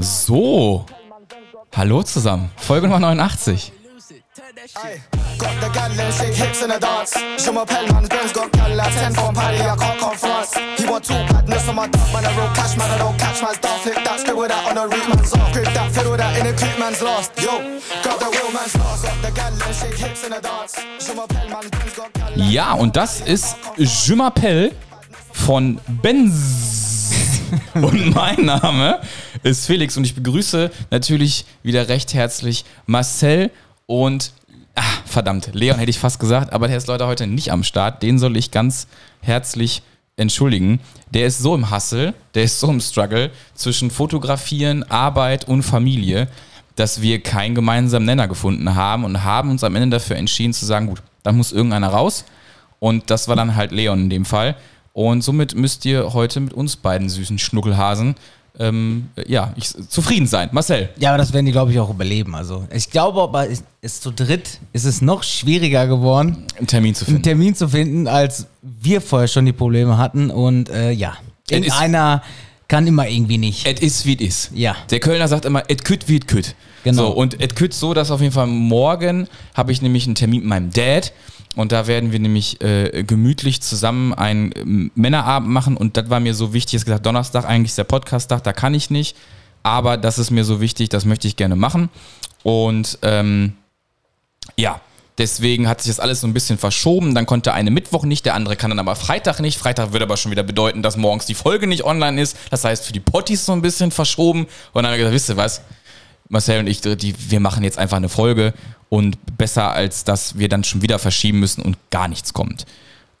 So, 0.00 0.86
hallo 1.74 2.02
zusammen, 2.02 2.50
Folge 2.56 2.88
Nummer 2.88 3.10
89. 3.10 3.70
Aye. 4.74 5.00
Got 5.38 5.60
the 5.60 5.68
gal 5.70 5.90
them 5.90 6.12
shake 6.12 6.34
hips 6.34 6.62
in 6.62 6.68
the 6.70 6.78
dance. 6.78 7.14
Je 7.14 7.50
m'appelle 7.50 7.86
man, 7.92 8.06
Ben's 8.06 8.32
got 8.32 8.50
gal 8.52 8.74
like 8.76 8.92
10 8.92 9.14
from 9.14 9.34
Paddy, 9.34 9.60
I 9.60 9.76
can't 9.76 9.98
come 10.00 10.16
France. 10.16 10.54
He 10.76 10.84
want 10.86 11.04
two 11.04 11.14
badness 11.14 11.68
on 11.68 11.76
my 11.76 11.86
dog, 11.88 12.12
man, 12.12 12.24
I 12.24 12.36
roll 12.38 12.48
cash, 12.54 12.76
man, 12.76 12.90
I 12.90 12.98
don't 12.98 13.18
catch 13.18 13.42
man's 13.42 13.58
dog. 13.58 13.80
Flip 13.80 13.94
that, 13.94 14.20
scribble 14.20 14.48
that 14.48 14.68
on 14.68 14.74
the 14.74 14.96
read 14.96 15.08
man's 15.08 15.32
off. 15.34 15.52
Grip 15.52 15.64
that, 15.74 15.92
fiddle 15.92 16.16
that 16.16 16.38
in 16.38 16.46
the 16.46 16.52
creep 16.52 16.78
man's 16.78 17.02
lost. 17.02 17.32
Yo, 17.40 17.58
got 18.02 18.18
the 18.20 18.26
real 18.30 18.52
man's 18.52 18.76
lost. 18.76 19.04
Got 19.04 19.22
the 19.22 19.30
gal 19.32 19.52
them 19.52 19.72
shake 19.72 19.98
hips 19.98 20.24
in 20.24 20.30
the 20.30 20.40
dance. 20.40 20.76
Je 21.00 21.12
m'appelle 21.14 21.48
man, 21.50 21.68
Ben's 21.70 21.94
got 21.96 22.12
gal 22.14 22.32
like 22.36 22.52
Ja, 22.52 22.72
und 22.74 22.96
das 22.96 23.20
ist 23.20 23.56
Je 23.76 24.14
m'appelle 24.14 24.72
von 25.32 25.78
Benz. 26.02 26.77
Und 27.74 28.14
mein 28.14 28.44
Name 28.44 29.00
ist 29.42 29.66
Felix 29.66 29.96
und 29.96 30.04
ich 30.04 30.14
begrüße 30.14 30.70
natürlich 30.90 31.44
wieder 31.62 31.88
recht 31.88 32.14
herzlich 32.14 32.64
Marcel 32.86 33.50
und, 33.86 34.32
ah, 34.74 34.82
verdammt, 35.06 35.50
Leon 35.52 35.78
hätte 35.78 35.90
ich 35.90 35.98
fast 35.98 36.20
gesagt, 36.20 36.52
aber 36.52 36.68
der 36.68 36.76
ist 36.76 36.88
leider 36.88 37.06
heute 37.06 37.26
nicht 37.26 37.52
am 37.52 37.62
Start. 37.62 38.02
Den 38.02 38.18
soll 38.18 38.36
ich 38.36 38.50
ganz 38.50 38.86
herzlich 39.20 39.82
entschuldigen. 40.16 40.80
Der 41.12 41.26
ist 41.26 41.38
so 41.38 41.54
im 41.54 41.70
Hassel, 41.70 42.14
der 42.34 42.44
ist 42.44 42.60
so 42.60 42.68
im 42.68 42.80
Struggle 42.80 43.30
zwischen 43.54 43.90
Fotografieren, 43.90 44.82
Arbeit 44.84 45.46
und 45.46 45.62
Familie, 45.62 46.28
dass 46.76 47.02
wir 47.02 47.22
keinen 47.22 47.54
gemeinsamen 47.54 48.06
Nenner 48.06 48.28
gefunden 48.28 48.74
haben 48.74 49.04
und 49.04 49.24
haben 49.24 49.50
uns 49.50 49.64
am 49.64 49.74
Ende 49.74 49.96
dafür 49.96 50.16
entschieden 50.16 50.52
zu 50.52 50.66
sagen, 50.66 50.86
gut, 50.86 51.02
da 51.22 51.32
muss 51.32 51.52
irgendeiner 51.52 51.88
raus. 51.88 52.24
Und 52.80 53.10
das 53.10 53.26
war 53.26 53.36
dann 53.36 53.56
halt 53.56 53.72
Leon 53.72 54.02
in 54.02 54.10
dem 54.10 54.24
Fall. 54.24 54.54
Und 54.98 55.22
somit 55.22 55.54
müsst 55.54 55.84
ihr 55.84 56.12
heute 56.12 56.40
mit 56.40 56.52
uns 56.52 56.74
beiden 56.74 57.08
süßen 57.08 57.38
Schnuckelhasen 57.38 58.16
ähm, 58.58 59.10
ja, 59.28 59.52
ich, 59.54 59.68
zufrieden 59.88 60.26
sein. 60.26 60.48
Marcel. 60.50 60.88
Ja, 60.98 61.10
aber 61.10 61.18
das 61.18 61.32
werden 61.32 61.46
die, 61.46 61.52
glaube 61.52 61.70
ich, 61.70 61.78
auch 61.78 61.88
überleben. 61.88 62.34
Also 62.34 62.66
ich 62.74 62.90
glaube 62.90 63.22
aber, 63.22 63.48
es 63.48 63.62
ist 63.80 64.02
zu 64.02 64.10
dritt 64.10 64.58
ist 64.72 64.84
es 64.84 65.00
noch 65.00 65.22
schwieriger 65.22 65.86
geworden, 65.86 66.44
einen 66.56 66.66
Termin 66.66 66.96
zu 66.96 67.04
einen 67.04 67.14
finden. 67.14 67.22
Termin 67.22 67.54
zu 67.54 67.68
finden, 67.68 68.08
als 68.08 68.46
wir 68.62 69.00
vorher 69.00 69.28
schon 69.28 69.46
die 69.46 69.52
Probleme 69.52 69.98
hatten. 69.98 70.30
Und 70.30 70.68
äh, 70.70 70.90
ja, 70.90 71.16
Es 71.48 71.60
ist- 71.60 71.78
einer 71.78 72.24
kann 72.66 72.84
immer 72.88 73.08
irgendwie 73.08 73.38
nicht. 73.38 73.68
Et 73.68 73.78
is 73.78 74.04
wie 74.04 74.16
es 74.16 74.20
is. 74.20 74.50
Ja. 74.52 74.74
Der 74.90 74.98
Kölner 74.98 75.28
sagt 75.28 75.44
immer, 75.44 75.62
et 75.70 75.84
küt 75.84 76.08
wie 76.08 76.16
et 76.16 76.26
küt. 76.26 76.56
Genau. 76.82 77.02
So, 77.06 77.08
und 77.16 77.40
et 77.40 77.54
küt 77.54 77.72
so, 77.72 77.94
dass 77.94 78.10
auf 78.10 78.20
jeden 78.20 78.32
Fall 78.34 78.48
morgen 78.48 79.28
habe 79.54 79.70
ich 79.70 79.80
nämlich 79.80 80.06
einen 80.06 80.16
Termin 80.16 80.40
mit 80.40 80.48
meinem 80.48 80.72
Dad. 80.72 81.12
Und 81.58 81.72
da 81.72 81.88
werden 81.88 82.12
wir 82.12 82.20
nämlich 82.20 82.60
äh, 82.60 83.02
gemütlich 83.02 83.60
zusammen 83.62 84.14
einen 84.14 84.52
ähm, 84.54 84.92
Männerabend 84.94 85.50
machen. 85.50 85.76
Und 85.76 85.96
das 85.96 86.08
war 86.08 86.20
mir 86.20 86.32
so 86.32 86.52
wichtig. 86.52 86.74
Ich 86.74 86.80
habe 86.82 86.84
gesagt, 86.84 87.06
Donnerstag 87.06 87.46
eigentlich 87.46 87.70
ist 87.70 87.78
der 87.78 87.82
Podcast-Tag, 87.82 88.44
da 88.44 88.52
kann 88.52 88.74
ich 88.74 88.90
nicht. 88.90 89.16
Aber 89.64 89.96
das 89.96 90.20
ist 90.20 90.30
mir 90.30 90.44
so 90.44 90.60
wichtig, 90.60 90.88
das 90.88 91.04
möchte 91.04 91.26
ich 91.26 91.34
gerne 91.34 91.56
machen. 91.56 91.88
Und 92.44 93.00
ähm, 93.02 93.54
ja, 94.56 94.80
deswegen 95.18 95.66
hat 95.66 95.82
sich 95.82 95.90
das 95.90 95.98
alles 95.98 96.20
so 96.20 96.28
ein 96.28 96.32
bisschen 96.32 96.58
verschoben. 96.58 97.16
Dann 97.16 97.26
konnte 97.26 97.52
eine 97.52 97.72
Mittwoch 97.72 98.04
nicht, 98.04 98.24
der 98.24 98.34
andere 98.34 98.54
kann 98.54 98.70
dann 98.70 98.78
aber 98.78 98.94
Freitag 98.94 99.40
nicht. 99.40 99.58
Freitag 99.58 99.92
würde 99.92 100.04
aber 100.04 100.16
schon 100.16 100.30
wieder 100.30 100.44
bedeuten, 100.44 100.84
dass 100.84 100.96
morgens 100.96 101.26
die 101.26 101.34
Folge 101.34 101.66
nicht 101.66 101.82
online 101.82 102.22
ist. 102.22 102.36
Das 102.50 102.62
heißt, 102.62 102.86
für 102.86 102.92
die 102.92 103.00
Potties 103.00 103.44
so 103.44 103.50
ein 103.50 103.62
bisschen 103.62 103.90
verschoben. 103.90 104.42
Und 104.42 104.48
dann 104.74 104.84
haben 104.84 104.92
wir 104.92 104.98
gesagt, 104.98 105.14
wisst 105.14 105.28
ihr 105.30 105.36
was? 105.36 105.62
Marcel 106.28 106.60
und 106.60 106.68
ich, 106.68 106.82
die, 106.82 107.14
wir 107.30 107.40
machen 107.40 107.64
jetzt 107.64 107.78
einfach 107.78 107.96
eine 107.96 108.08
Folge 108.08 108.54
und 108.88 109.18
besser 109.36 109.72
als 109.72 110.04
dass 110.04 110.38
wir 110.38 110.48
dann 110.48 110.64
schon 110.64 110.82
wieder 110.82 110.98
verschieben 110.98 111.40
müssen 111.40 111.62
und 111.62 111.76
gar 111.90 112.08
nichts 112.08 112.32
kommt. 112.32 112.66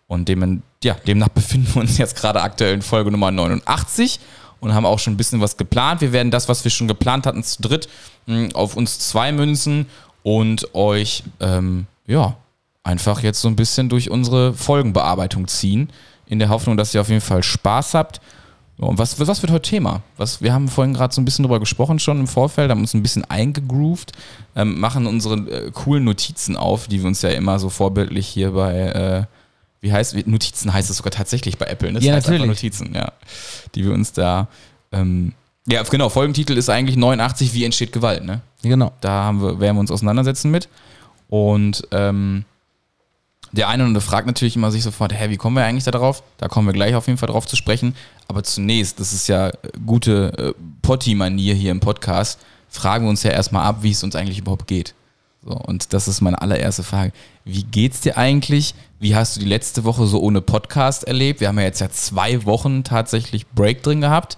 Und 0.06 0.28
dem, 0.28 0.62
ja, 0.82 0.94
demnach 1.06 1.28
befinden 1.28 1.74
wir 1.74 1.82
uns 1.82 1.98
jetzt 1.98 2.16
gerade 2.16 2.42
aktuell 2.42 2.74
in 2.74 2.82
Folge 2.82 3.10
Nummer 3.10 3.30
89 3.30 4.20
und 4.60 4.74
haben 4.74 4.86
auch 4.86 4.98
schon 4.98 5.14
ein 5.14 5.18
bisschen 5.18 5.40
was 5.40 5.56
geplant. 5.56 6.00
Wir 6.00 6.12
werden 6.12 6.30
das, 6.30 6.48
was 6.48 6.64
wir 6.64 6.70
schon 6.70 6.88
geplant 6.88 7.26
hatten, 7.26 7.42
zu 7.44 7.62
dritt 7.62 7.88
mh, 8.26 8.54
auf 8.54 8.76
uns 8.76 8.98
zwei 8.98 9.32
münzen 9.32 9.86
und 10.22 10.74
euch, 10.74 11.22
ähm, 11.40 11.86
ja, 12.06 12.36
einfach 12.82 13.22
jetzt 13.22 13.40
so 13.40 13.48
ein 13.48 13.56
bisschen 13.56 13.88
durch 13.88 14.10
unsere 14.10 14.54
Folgenbearbeitung 14.54 15.46
ziehen, 15.46 15.90
in 16.26 16.38
der 16.38 16.48
Hoffnung, 16.48 16.76
dass 16.76 16.94
ihr 16.94 17.00
auf 17.00 17.08
jeden 17.08 17.20
Fall 17.20 17.42
Spaß 17.42 17.94
habt. 17.94 18.20
Und 18.78 18.96
was, 18.96 19.18
was 19.18 19.42
wird 19.42 19.50
heute 19.50 19.68
Thema? 19.68 20.02
Was, 20.16 20.40
wir 20.40 20.52
haben 20.52 20.68
vorhin 20.68 20.94
gerade 20.94 21.12
so 21.12 21.20
ein 21.20 21.24
bisschen 21.24 21.42
drüber 21.42 21.58
gesprochen 21.58 21.98
schon 21.98 22.20
im 22.20 22.28
Vorfeld, 22.28 22.70
haben 22.70 22.80
uns 22.80 22.94
ein 22.94 23.02
bisschen 23.02 23.24
eingegroovt, 23.24 24.12
ähm, 24.54 24.78
machen 24.78 25.06
unsere 25.06 25.34
äh, 25.34 25.70
coolen 25.72 26.04
Notizen 26.04 26.56
auf, 26.56 26.86
die 26.86 27.00
wir 27.00 27.08
uns 27.08 27.22
ja 27.22 27.30
immer 27.30 27.58
so 27.58 27.70
vorbildlich 27.70 28.28
hier 28.28 28.52
bei, 28.52 28.74
äh, 28.74 29.24
wie 29.80 29.92
heißt, 29.92 30.26
Notizen 30.28 30.72
heißt 30.72 30.90
es 30.90 30.96
sogar 30.98 31.10
tatsächlich 31.10 31.58
bei 31.58 31.66
Apple, 31.66 31.88
ne? 31.88 31.94
Das 31.98 32.04
Ja, 32.04 32.14
heißt 32.14 32.28
natürlich. 32.28 32.46
Notizen, 32.46 32.94
ja. 32.94 33.12
Die 33.74 33.84
wir 33.84 33.92
uns 33.92 34.12
da, 34.12 34.46
ähm, 34.92 35.32
ja, 35.66 35.82
genau, 35.82 36.08
Folgentitel 36.08 36.56
ist 36.56 36.70
eigentlich 36.70 36.96
89, 36.96 37.52
wie 37.54 37.64
entsteht 37.64 37.92
Gewalt, 37.92 38.24
ne? 38.24 38.40
Genau. 38.62 38.92
Da 39.00 39.24
haben 39.24 39.42
wir, 39.42 39.60
werden 39.60 39.76
wir 39.76 39.80
uns 39.80 39.90
auseinandersetzen 39.90 40.50
mit. 40.50 40.68
Und 41.28 41.86
ähm, 41.90 42.44
der 43.52 43.68
eine 43.68 43.82
oder 43.82 43.88
andere 43.88 44.04
fragt 44.04 44.26
natürlich 44.26 44.56
immer 44.56 44.70
sich 44.70 44.82
sofort, 44.82 45.12
hä, 45.12 45.30
wie 45.30 45.36
kommen 45.36 45.56
wir 45.56 45.64
eigentlich 45.64 45.84
da 45.84 45.90
drauf? 45.90 46.22
Da 46.36 46.48
kommen 46.48 46.66
wir 46.66 46.72
gleich 46.72 46.94
auf 46.94 47.06
jeden 47.06 47.18
Fall 47.18 47.28
drauf 47.28 47.46
zu 47.46 47.56
sprechen. 47.56 47.94
Aber 48.26 48.42
zunächst, 48.42 49.00
das 49.00 49.12
ist 49.12 49.28
ja 49.28 49.50
gute 49.86 50.32
äh, 50.38 50.54
Potti-Manier 50.82 51.54
hier 51.54 51.70
im 51.70 51.80
Podcast, 51.80 52.38
fragen 52.68 53.04
wir 53.04 53.10
uns 53.10 53.22
ja 53.22 53.30
erstmal 53.30 53.64
ab, 53.64 53.78
wie 53.82 53.90
es 53.90 54.04
uns 54.04 54.16
eigentlich 54.16 54.38
überhaupt 54.38 54.66
geht. 54.66 54.94
So, 55.44 55.52
und 55.52 55.92
das 55.92 56.08
ist 56.08 56.20
meine 56.20 56.42
allererste 56.42 56.82
Frage. 56.82 57.12
Wie 57.44 57.62
geht's 57.62 58.00
dir 58.00 58.18
eigentlich? 58.18 58.74
Wie 58.98 59.14
hast 59.14 59.36
du 59.36 59.40
die 59.40 59.46
letzte 59.46 59.84
Woche 59.84 60.06
so 60.06 60.20
ohne 60.20 60.40
Podcast 60.40 61.04
erlebt? 61.04 61.40
Wir 61.40 61.48
haben 61.48 61.58
ja 61.58 61.64
jetzt 61.64 61.80
ja 61.80 61.90
zwei 61.90 62.44
Wochen 62.44 62.84
tatsächlich 62.84 63.46
Break 63.48 63.82
drin 63.82 64.00
gehabt. 64.00 64.36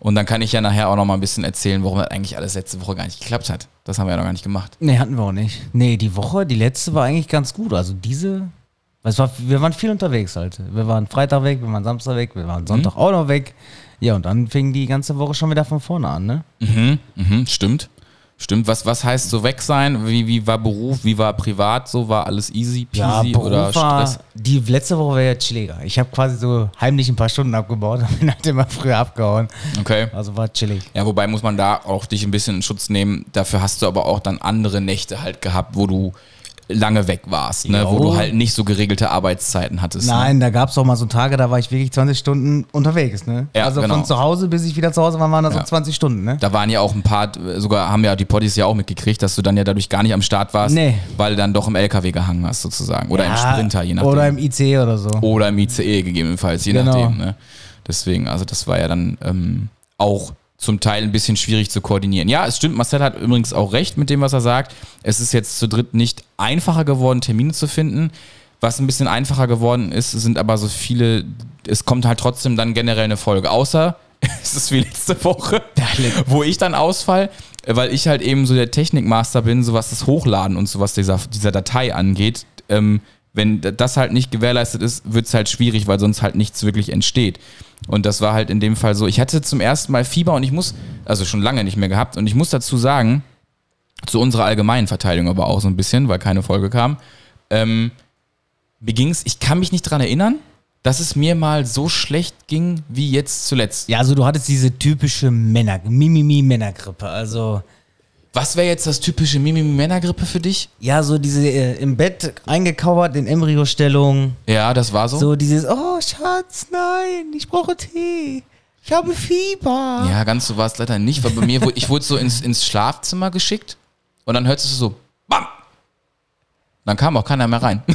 Und 0.00 0.16
dann 0.16 0.26
kann 0.26 0.42
ich 0.42 0.52
ja 0.52 0.60
nachher 0.60 0.88
auch 0.88 0.96
noch 0.96 1.04
mal 1.04 1.14
ein 1.14 1.20
bisschen 1.20 1.44
erzählen, 1.44 1.84
warum 1.84 1.98
das 1.98 2.08
eigentlich 2.08 2.36
alles 2.36 2.54
letzte 2.54 2.80
Woche 2.80 2.96
gar 2.96 3.04
nicht 3.04 3.20
geklappt 3.20 3.48
hat. 3.50 3.68
Das 3.84 3.98
haben 3.98 4.06
wir 4.06 4.12
ja 4.12 4.16
noch 4.16 4.24
gar 4.24 4.32
nicht 4.32 4.44
gemacht. 4.44 4.76
Nee, 4.80 4.98
hatten 4.98 5.16
wir 5.16 5.24
auch 5.24 5.32
nicht. 5.32 5.60
Nee, 5.72 5.96
die 5.96 6.14
Woche, 6.14 6.46
die 6.46 6.54
letzte 6.54 6.94
war 6.94 7.04
eigentlich 7.04 7.28
ganz 7.28 7.52
gut. 7.52 7.72
Also 7.72 7.94
diese, 7.94 8.48
es 9.02 9.18
war, 9.18 9.30
wir 9.38 9.60
waren 9.60 9.72
viel 9.72 9.90
unterwegs 9.90 10.36
halt. 10.36 10.60
Wir 10.72 10.86
waren 10.86 11.08
Freitag 11.08 11.42
weg, 11.42 11.60
wir 11.60 11.72
waren 11.72 11.82
Samstag 11.82 12.16
weg, 12.16 12.36
wir 12.36 12.46
waren 12.46 12.66
Sonntag 12.66 12.96
auch 12.96 13.10
noch 13.10 13.26
weg. 13.28 13.54
Ja, 13.98 14.14
und 14.14 14.24
dann 14.24 14.48
fing 14.48 14.72
die 14.72 14.86
ganze 14.86 15.18
Woche 15.18 15.34
schon 15.34 15.50
wieder 15.50 15.64
von 15.64 15.80
vorne 15.80 16.08
an, 16.08 16.26
ne? 16.26 16.44
Mhm, 16.60 16.98
mhm, 17.14 17.46
stimmt. 17.46 17.88
Stimmt. 18.42 18.66
Was, 18.66 18.84
was 18.84 19.04
heißt 19.04 19.30
so 19.30 19.42
weg 19.44 19.62
sein? 19.62 20.04
Wie, 20.06 20.26
wie 20.26 20.44
war 20.46 20.58
Beruf? 20.58 20.98
Wie 21.04 21.16
war 21.16 21.32
privat? 21.32 21.88
So 21.88 22.08
war 22.08 22.26
alles 22.26 22.50
easy 22.50 22.84
peasy 22.86 23.30
Beruf 23.32 23.46
oder 23.46 23.72
war- 23.74 24.04
Stress? 24.06 24.18
Die 24.34 24.58
letzte 24.58 24.98
Woche 24.98 25.14
war 25.14 25.20
ja 25.20 25.34
chilliger. 25.36 25.78
Ich 25.84 25.96
habe 25.98 26.08
quasi 26.10 26.36
so 26.36 26.68
heimlich 26.80 27.08
ein 27.08 27.14
paar 27.14 27.28
Stunden 27.28 27.54
abgebaut 27.54 28.00
und 28.08 28.18
bin 28.18 28.30
halt 28.32 28.44
immer 28.46 28.66
früher 28.66 28.98
abgehauen. 28.98 29.46
Okay. 29.80 30.08
Also 30.12 30.36
war 30.36 30.52
chillig. 30.52 30.82
Ja, 30.92 31.06
wobei 31.06 31.26
muss 31.28 31.42
man 31.44 31.56
da 31.56 31.76
auch 31.84 32.04
dich 32.06 32.24
ein 32.24 32.32
bisschen 32.32 32.56
in 32.56 32.62
Schutz 32.62 32.88
nehmen. 32.90 33.26
Dafür 33.32 33.62
hast 33.62 33.80
du 33.80 33.86
aber 33.86 34.06
auch 34.06 34.18
dann 34.18 34.38
andere 34.38 34.80
Nächte 34.80 35.22
halt 35.22 35.40
gehabt, 35.40 35.76
wo 35.76 35.86
du 35.86 36.12
lange 36.68 37.06
weg 37.08 37.22
warst, 37.26 37.68
ne? 37.68 37.84
wo 37.86 37.98
du 37.98 38.16
halt 38.16 38.34
nicht 38.34 38.54
so 38.54 38.64
geregelte 38.64 39.10
Arbeitszeiten 39.10 39.82
hattest. 39.82 40.06
Ne? 40.06 40.12
Nein, 40.14 40.40
da 40.40 40.50
gab 40.50 40.68
es 40.70 40.78
auch 40.78 40.84
mal 40.84 40.96
so 40.96 41.06
Tage, 41.06 41.36
da 41.36 41.50
war 41.50 41.58
ich 41.58 41.70
wirklich 41.70 41.92
20 41.92 42.16
Stunden 42.18 42.66
unterwegs, 42.72 43.26
ne? 43.26 43.48
Ja, 43.54 43.64
also 43.64 43.80
genau. 43.82 43.94
von 43.96 44.04
zu 44.04 44.18
Hause 44.18 44.48
bis 44.48 44.64
ich 44.64 44.76
wieder 44.76 44.92
zu 44.92 45.02
Hause 45.02 45.18
war, 45.20 45.30
waren 45.30 45.44
das 45.44 45.54
Ja. 45.54 45.60
so 45.60 45.66
20 45.66 45.94
Stunden, 45.94 46.24
ne? 46.24 46.38
Da 46.40 46.52
waren 46.52 46.70
ja 46.70 46.80
auch 46.80 46.94
ein 46.94 47.02
paar, 47.02 47.32
sogar 47.58 47.90
haben 47.90 48.04
ja 48.04 48.16
die 48.16 48.24
Poddies 48.24 48.56
ja 48.56 48.66
auch 48.66 48.74
mitgekriegt, 48.74 49.22
dass 49.22 49.34
du 49.34 49.42
dann 49.42 49.56
ja 49.56 49.64
dadurch 49.64 49.88
gar 49.88 50.02
nicht 50.02 50.14
am 50.14 50.22
Start 50.22 50.54
warst, 50.54 50.74
Nee. 50.74 50.96
weil 51.16 51.32
du 51.32 51.36
dann 51.36 51.52
doch 51.52 51.68
im 51.68 51.76
LKW 51.76 52.10
gehangen 52.12 52.46
hast 52.46 52.62
sozusagen. 52.62 53.10
Oder 53.10 53.26
im 53.26 53.32
Ja, 53.32 53.36
Sprinter, 53.52 53.82
je 53.82 53.94
nachdem. 53.94 54.10
Oder 54.10 54.28
im 54.28 54.38
IC 54.38 54.78
oder 54.78 54.98
so. 54.98 55.10
Oder 55.20 55.48
im 55.48 55.58
ICE 55.58 56.02
gegebenenfalls, 56.02 56.64
je 56.64 56.72
Genau. 56.72 56.98
nachdem. 57.00 57.18
Ne? 57.18 57.34
Deswegen, 57.86 58.28
also 58.28 58.44
das 58.44 58.66
war 58.66 58.78
ja 58.78 58.88
dann 58.88 59.18
ähm, 59.22 59.68
auch 59.98 60.32
zum 60.62 60.80
Teil 60.80 61.02
ein 61.02 61.12
bisschen 61.12 61.36
schwierig 61.36 61.70
zu 61.70 61.80
koordinieren. 61.80 62.28
Ja, 62.28 62.46
es 62.46 62.56
stimmt, 62.56 62.76
Marcel 62.76 63.02
hat 63.02 63.20
übrigens 63.20 63.52
auch 63.52 63.72
recht 63.72 63.98
mit 63.98 64.10
dem, 64.10 64.20
was 64.20 64.32
er 64.32 64.40
sagt. 64.40 64.74
Es 65.02 65.20
ist 65.20 65.32
jetzt 65.32 65.58
zu 65.58 65.68
dritt 65.68 65.92
nicht 65.92 66.22
einfacher 66.36 66.84
geworden, 66.84 67.20
Termine 67.20 67.52
zu 67.52 67.66
finden. 67.66 68.10
Was 68.60 68.78
ein 68.78 68.86
bisschen 68.86 69.08
einfacher 69.08 69.48
geworden 69.48 69.90
ist, 69.90 70.12
sind 70.12 70.38
aber 70.38 70.56
so 70.56 70.68
viele, 70.68 71.24
es 71.66 71.84
kommt 71.84 72.06
halt 72.06 72.20
trotzdem 72.20 72.56
dann 72.56 72.74
generell 72.74 73.04
eine 73.04 73.16
Folge. 73.16 73.50
Außer 73.50 73.96
es 74.42 74.54
ist 74.54 74.70
wie 74.70 74.80
letzte 74.80 75.22
Woche, 75.24 75.62
wo 76.26 76.44
ich 76.44 76.58
dann 76.58 76.76
ausfall, 76.76 77.28
weil 77.66 77.92
ich 77.92 78.06
halt 78.06 78.22
eben 78.22 78.46
so 78.46 78.54
der 78.54 78.70
Technikmaster 78.70 79.42
bin, 79.42 79.64
so 79.64 79.72
was 79.72 79.90
das 79.90 80.06
Hochladen 80.06 80.56
und 80.56 80.68
so 80.68 80.78
was 80.78 80.94
dieser, 80.94 81.18
dieser 81.34 81.50
Datei 81.50 81.92
angeht. 81.92 82.46
Ähm, 82.68 83.00
wenn 83.32 83.60
das 83.60 83.96
halt 83.96 84.12
nicht 84.12 84.30
gewährleistet 84.30 84.82
ist, 84.82 85.12
wird 85.12 85.26
es 85.26 85.34
halt 85.34 85.48
schwierig, 85.48 85.86
weil 85.86 85.98
sonst 85.98 86.22
halt 86.22 86.34
nichts 86.34 86.64
wirklich 86.64 86.92
entsteht. 86.92 87.38
Und 87.88 88.06
das 88.06 88.20
war 88.20 88.34
halt 88.34 88.50
in 88.50 88.60
dem 88.60 88.76
Fall 88.76 88.94
so. 88.94 89.06
Ich 89.06 89.20
hatte 89.20 89.40
zum 89.40 89.60
ersten 89.60 89.92
Mal 89.92 90.04
Fieber 90.04 90.34
und 90.34 90.42
ich 90.42 90.52
muss, 90.52 90.74
also 91.04 91.24
schon 91.24 91.42
lange 91.42 91.64
nicht 91.64 91.76
mehr 91.76 91.88
gehabt, 91.88 92.16
und 92.16 92.26
ich 92.26 92.34
muss 92.34 92.50
dazu 92.50 92.76
sagen, 92.76 93.22
zu 94.06 94.20
unserer 94.20 94.44
allgemeinen 94.44 94.86
Verteidigung 94.86 95.28
aber 95.28 95.46
auch 95.46 95.60
so 95.60 95.68
ein 95.68 95.76
bisschen, 95.76 96.08
weil 96.08 96.18
keine 96.18 96.42
Folge 96.42 96.70
kam. 96.70 96.98
Ähm, 97.50 97.92
mir 98.80 98.94
ging's, 98.94 99.22
ich 99.24 99.38
kann 99.38 99.60
mich 99.60 99.72
nicht 99.72 99.82
dran 99.82 100.00
erinnern, 100.00 100.36
dass 100.82 100.98
es 100.98 101.14
mir 101.14 101.34
mal 101.34 101.64
so 101.64 101.88
schlecht 101.88 102.48
ging 102.48 102.82
wie 102.88 103.10
jetzt 103.10 103.46
zuletzt. 103.46 103.88
Ja, 103.88 103.98
also 103.98 104.14
du 104.14 104.24
hattest 104.24 104.48
diese 104.48 104.76
typische 104.78 105.30
Männer, 105.30 105.80
Mimimi-Männergrippe. 105.84 107.06
Also, 107.06 107.62
Was 108.34 108.56
wäre 108.56 108.66
jetzt 108.66 108.86
das 108.86 108.98
typische 108.98 109.38
Mimimi-Männergrippe 109.38 110.24
für 110.24 110.40
dich? 110.40 110.68
ja, 110.80 111.02
so 111.02 111.18
diese 111.18 111.46
äh, 111.46 111.74
im 111.78 111.96
Bett 111.96 112.32
eingekauert 112.46 113.14
in 113.16 113.26
Embryostellung. 113.26 114.34
Ja, 114.46 114.72
das 114.72 114.92
war 114.92 115.08
so. 115.08 115.18
So 115.18 115.36
dieses, 115.36 115.66
oh 115.66 116.00
Schatz, 116.00 116.66
nein, 116.72 117.26
ich 117.36 117.46
brauche 117.48 117.76
Tee. 117.76 118.42
Ich 118.84 118.90
habe 118.92 119.12
Fieber. 119.14 120.06
Ja, 120.10 120.24
ganz 120.24 120.46
so 120.46 120.56
war 120.56 120.66
es 120.66 120.78
leider 120.78 120.98
nicht, 120.98 121.22
weil 121.22 121.30
bei 121.32 121.44
mir, 121.46 121.60
wurde- 121.62 121.76
ich 121.76 121.88
wurde 121.88 122.04
so 122.04 122.16
ins, 122.16 122.40
ins 122.40 122.66
Schlafzimmer 122.66 123.30
geschickt 123.30 123.76
und 124.24 124.34
dann 124.34 124.46
hörst 124.46 124.64
du 124.64 124.68
so, 124.70 124.94
BAM! 125.28 125.46
Dann 126.84 126.96
kam 126.96 127.16
auch 127.16 127.24
keiner 127.24 127.46
mehr 127.48 127.62
rein. 127.62 127.82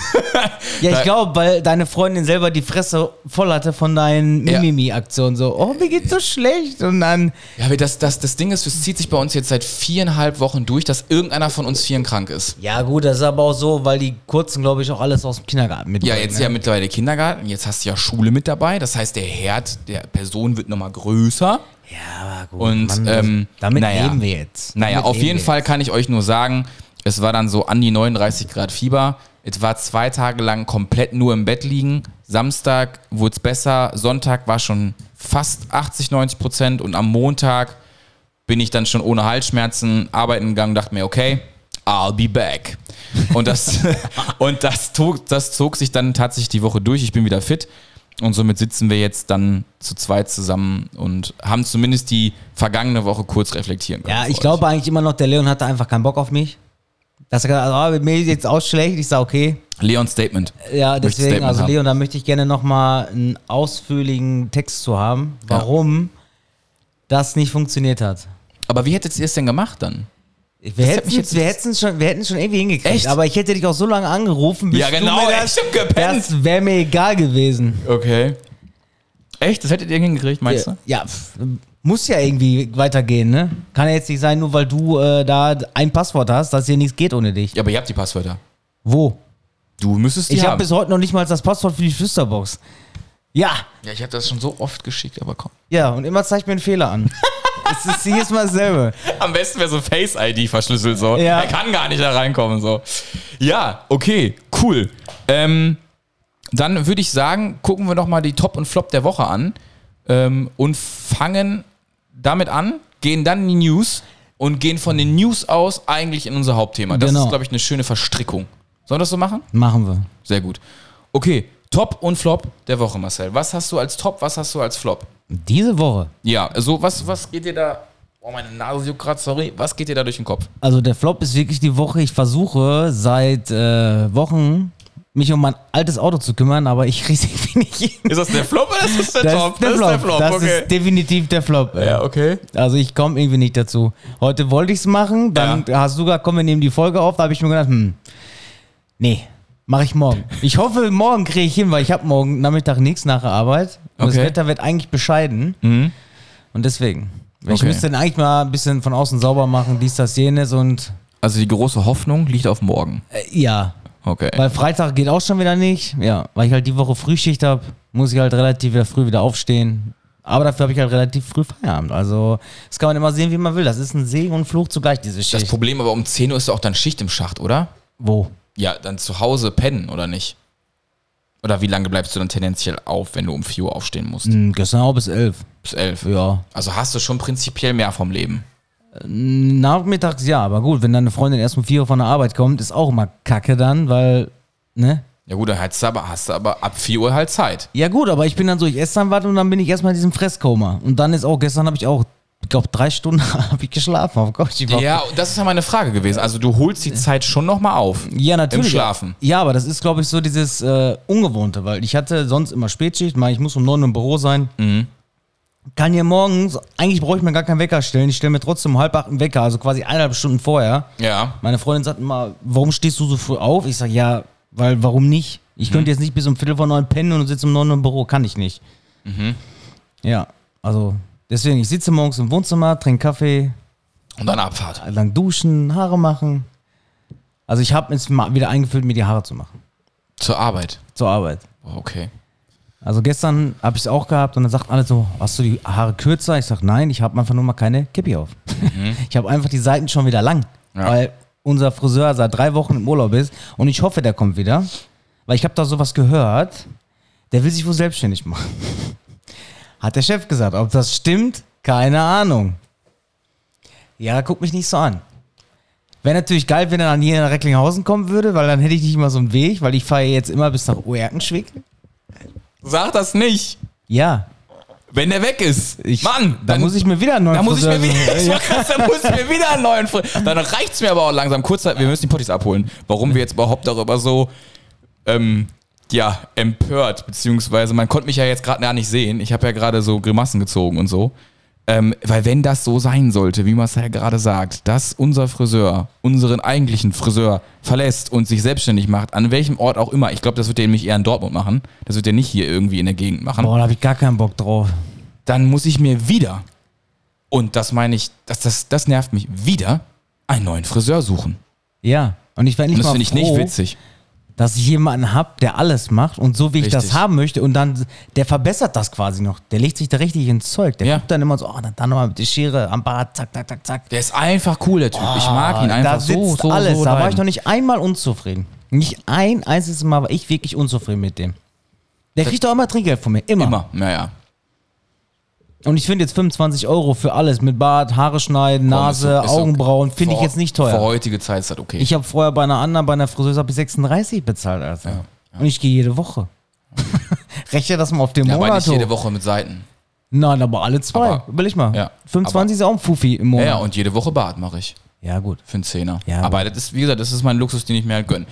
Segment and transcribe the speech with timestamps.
[0.81, 4.43] Ja, ich glaube, weil deine Freundin selber die Fresse voll hatte von deinen.
[4.43, 5.35] Mimimi-Aktionen.
[5.35, 6.83] So, oh, mir geht's so schlecht.
[6.83, 9.49] Und dann, Ja, aber das, das, das Ding ist, es zieht sich bei uns jetzt
[9.49, 12.57] seit viereinhalb Wochen durch, dass irgendeiner von uns vieren krank ist.
[12.61, 15.37] ja gut, das ist aber auch so, weil die Kurzen, glaube ich, auch alles aus
[15.37, 16.03] dem Kindergarten mit.
[16.03, 18.77] Ja, jetzt ja mittlerweile Kindergarten, jetzt hast du ja Schule mit dabei.
[18.77, 21.59] Das heißt, der Herd der Person wird nochmal größer.
[21.89, 22.61] Ja, aber gut.
[22.61, 24.03] Und, Mann, ähm, damit naja.
[24.03, 24.75] leben wir jetzt.
[24.75, 25.65] Naja, Damit auf leben jeden Fall jetzt.
[25.67, 26.65] kann ich euch nur sagen,
[27.07, 29.17] es war dann so an die 39 Grad Fieber.
[29.43, 32.03] Es war zwei Tage lang komplett nur im Bett liegen.
[32.23, 33.91] Samstag wurde es besser.
[33.93, 36.81] Sonntag war schon fast 80, 90 Prozent.
[36.81, 37.77] Und am Montag
[38.45, 41.39] bin ich dann schon ohne Halsschmerzen arbeiten gegangen, dachte mir, okay,
[41.85, 42.77] I'll be back.
[43.33, 43.79] Und das,
[44.37, 47.03] und das, zog, das zog sich dann tatsächlich die Woche durch.
[47.03, 47.67] Ich bin wieder fit.
[48.21, 53.23] Und somit sitzen wir jetzt dann zu zweit zusammen und haben zumindest die vergangene Woche
[53.23, 54.17] kurz reflektieren können.
[54.17, 56.57] Ja, ich glaube eigentlich immer noch, der Leon hatte einfach keinen Bock auf mich.
[57.29, 58.97] Dass er gesagt hat, ah, mir jetzt auch schlecht.
[58.97, 59.57] Ich sage, okay.
[59.79, 60.53] Leons Statement.
[60.73, 61.71] Ja, deswegen, Statement also haben.
[61.71, 66.09] Leon, da möchte ich gerne nochmal einen ausführlichen Text zu haben, warum
[67.07, 68.27] das nicht funktioniert hat.
[68.67, 70.07] Aber wie hättet ihr es denn gemacht dann?
[70.59, 72.95] Wir hätten jetzt- wir hätten's schon, wir hätten schon irgendwie hingekriegt.
[72.95, 73.07] Echt?
[73.07, 75.71] Aber ich hätte dich auch so lange angerufen, bis Ja, genau, du mir das, stimmt,
[75.71, 76.17] gepennt.
[76.17, 77.79] das wäre mir egal gewesen.
[77.87, 78.33] Okay.
[79.39, 79.63] Echt?
[79.63, 80.75] Das hättet ihr hingekriegt, meinst du?
[80.85, 81.05] Ja,
[81.87, 83.49] muss ja irgendwie weitergehen, ne?
[83.73, 86.75] Kann ja jetzt nicht sein, nur weil du äh, da ein Passwort hast, dass hier
[86.75, 87.53] nichts geht ohne dich.
[87.53, 88.37] Ja, aber ihr habt die Passwörter.
[88.83, 89.17] Wo?
[89.79, 90.57] Du müsstest die Ich habe haben.
[90.59, 92.59] bis heute noch nicht mal das Passwort für die Flüsterbox.
[93.31, 93.51] Ja,
[93.83, 95.51] ja, ich habe das schon so oft geschickt, aber komm.
[95.69, 97.09] ja, und immer zeigt mir einen Fehler an.
[97.71, 98.93] es ist jedes Mal dasselbe.
[99.19, 101.15] Am besten wäre so Face-ID verschlüsselt so.
[101.15, 101.41] Ja.
[101.41, 102.81] Er kann gar nicht da reinkommen so.
[103.39, 104.89] Ja, okay, cool.
[105.29, 105.77] Ähm,
[106.51, 109.53] dann würde ich sagen, gucken wir noch mal die Top und Flop der Woche an
[110.09, 111.63] ähm, und fangen
[112.21, 114.03] damit an, gehen dann in die News
[114.37, 116.97] und gehen von den News aus eigentlich in unser Hauptthema.
[116.97, 117.23] Das Genau.
[117.23, 118.45] ist, glaube ich, eine schöne Verstrickung.
[118.85, 119.41] Sollen wir das so machen?
[119.51, 120.01] Machen wir.
[120.23, 120.59] Sehr gut.
[121.11, 123.33] Okay, Top und Flop der Woche, Marcel.
[123.33, 125.05] Was hast du als Top, was hast du als Flop?
[125.27, 126.07] Diese Woche.
[126.23, 127.79] Ja, also was, was geht dir da.
[128.21, 129.53] Oh, meine Nase juckt gerade, sorry.
[129.57, 130.47] Was geht dir da durch den Kopf?
[130.61, 132.01] Also der Flop ist wirklich die Woche.
[132.01, 134.71] Ich versuche seit äh, Wochen
[135.17, 138.11] mich um mein altes Auto zu kümmern, aber ich kriege es irgendwie nicht hin.
[138.11, 139.53] Ist das der Flop oder ist das der Das Top?
[139.61, 140.19] ist der Flop.
[140.19, 141.75] Das ist definitiv der Flop.
[141.75, 141.87] ey.
[141.87, 142.37] ja, okay.
[142.55, 143.93] Also ich komme irgendwie nicht dazu.
[144.21, 147.17] Heute wollte ich es machen, dann hast du gesagt, komm, wir nehmen die Folge auf.
[147.17, 147.95] Da habe ich mir gedacht, hm,
[148.99, 149.21] nee,
[149.65, 150.23] mache ich morgen.
[150.41, 153.79] Ich hoffe, morgen kriege ich hin, weil ich habe morgen Nachmittag nichts nach der Arbeit.
[153.97, 154.17] Und Okay.
[154.17, 155.55] das Wetter wird eigentlich bescheiden.
[155.61, 155.91] Mhm.
[156.53, 157.09] Und deswegen.
[157.43, 157.65] Ich Okay.
[157.65, 160.91] müsste dann eigentlich mal ein bisschen von außen sauber machen, dies, das, jenes und
[161.21, 163.01] Also die große Hoffnung liegt auf morgen.
[163.09, 163.73] äh, ja.
[164.07, 164.31] Okay.
[164.35, 165.95] Weil Freitag geht auch schon wieder nicht.
[165.99, 167.61] Ja, weil ich halt die Woche Frühschicht habe,
[167.91, 169.93] muss ich halt relativ wieder früh wieder aufstehen.
[170.23, 171.91] Aber dafür habe ich halt relativ früh Feierabend.
[171.91, 172.39] Also,
[172.69, 173.63] das kann man immer sehen, wie man will.
[173.63, 175.47] Das ist ein Segen und Fluch zugleich, diese Das Schicht.
[175.47, 177.69] Problem aber um 10 Uhr ist auch dann Schicht im Schacht, oder?
[177.97, 178.29] Wo?
[178.57, 180.35] Ja, dann zu Hause pennen, oder nicht?
[181.43, 184.25] Oder wie lange bleibst du dann tendenziell auf, wenn du um 4 Uhr aufstehen musst?
[184.25, 185.37] Hm, gestern auch bis elf.
[185.63, 186.05] Bis 11.
[186.07, 186.43] Ja.
[186.53, 188.43] Also hast du schon prinzipiell mehr vom Leben.
[189.05, 192.61] Nachmittags ja, aber gut, wenn deine Freundin erst um vier Uhr von der Arbeit kommt,
[192.61, 194.29] ist auch immer kacke dann, weil,
[194.75, 195.03] ne?
[195.25, 197.67] Ja gut, dann hast du aber, hast du aber ab 4 Uhr halt Zeit.
[197.73, 199.67] Ja gut, aber ich bin dann so, ich esse dann was und dann bin ich
[199.67, 200.79] erstmal in diesem Fresskoma.
[200.81, 202.05] Und dann ist auch, gestern habe ich auch,
[202.41, 204.19] ich glaube, drei Stunden habe ich geschlafen.
[204.19, 206.19] Oh Gott, ich war Ja, das ist ja meine Frage gewesen.
[206.19, 208.07] Also du holst die Zeit schon nochmal auf.
[208.15, 208.67] Ja, natürlich.
[208.67, 209.15] Im Schlafen.
[209.19, 212.69] Ja, aber das ist, glaube ich, so dieses äh, Ungewohnte, weil ich hatte sonst immer
[212.69, 214.47] Spätschicht, mal ich muss um 9 Uhr im Büro sein.
[214.57, 214.87] Mhm.
[215.75, 218.09] Kann hier morgens, eigentlich brauche ich mir gar keinen Wecker stellen.
[218.09, 220.85] Ich stelle mir trotzdem um halb acht einen Wecker, also quasi eineinhalb Stunden vorher.
[220.99, 221.33] Ja.
[221.41, 223.65] Meine Freundin sagt immer, warum stehst du so früh auf?
[223.65, 225.39] Ich sage, ja, weil warum nicht?
[225.55, 227.73] Ich könnte jetzt nicht bis um Viertel vor neun pennen und sitze um neun Uhr
[227.73, 228.61] im Büro, kann ich nicht.
[230.03, 230.27] Ja,
[230.61, 230.95] also
[231.29, 233.51] deswegen, ich sitze morgens im Wohnzimmer, trinke Kaffee,
[234.19, 234.81] Und dann Abfahrt.
[234.89, 236.45] lang duschen, Haare machen.
[237.45, 239.61] Also ich habe jetzt mal wieder eingeführt, mir die Haare zu machen.
[240.17, 240.79] Zur Arbeit.
[240.93, 241.39] Zur Arbeit.
[241.63, 242.09] Okay.
[242.79, 245.59] Also gestern habe ich es auch gehabt und dann sagt alle so, hast du die
[245.65, 246.37] Haare kürzer?
[246.37, 248.29] Ich sage, nein, ich habe einfach nur mal keine Kippi auf.
[249.09, 250.85] Ich habe einfach die Seiten schon wieder lang, Ja.
[250.87, 251.11] weil
[251.43, 254.63] unser Friseur seit drei Wochen im Urlaub ist und ich hoffe, der kommt wieder,
[255.25, 256.65] weil ich habe da sowas gehört,
[257.31, 258.45] der will sich wohl selbstständig machen.
[259.79, 260.55] Hat der Chef gesagt.
[260.55, 262.55] Ob das stimmt, keine Ahnung.
[263.97, 265.01] Ja, guck mich nicht so an.
[266.03, 268.81] Wäre natürlich geil, wenn er dann hier nach Recklinghausen kommen würde, weil dann hätte ich
[268.83, 271.47] nicht immer so einen Weg, weil ich fahre jetzt immer bis nach Oerkenschwick.
[272.69, 273.57] Sag das nicht.
[273.87, 274.27] Ja,
[274.91, 275.85] Wenn der weg ist.
[275.85, 278.17] Ich, Mann, da muss ich mir wieder einen neuen Da muss ich mir Friseur wieder,
[278.17, 281.11] ich sagen, da muss ich mir wieder einen neuen Fri- Dann reicht's mir aber auch
[281.11, 281.43] langsam.
[281.43, 282.69] Kurz, wir müssen die Potties abholen.
[282.87, 284.29] Warum wir jetzt überhaupt darüber so
[285.05, 285.47] ähm,
[285.91, 289.19] ja, empört, beziehungsweise man konnte mich ja jetzt gerade gar nicht sehen.
[289.21, 291.11] Ich habe ja gerade so Grimassen gezogen und so.
[291.69, 295.89] Ähm, weil wenn das so sein sollte, wie Marcel ja gerade sagt, dass unser Friseur
[296.01, 300.37] unseren eigentlichen Friseur verlässt und sich selbstständig macht, an welchem Ort auch immer, ich glaube,
[300.37, 302.85] das wird er nämlich eher in Dortmund machen, das wird er nicht hier irgendwie in
[302.85, 304.69] der Gegend machen, Boah, da habe ich gar keinen Bock drauf.
[305.25, 306.41] dann muss ich mir wieder,
[307.27, 309.81] und das meine ich, das, das, das nervt mich, wieder
[310.25, 311.35] einen neuen Friseur suchen.
[311.81, 312.15] Ja.
[312.35, 313.77] Und ich Und nicht das mal finde ich nicht witzig.
[314.37, 317.53] Dass ich jemanden hab, der alles macht und so wie ich das haben möchte und
[317.53, 319.39] dann, der verbessert das quasi noch.
[319.51, 320.77] Der legt sich da richtig ins Zeug.
[320.77, 320.95] Der Ja.
[320.97, 323.49] guckt dann immer so, oh, dann, dann nochmal mit der Schere am Bart, zack, zack,
[323.49, 323.89] zack, zack.
[323.89, 325.01] Der ist einfach cool, der Typ.
[325.17, 326.77] ich mag ihn Ah, einfach da sitzt so, so, alles.
[326.77, 328.45] so da war ich noch nicht einmal unzufrieden.
[328.69, 331.33] Nicht ein einziges Mal war ich wirklich unzufrieden mit dem.
[332.15, 333.23] Der kriegt doch immer Trinkgeld von mir.
[333.27, 333.45] Immer.
[333.45, 334.09] Immer, naja.
[335.65, 340.13] Und ich finde jetzt 25 Euro für alles mit Bart, Haare schneiden, Nase, Augenbrauen, finde
[340.15, 340.79] ich jetzt nicht Für teuer.
[340.79, 341.77] heutige Zeit ist das okay.
[341.79, 345.03] Ich habe vorher bei einer anderen, bei einer Friseuse habe ich 36 bezahlt, Alter.
[345.37, 346.27] Und ich gehe jede Woche.
[347.51, 348.89] Rechne das mal auf den ja, aber Monat nicht jede hoch.
[349.03, 349.63] Woche mit Seiten.
[350.09, 351.07] Nein, aber alle zwei.
[351.09, 351.75] Aber- Will ich mal.
[351.75, 353.45] Ja, 25 ist auch ein Fuffi im Ja, Monat.
[353.47, 354.75] ja, und jede Woche Bad mache ich.
[355.01, 355.39] Ja, gut.
[355.45, 355.99] Für einen Zehner.
[356.05, 356.21] Ja.
[356.21, 358.25] Aber das ist, wie gesagt, das ist mein Luxus, den ich mir halt gönne.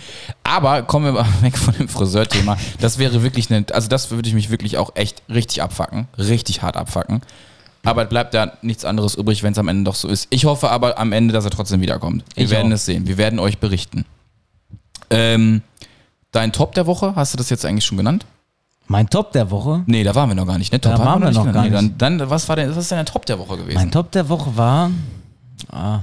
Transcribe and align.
Aber 0.44 0.82
kommen 0.84 1.06
wir 1.06 1.12
mal 1.14 1.26
weg 1.42 1.58
von 1.58 1.74
dem 1.76 1.88
Friseurthema. 1.88 2.58
Das 2.80 2.98
wäre 2.98 3.22
wirklich 3.24 3.52
eine, 3.52 3.66
also 3.72 3.88
das 3.88 4.10
würde 4.12 4.28
ich 4.28 4.34
mich 4.36 4.50
wirklich 4.50 4.78
auch 4.78 4.92
echt 4.96 5.22
richtig 5.30 5.62
abfacken. 5.62 6.08
Richtig 6.18 6.62
hart 6.64 6.76
abfacken. 6.76 7.22
Aber 7.84 8.04
es 8.04 8.10
bleibt 8.10 8.34
da 8.34 8.54
nichts 8.64 8.84
anderes 8.84 9.14
übrig, 9.14 9.44
wenn 9.44 9.52
es 9.52 9.60
am 9.60 9.68
Ende 9.68 9.84
doch 9.84 9.94
so 9.96 10.08
ist. 10.08 10.26
Ich 10.32 10.46
hoffe 10.46 10.72
aber 10.72 10.98
am 10.98 11.12
Ende, 11.12 11.34
dass 11.34 11.46
er 11.46 11.52
trotzdem 11.52 11.82
wiederkommt. 11.82 12.24
Wir 12.34 12.46
Ich 12.46 12.50
werden 12.50 12.72
auch. 12.72 12.76
es 12.76 12.86
sehen. 12.86 13.06
Wir 13.08 13.18
werden 13.20 13.38
euch 13.38 13.60
berichten. 13.60 14.06
Ähm, 15.12 15.62
dein 16.32 16.52
Top 16.52 16.74
der 16.74 16.88
Woche, 16.88 17.16
hast 17.16 17.34
du 17.34 17.38
das 17.38 17.52
jetzt 17.52 17.64
eigentlich 17.64 17.86
schon 17.86 17.98
genannt? 17.98 18.26
Mein 18.88 19.08
Top 19.10 19.32
der 19.34 19.52
Woche. 19.52 19.84
Nee, 19.86 20.04
da 20.04 20.16
waren 20.16 20.30
wir 20.30 20.36
noch 20.36 20.48
gar 20.48 20.58
nicht. 20.58 20.72
Ne? 20.74 20.82
Top 20.82 20.94
Da 20.96 21.06
waren 21.06 21.22
wir 21.22 21.32
noch 21.32 21.46
genannt. 21.46 21.54
gar 21.54 21.64
Nee, 21.64 21.70
nicht. 21.70 22.02
Dann, 22.02 22.18
dann, 22.20 22.30
was 22.30 22.50
war 22.50 22.56
denn, 22.56 22.70
was 22.72 22.78
ist 22.78 22.90
denn 22.92 22.98
dein 22.98 23.06
Top 23.06 23.26
der 23.28 23.38
Woche 23.40 23.58
gewesen? 23.58 23.76
Mein 23.78 23.92
Top 23.92 24.12
der 24.12 24.28
Woche 24.30 24.56
war. 24.58 24.90
Ah, 25.72 26.00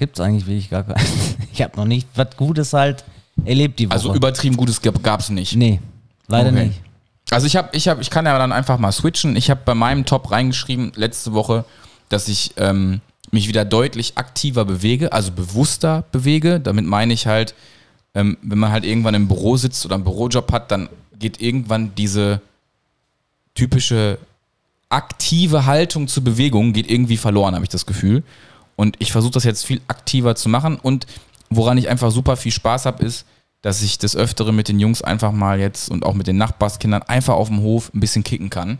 Gibt's 0.00 0.18
eigentlich 0.18 0.46
wirklich 0.46 0.70
gar 0.70 0.82
keinen. 0.82 0.96
Ich 1.52 1.60
habe 1.62 1.76
noch 1.76 1.84
nicht 1.84 2.08
was 2.14 2.36
Gutes 2.38 2.72
halt 2.72 3.04
erlebt 3.44 3.78
die 3.78 3.86
Woche. 3.86 3.94
also 3.94 4.14
übertrieben 4.14 4.56
Gutes 4.56 4.80
gab 4.80 5.20
es 5.20 5.28
nicht. 5.28 5.54
Nee, 5.56 5.78
leider 6.26 6.48
Okay. 6.50 6.68
nicht. 6.68 6.80
Also 7.30 7.46
ich 7.46 7.54
habe, 7.54 7.68
ich 7.72 7.86
habe, 7.86 8.00
ich 8.00 8.08
kann 8.08 8.24
ja 8.24 8.38
dann 8.38 8.50
einfach 8.50 8.78
mal 8.78 8.92
switchen. 8.92 9.36
Ich 9.36 9.50
habe 9.50 9.60
bei 9.64 9.74
meinem 9.74 10.06
Top 10.06 10.30
reingeschrieben 10.30 10.92
letzte 10.96 11.34
Woche, 11.34 11.66
dass 12.08 12.28
ich 12.28 12.52
ähm, 12.56 13.02
mich 13.30 13.46
wieder 13.46 13.66
deutlich 13.66 14.16
aktiver 14.16 14.64
bewege, 14.64 15.12
also 15.12 15.32
bewusster 15.32 16.04
bewege. 16.12 16.60
Damit 16.60 16.86
meine 16.86 17.12
ich 17.12 17.26
halt, 17.26 17.54
ähm, 18.14 18.38
wenn 18.40 18.58
man 18.58 18.72
halt 18.72 18.86
irgendwann 18.86 19.14
im 19.14 19.28
Büro 19.28 19.58
sitzt 19.58 19.84
oder 19.84 19.96
einen 19.96 20.04
Bürojob 20.04 20.50
hat, 20.50 20.70
dann 20.70 20.88
geht 21.18 21.42
irgendwann 21.42 21.94
diese 21.94 22.40
typische 23.54 24.18
aktive 24.88 25.66
Haltung 25.66 26.08
zur 26.08 26.24
Bewegung 26.24 26.72
geht 26.72 26.90
irgendwie 26.90 27.18
verloren, 27.18 27.54
habe 27.54 27.64
ich 27.64 27.68
das 27.70 27.84
Gefühl. 27.86 28.24
Und 28.80 28.96
ich 28.98 29.12
versuche 29.12 29.32
das 29.32 29.44
jetzt 29.44 29.66
viel 29.66 29.82
aktiver 29.88 30.34
zu 30.36 30.48
machen. 30.48 30.78
Und 30.78 31.06
woran 31.50 31.76
ich 31.76 31.90
einfach 31.90 32.10
super 32.10 32.38
viel 32.38 32.50
Spaß 32.50 32.86
habe, 32.86 33.04
ist, 33.04 33.26
dass 33.60 33.82
ich 33.82 33.98
des 33.98 34.16
Öfteren 34.16 34.56
mit 34.56 34.68
den 34.68 34.80
Jungs 34.80 35.02
einfach 35.02 35.32
mal 35.32 35.60
jetzt 35.60 35.90
und 35.90 36.02
auch 36.02 36.14
mit 36.14 36.26
den 36.26 36.38
Nachbarskindern 36.38 37.02
einfach 37.02 37.34
auf 37.34 37.48
dem 37.48 37.60
Hof 37.60 37.92
ein 37.94 38.00
bisschen 38.00 38.24
kicken 38.24 38.48
kann. 38.48 38.78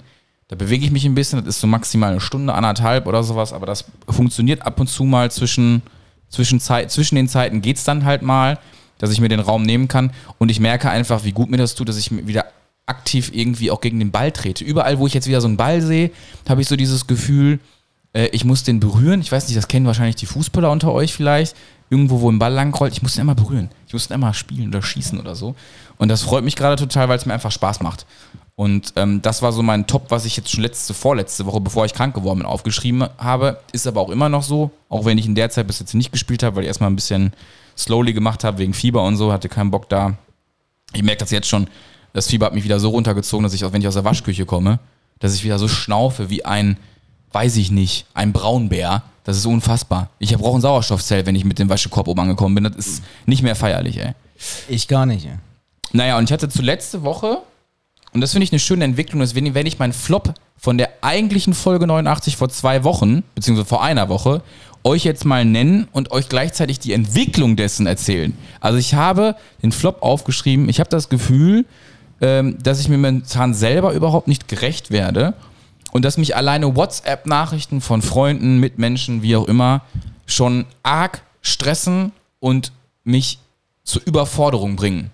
Da 0.48 0.56
bewege 0.56 0.86
ich 0.86 0.90
mich 0.90 1.04
ein 1.04 1.14
bisschen, 1.14 1.40
das 1.40 1.56
ist 1.56 1.60
so 1.60 1.66
maximal 1.66 2.12
eine 2.12 2.20
Stunde, 2.22 2.54
anderthalb 2.54 3.06
oder 3.06 3.22
sowas, 3.22 3.52
aber 3.52 3.66
das 3.66 3.84
funktioniert 4.08 4.62
ab 4.62 4.80
und 4.80 4.86
zu 4.86 5.04
mal 5.04 5.30
zwischen, 5.30 5.82
zwischen, 6.30 6.60
Zeit, 6.60 6.90
zwischen 6.90 7.16
den 7.16 7.28
Zeiten 7.28 7.60
geht 7.60 7.76
es 7.76 7.84
dann 7.84 8.06
halt 8.06 8.22
mal, 8.22 8.58
dass 8.96 9.12
ich 9.12 9.20
mir 9.20 9.28
den 9.28 9.40
Raum 9.40 9.64
nehmen 9.64 9.86
kann 9.86 10.12
und 10.38 10.50
ich 10.50 10.60
merke 10.60 10.88
einfach, 10.88 11.24
wie 11.24 11.32
gut 11.32 11.50
mir 11.50 11.58
das 11.58 11.74
tut, 11.74 11.90
dass 11.90 11.98
ich 11.98 12.10
wieder 12.26 12.46
aktiv 12.86 13.32
irgendwie 13.34 13.70
auch 13.70 13.82
gegen 13.82 13.98
den 13.98 14.12
Ball 14.12 14.32
trete. 14.32 14.64
Überall, 14.64 14.98
wo 14.98 15.06
ich 15.06 15.12
jetzt 15.12 15.28
wieder 15.28 15.42
so 15.42 15.46
einen 15.46 15.58
Ball 15.58 15.82
sehe, 15.82 16.10
habe 16.48 16.62
ich 16.62 16.68
so 16.68 16.76
dieses 16.76 17.06
Gefühl, 17.06 17.60
äh, 18.12 18.26
ich 18.28 18.44
muss 18.44 18.62
den 18.62 18.80
berühren. 18.80 19.20
Ich 19.20 19.32
weiß 19.32 19.46
nicht, 19.46 19.56
das 19.56 19.68
kennen 19.68 19.86
wahrscheinlich 19.86 20.16
die 20.16 20.26
Fußballer 20.26 20.70
unter 20.70 20.92
euch 20.92 21.12
vielleicht. 21.12 21.56
Irgendwo, 21.88 22.20
wo 22.20 22.30
ein 22.30 22.38
Ball 22.38 22.52
langrollt, 22.52 22.92
ich 22.92 23.02
muss 23.02 23.14
den 23.14 23.22
immer 23.22 23.34
berühren. 23.34 23.68
Ich 23.86 23.92
muss 23.92 24.06
den 24.06 24.14
immer 24.14 24.32
spielen 24.32 24.68
oder 24.68 24.80
schießen 24.80 25.18
oder 25.18 25.34
so. 25.34 25.56
Und 25.98 26.08
das 26.08 26.22
freut 26.22 26.44
mich 26.44 26.54
gerade 26.54 26.76
total, 26.76 27.08
weil 27.08 27.18
es 27.18 27.26
mir 27.26 27.34
einfach 27.34 27.50
Spaß 27.50 27.80
macht. 27.80 28.06
Und 28.54 28.92
ähm, 28.96 29.22
das 29.22 29.42
war 29.42 29.52
so 29.52 29.62
mein 29.62 29.86
Top, 29.86 30.10
was 30.10 30.24
ich 30.24 30.36
jetzt 30.36 30.50
schon 30.50 30.62
letzte, 30.62 30.94
vorletzte 30.94 31.46
Woche, 31.46 31.60
bevor 31.60 31.86
ich 31.86 31.94
krank 31.94 32.14
geworden 32.14 32.40
bin, 32.40 32.46
aufgeschrieben 32.46 33.08
habe. 33.18 33.58
Ist 33.72 33.86
aber 33.86 34.00
auch 34.00 34.10
immer 34.10 34.28
noch 34.28 34.42
so, 34.42 34.70
auch 34.88 35.04
wenn 35.04 35.18
ich 35.18 35.26
in 35.26 35.34
der 35.34 35.50
Zeit 35.50 35.66
bis 35.66 35.80
jetzt 35.80 35.94
nicht 35.94 36.12
gespielt 36.12 36.42
habe, 36.42 36.56
weil 36.56 36.64
ich 36.64 36.68
erstmal 36.68 36.90
ein 36.90 36.96
bisschen 36.96 37.32
slowly 37.76 38.12
gemacht 38.12 38.44
habe, 38.44 38.58
wegen 38.58 38.74
Fieber 38.74 39.02
und 39.02 39.16
so, 39.16 39.32
hatte 39.32 39.48
keinen 39.48 39.70
Bock 39.70 39.88
da. 39.88 40.18
Ich 40.92 41.02
merke 41.02 41.20
das 41.20 41.30
jetzt 41.30 41.48
schon, 41.48 41.68
das 42.12 42.26
Fieber 42.26 42.46
hat 42.46 42.54
mich 42.54 42.64
wieder 42.64 42.80
so 42.80 42.90
runtergezogen, 42.90 43.44
dass 43.44 43.54
ich, 43.54 43.64
auch 43.64 43.72
wenn 43.72 43.80
ich 43.80 43.88
aus 43.88 43.94
der 43.94 44.04
Waschküche 44.04 44.44
komme, 44.44 44.78
dass 45.20 45.34
ich 45.34 45.42
wieder 45.42 45.58
so 45.58 45.68
schnaufe 45.68 46.28
wie 46.30 46.44
ein, 46.44 46.76
weiß 47.32 47.56
ich 47.56 47.70
nicht, 47.70 48.06
ein 48.14 48.32
Braunbär. 48.32 49.02
Das 49.24 49.36
ist 49.36 49.46
unfassbar. 49.46 50.08
Ich 50.18 50.36
brauche 50.36 50.58
ein 50.58 50.62
Sauerstoffzelt, 50.62 51.26
wenn 51.26 51.36
ich 51.36 51.44
mit 51.44 51.58
dem 51.58 51.68
Waschekorb 51.68 52.08
oben 52.08 52.20
angekommen 52.20 52.54
bin. 52.54 52.64
Das 52.64 52.76
ist 52.76 53.02
nicht 53.26 53.42
mehr 53.42 53.54
feierlich, 53.54 53.98
ey. 53.98 54.12
Ich 54.68 54.88
gar 54.88 55.06
nicht. 55.06 55.26
ey. 55.26 55.38
Naja, 55.92 56.18
und 56.18 56.24
ich 56.24 56.32
hatte 56.32 56.48
zu 56.48 56.62
letzte 56.62 57.02
Woche, 57.02 57.38
und 58.12 58.20
das 58.20 58.32
finde 58.32 58.44
ich 58.44 58.52
eine 58.52 58.58
schöne 58.58 58.84
Entwicklung, 58.84 59.20
deswegen 59.20 59.54
werde 59.54 59.68
ich 59.68 59.78
meinen 59.78 59.92
Flop 59.92 60.34
von 60.56 60.78
der 60.78 60.90
eigentlichen 61.00 61.54
Folge 61.54 61.86
89 61.86 62.36
vor 62.36 62.48
zwei 62.48 62.84
Wochen, 62.84 63.22
beziehungsweise 63.34 63.68
vor 63.68 63.82
einer 63.82 64.08
Woche, 64.08 64.42
euch 64.82 65.04
jetzt 65.04 65.24
mal 65.24 65.44
nennen 65.44 65.88
und 65.92 66.10
euch 66.10 66.28
gleichzeitig 66.28 66.78
die 66.78 66.92
Entwicklung 66.92 67.56
dessen 67.56 67.86
erzählen. 67.86 68.36
Also 68.60 68.78
ich 68.78 68.94
habe 68.94 69.36
den 69.62 69.72
Flop 69.72 70.02
aufgeschrieben, 70.02 70.68
ich 70.68 70.80
habe 70.80 70.90
das 70.90 71.08
Gefühl, 71.08 71.66
ähm, 72.20 72.58
dass 72.62 72.80
ich 72.80 72.88
mir 72.88 72.96
momentan 72.96 73.54
selber 73.54 73.92
überhaupt 73.92 74.28
nicht 74.28 74.48
gerecht 74.48 74.90
werde 74.90 75.34
und 75.92 76.04
dass 76.04 76.16
mich 76.16 76.36
alleine 76.36 76.76
WhatsApp-Nachrichten 76.76 77.80
von 77.80 78.02
Freunden, 78.02 78.58
Mitmenschen, 78.58 79.22
wie 79.22 79.36
auch 79.36 79.48
immer, 79.48 79.82
schon 80.26 80.66
arg 80.82 81.22
stressen 81.42 82.12
und 82.38 82.72
mich 83.04 83.38
zur 83.84 84.02
Überforderung 84.04 84.76
bringen. 84.76 85.10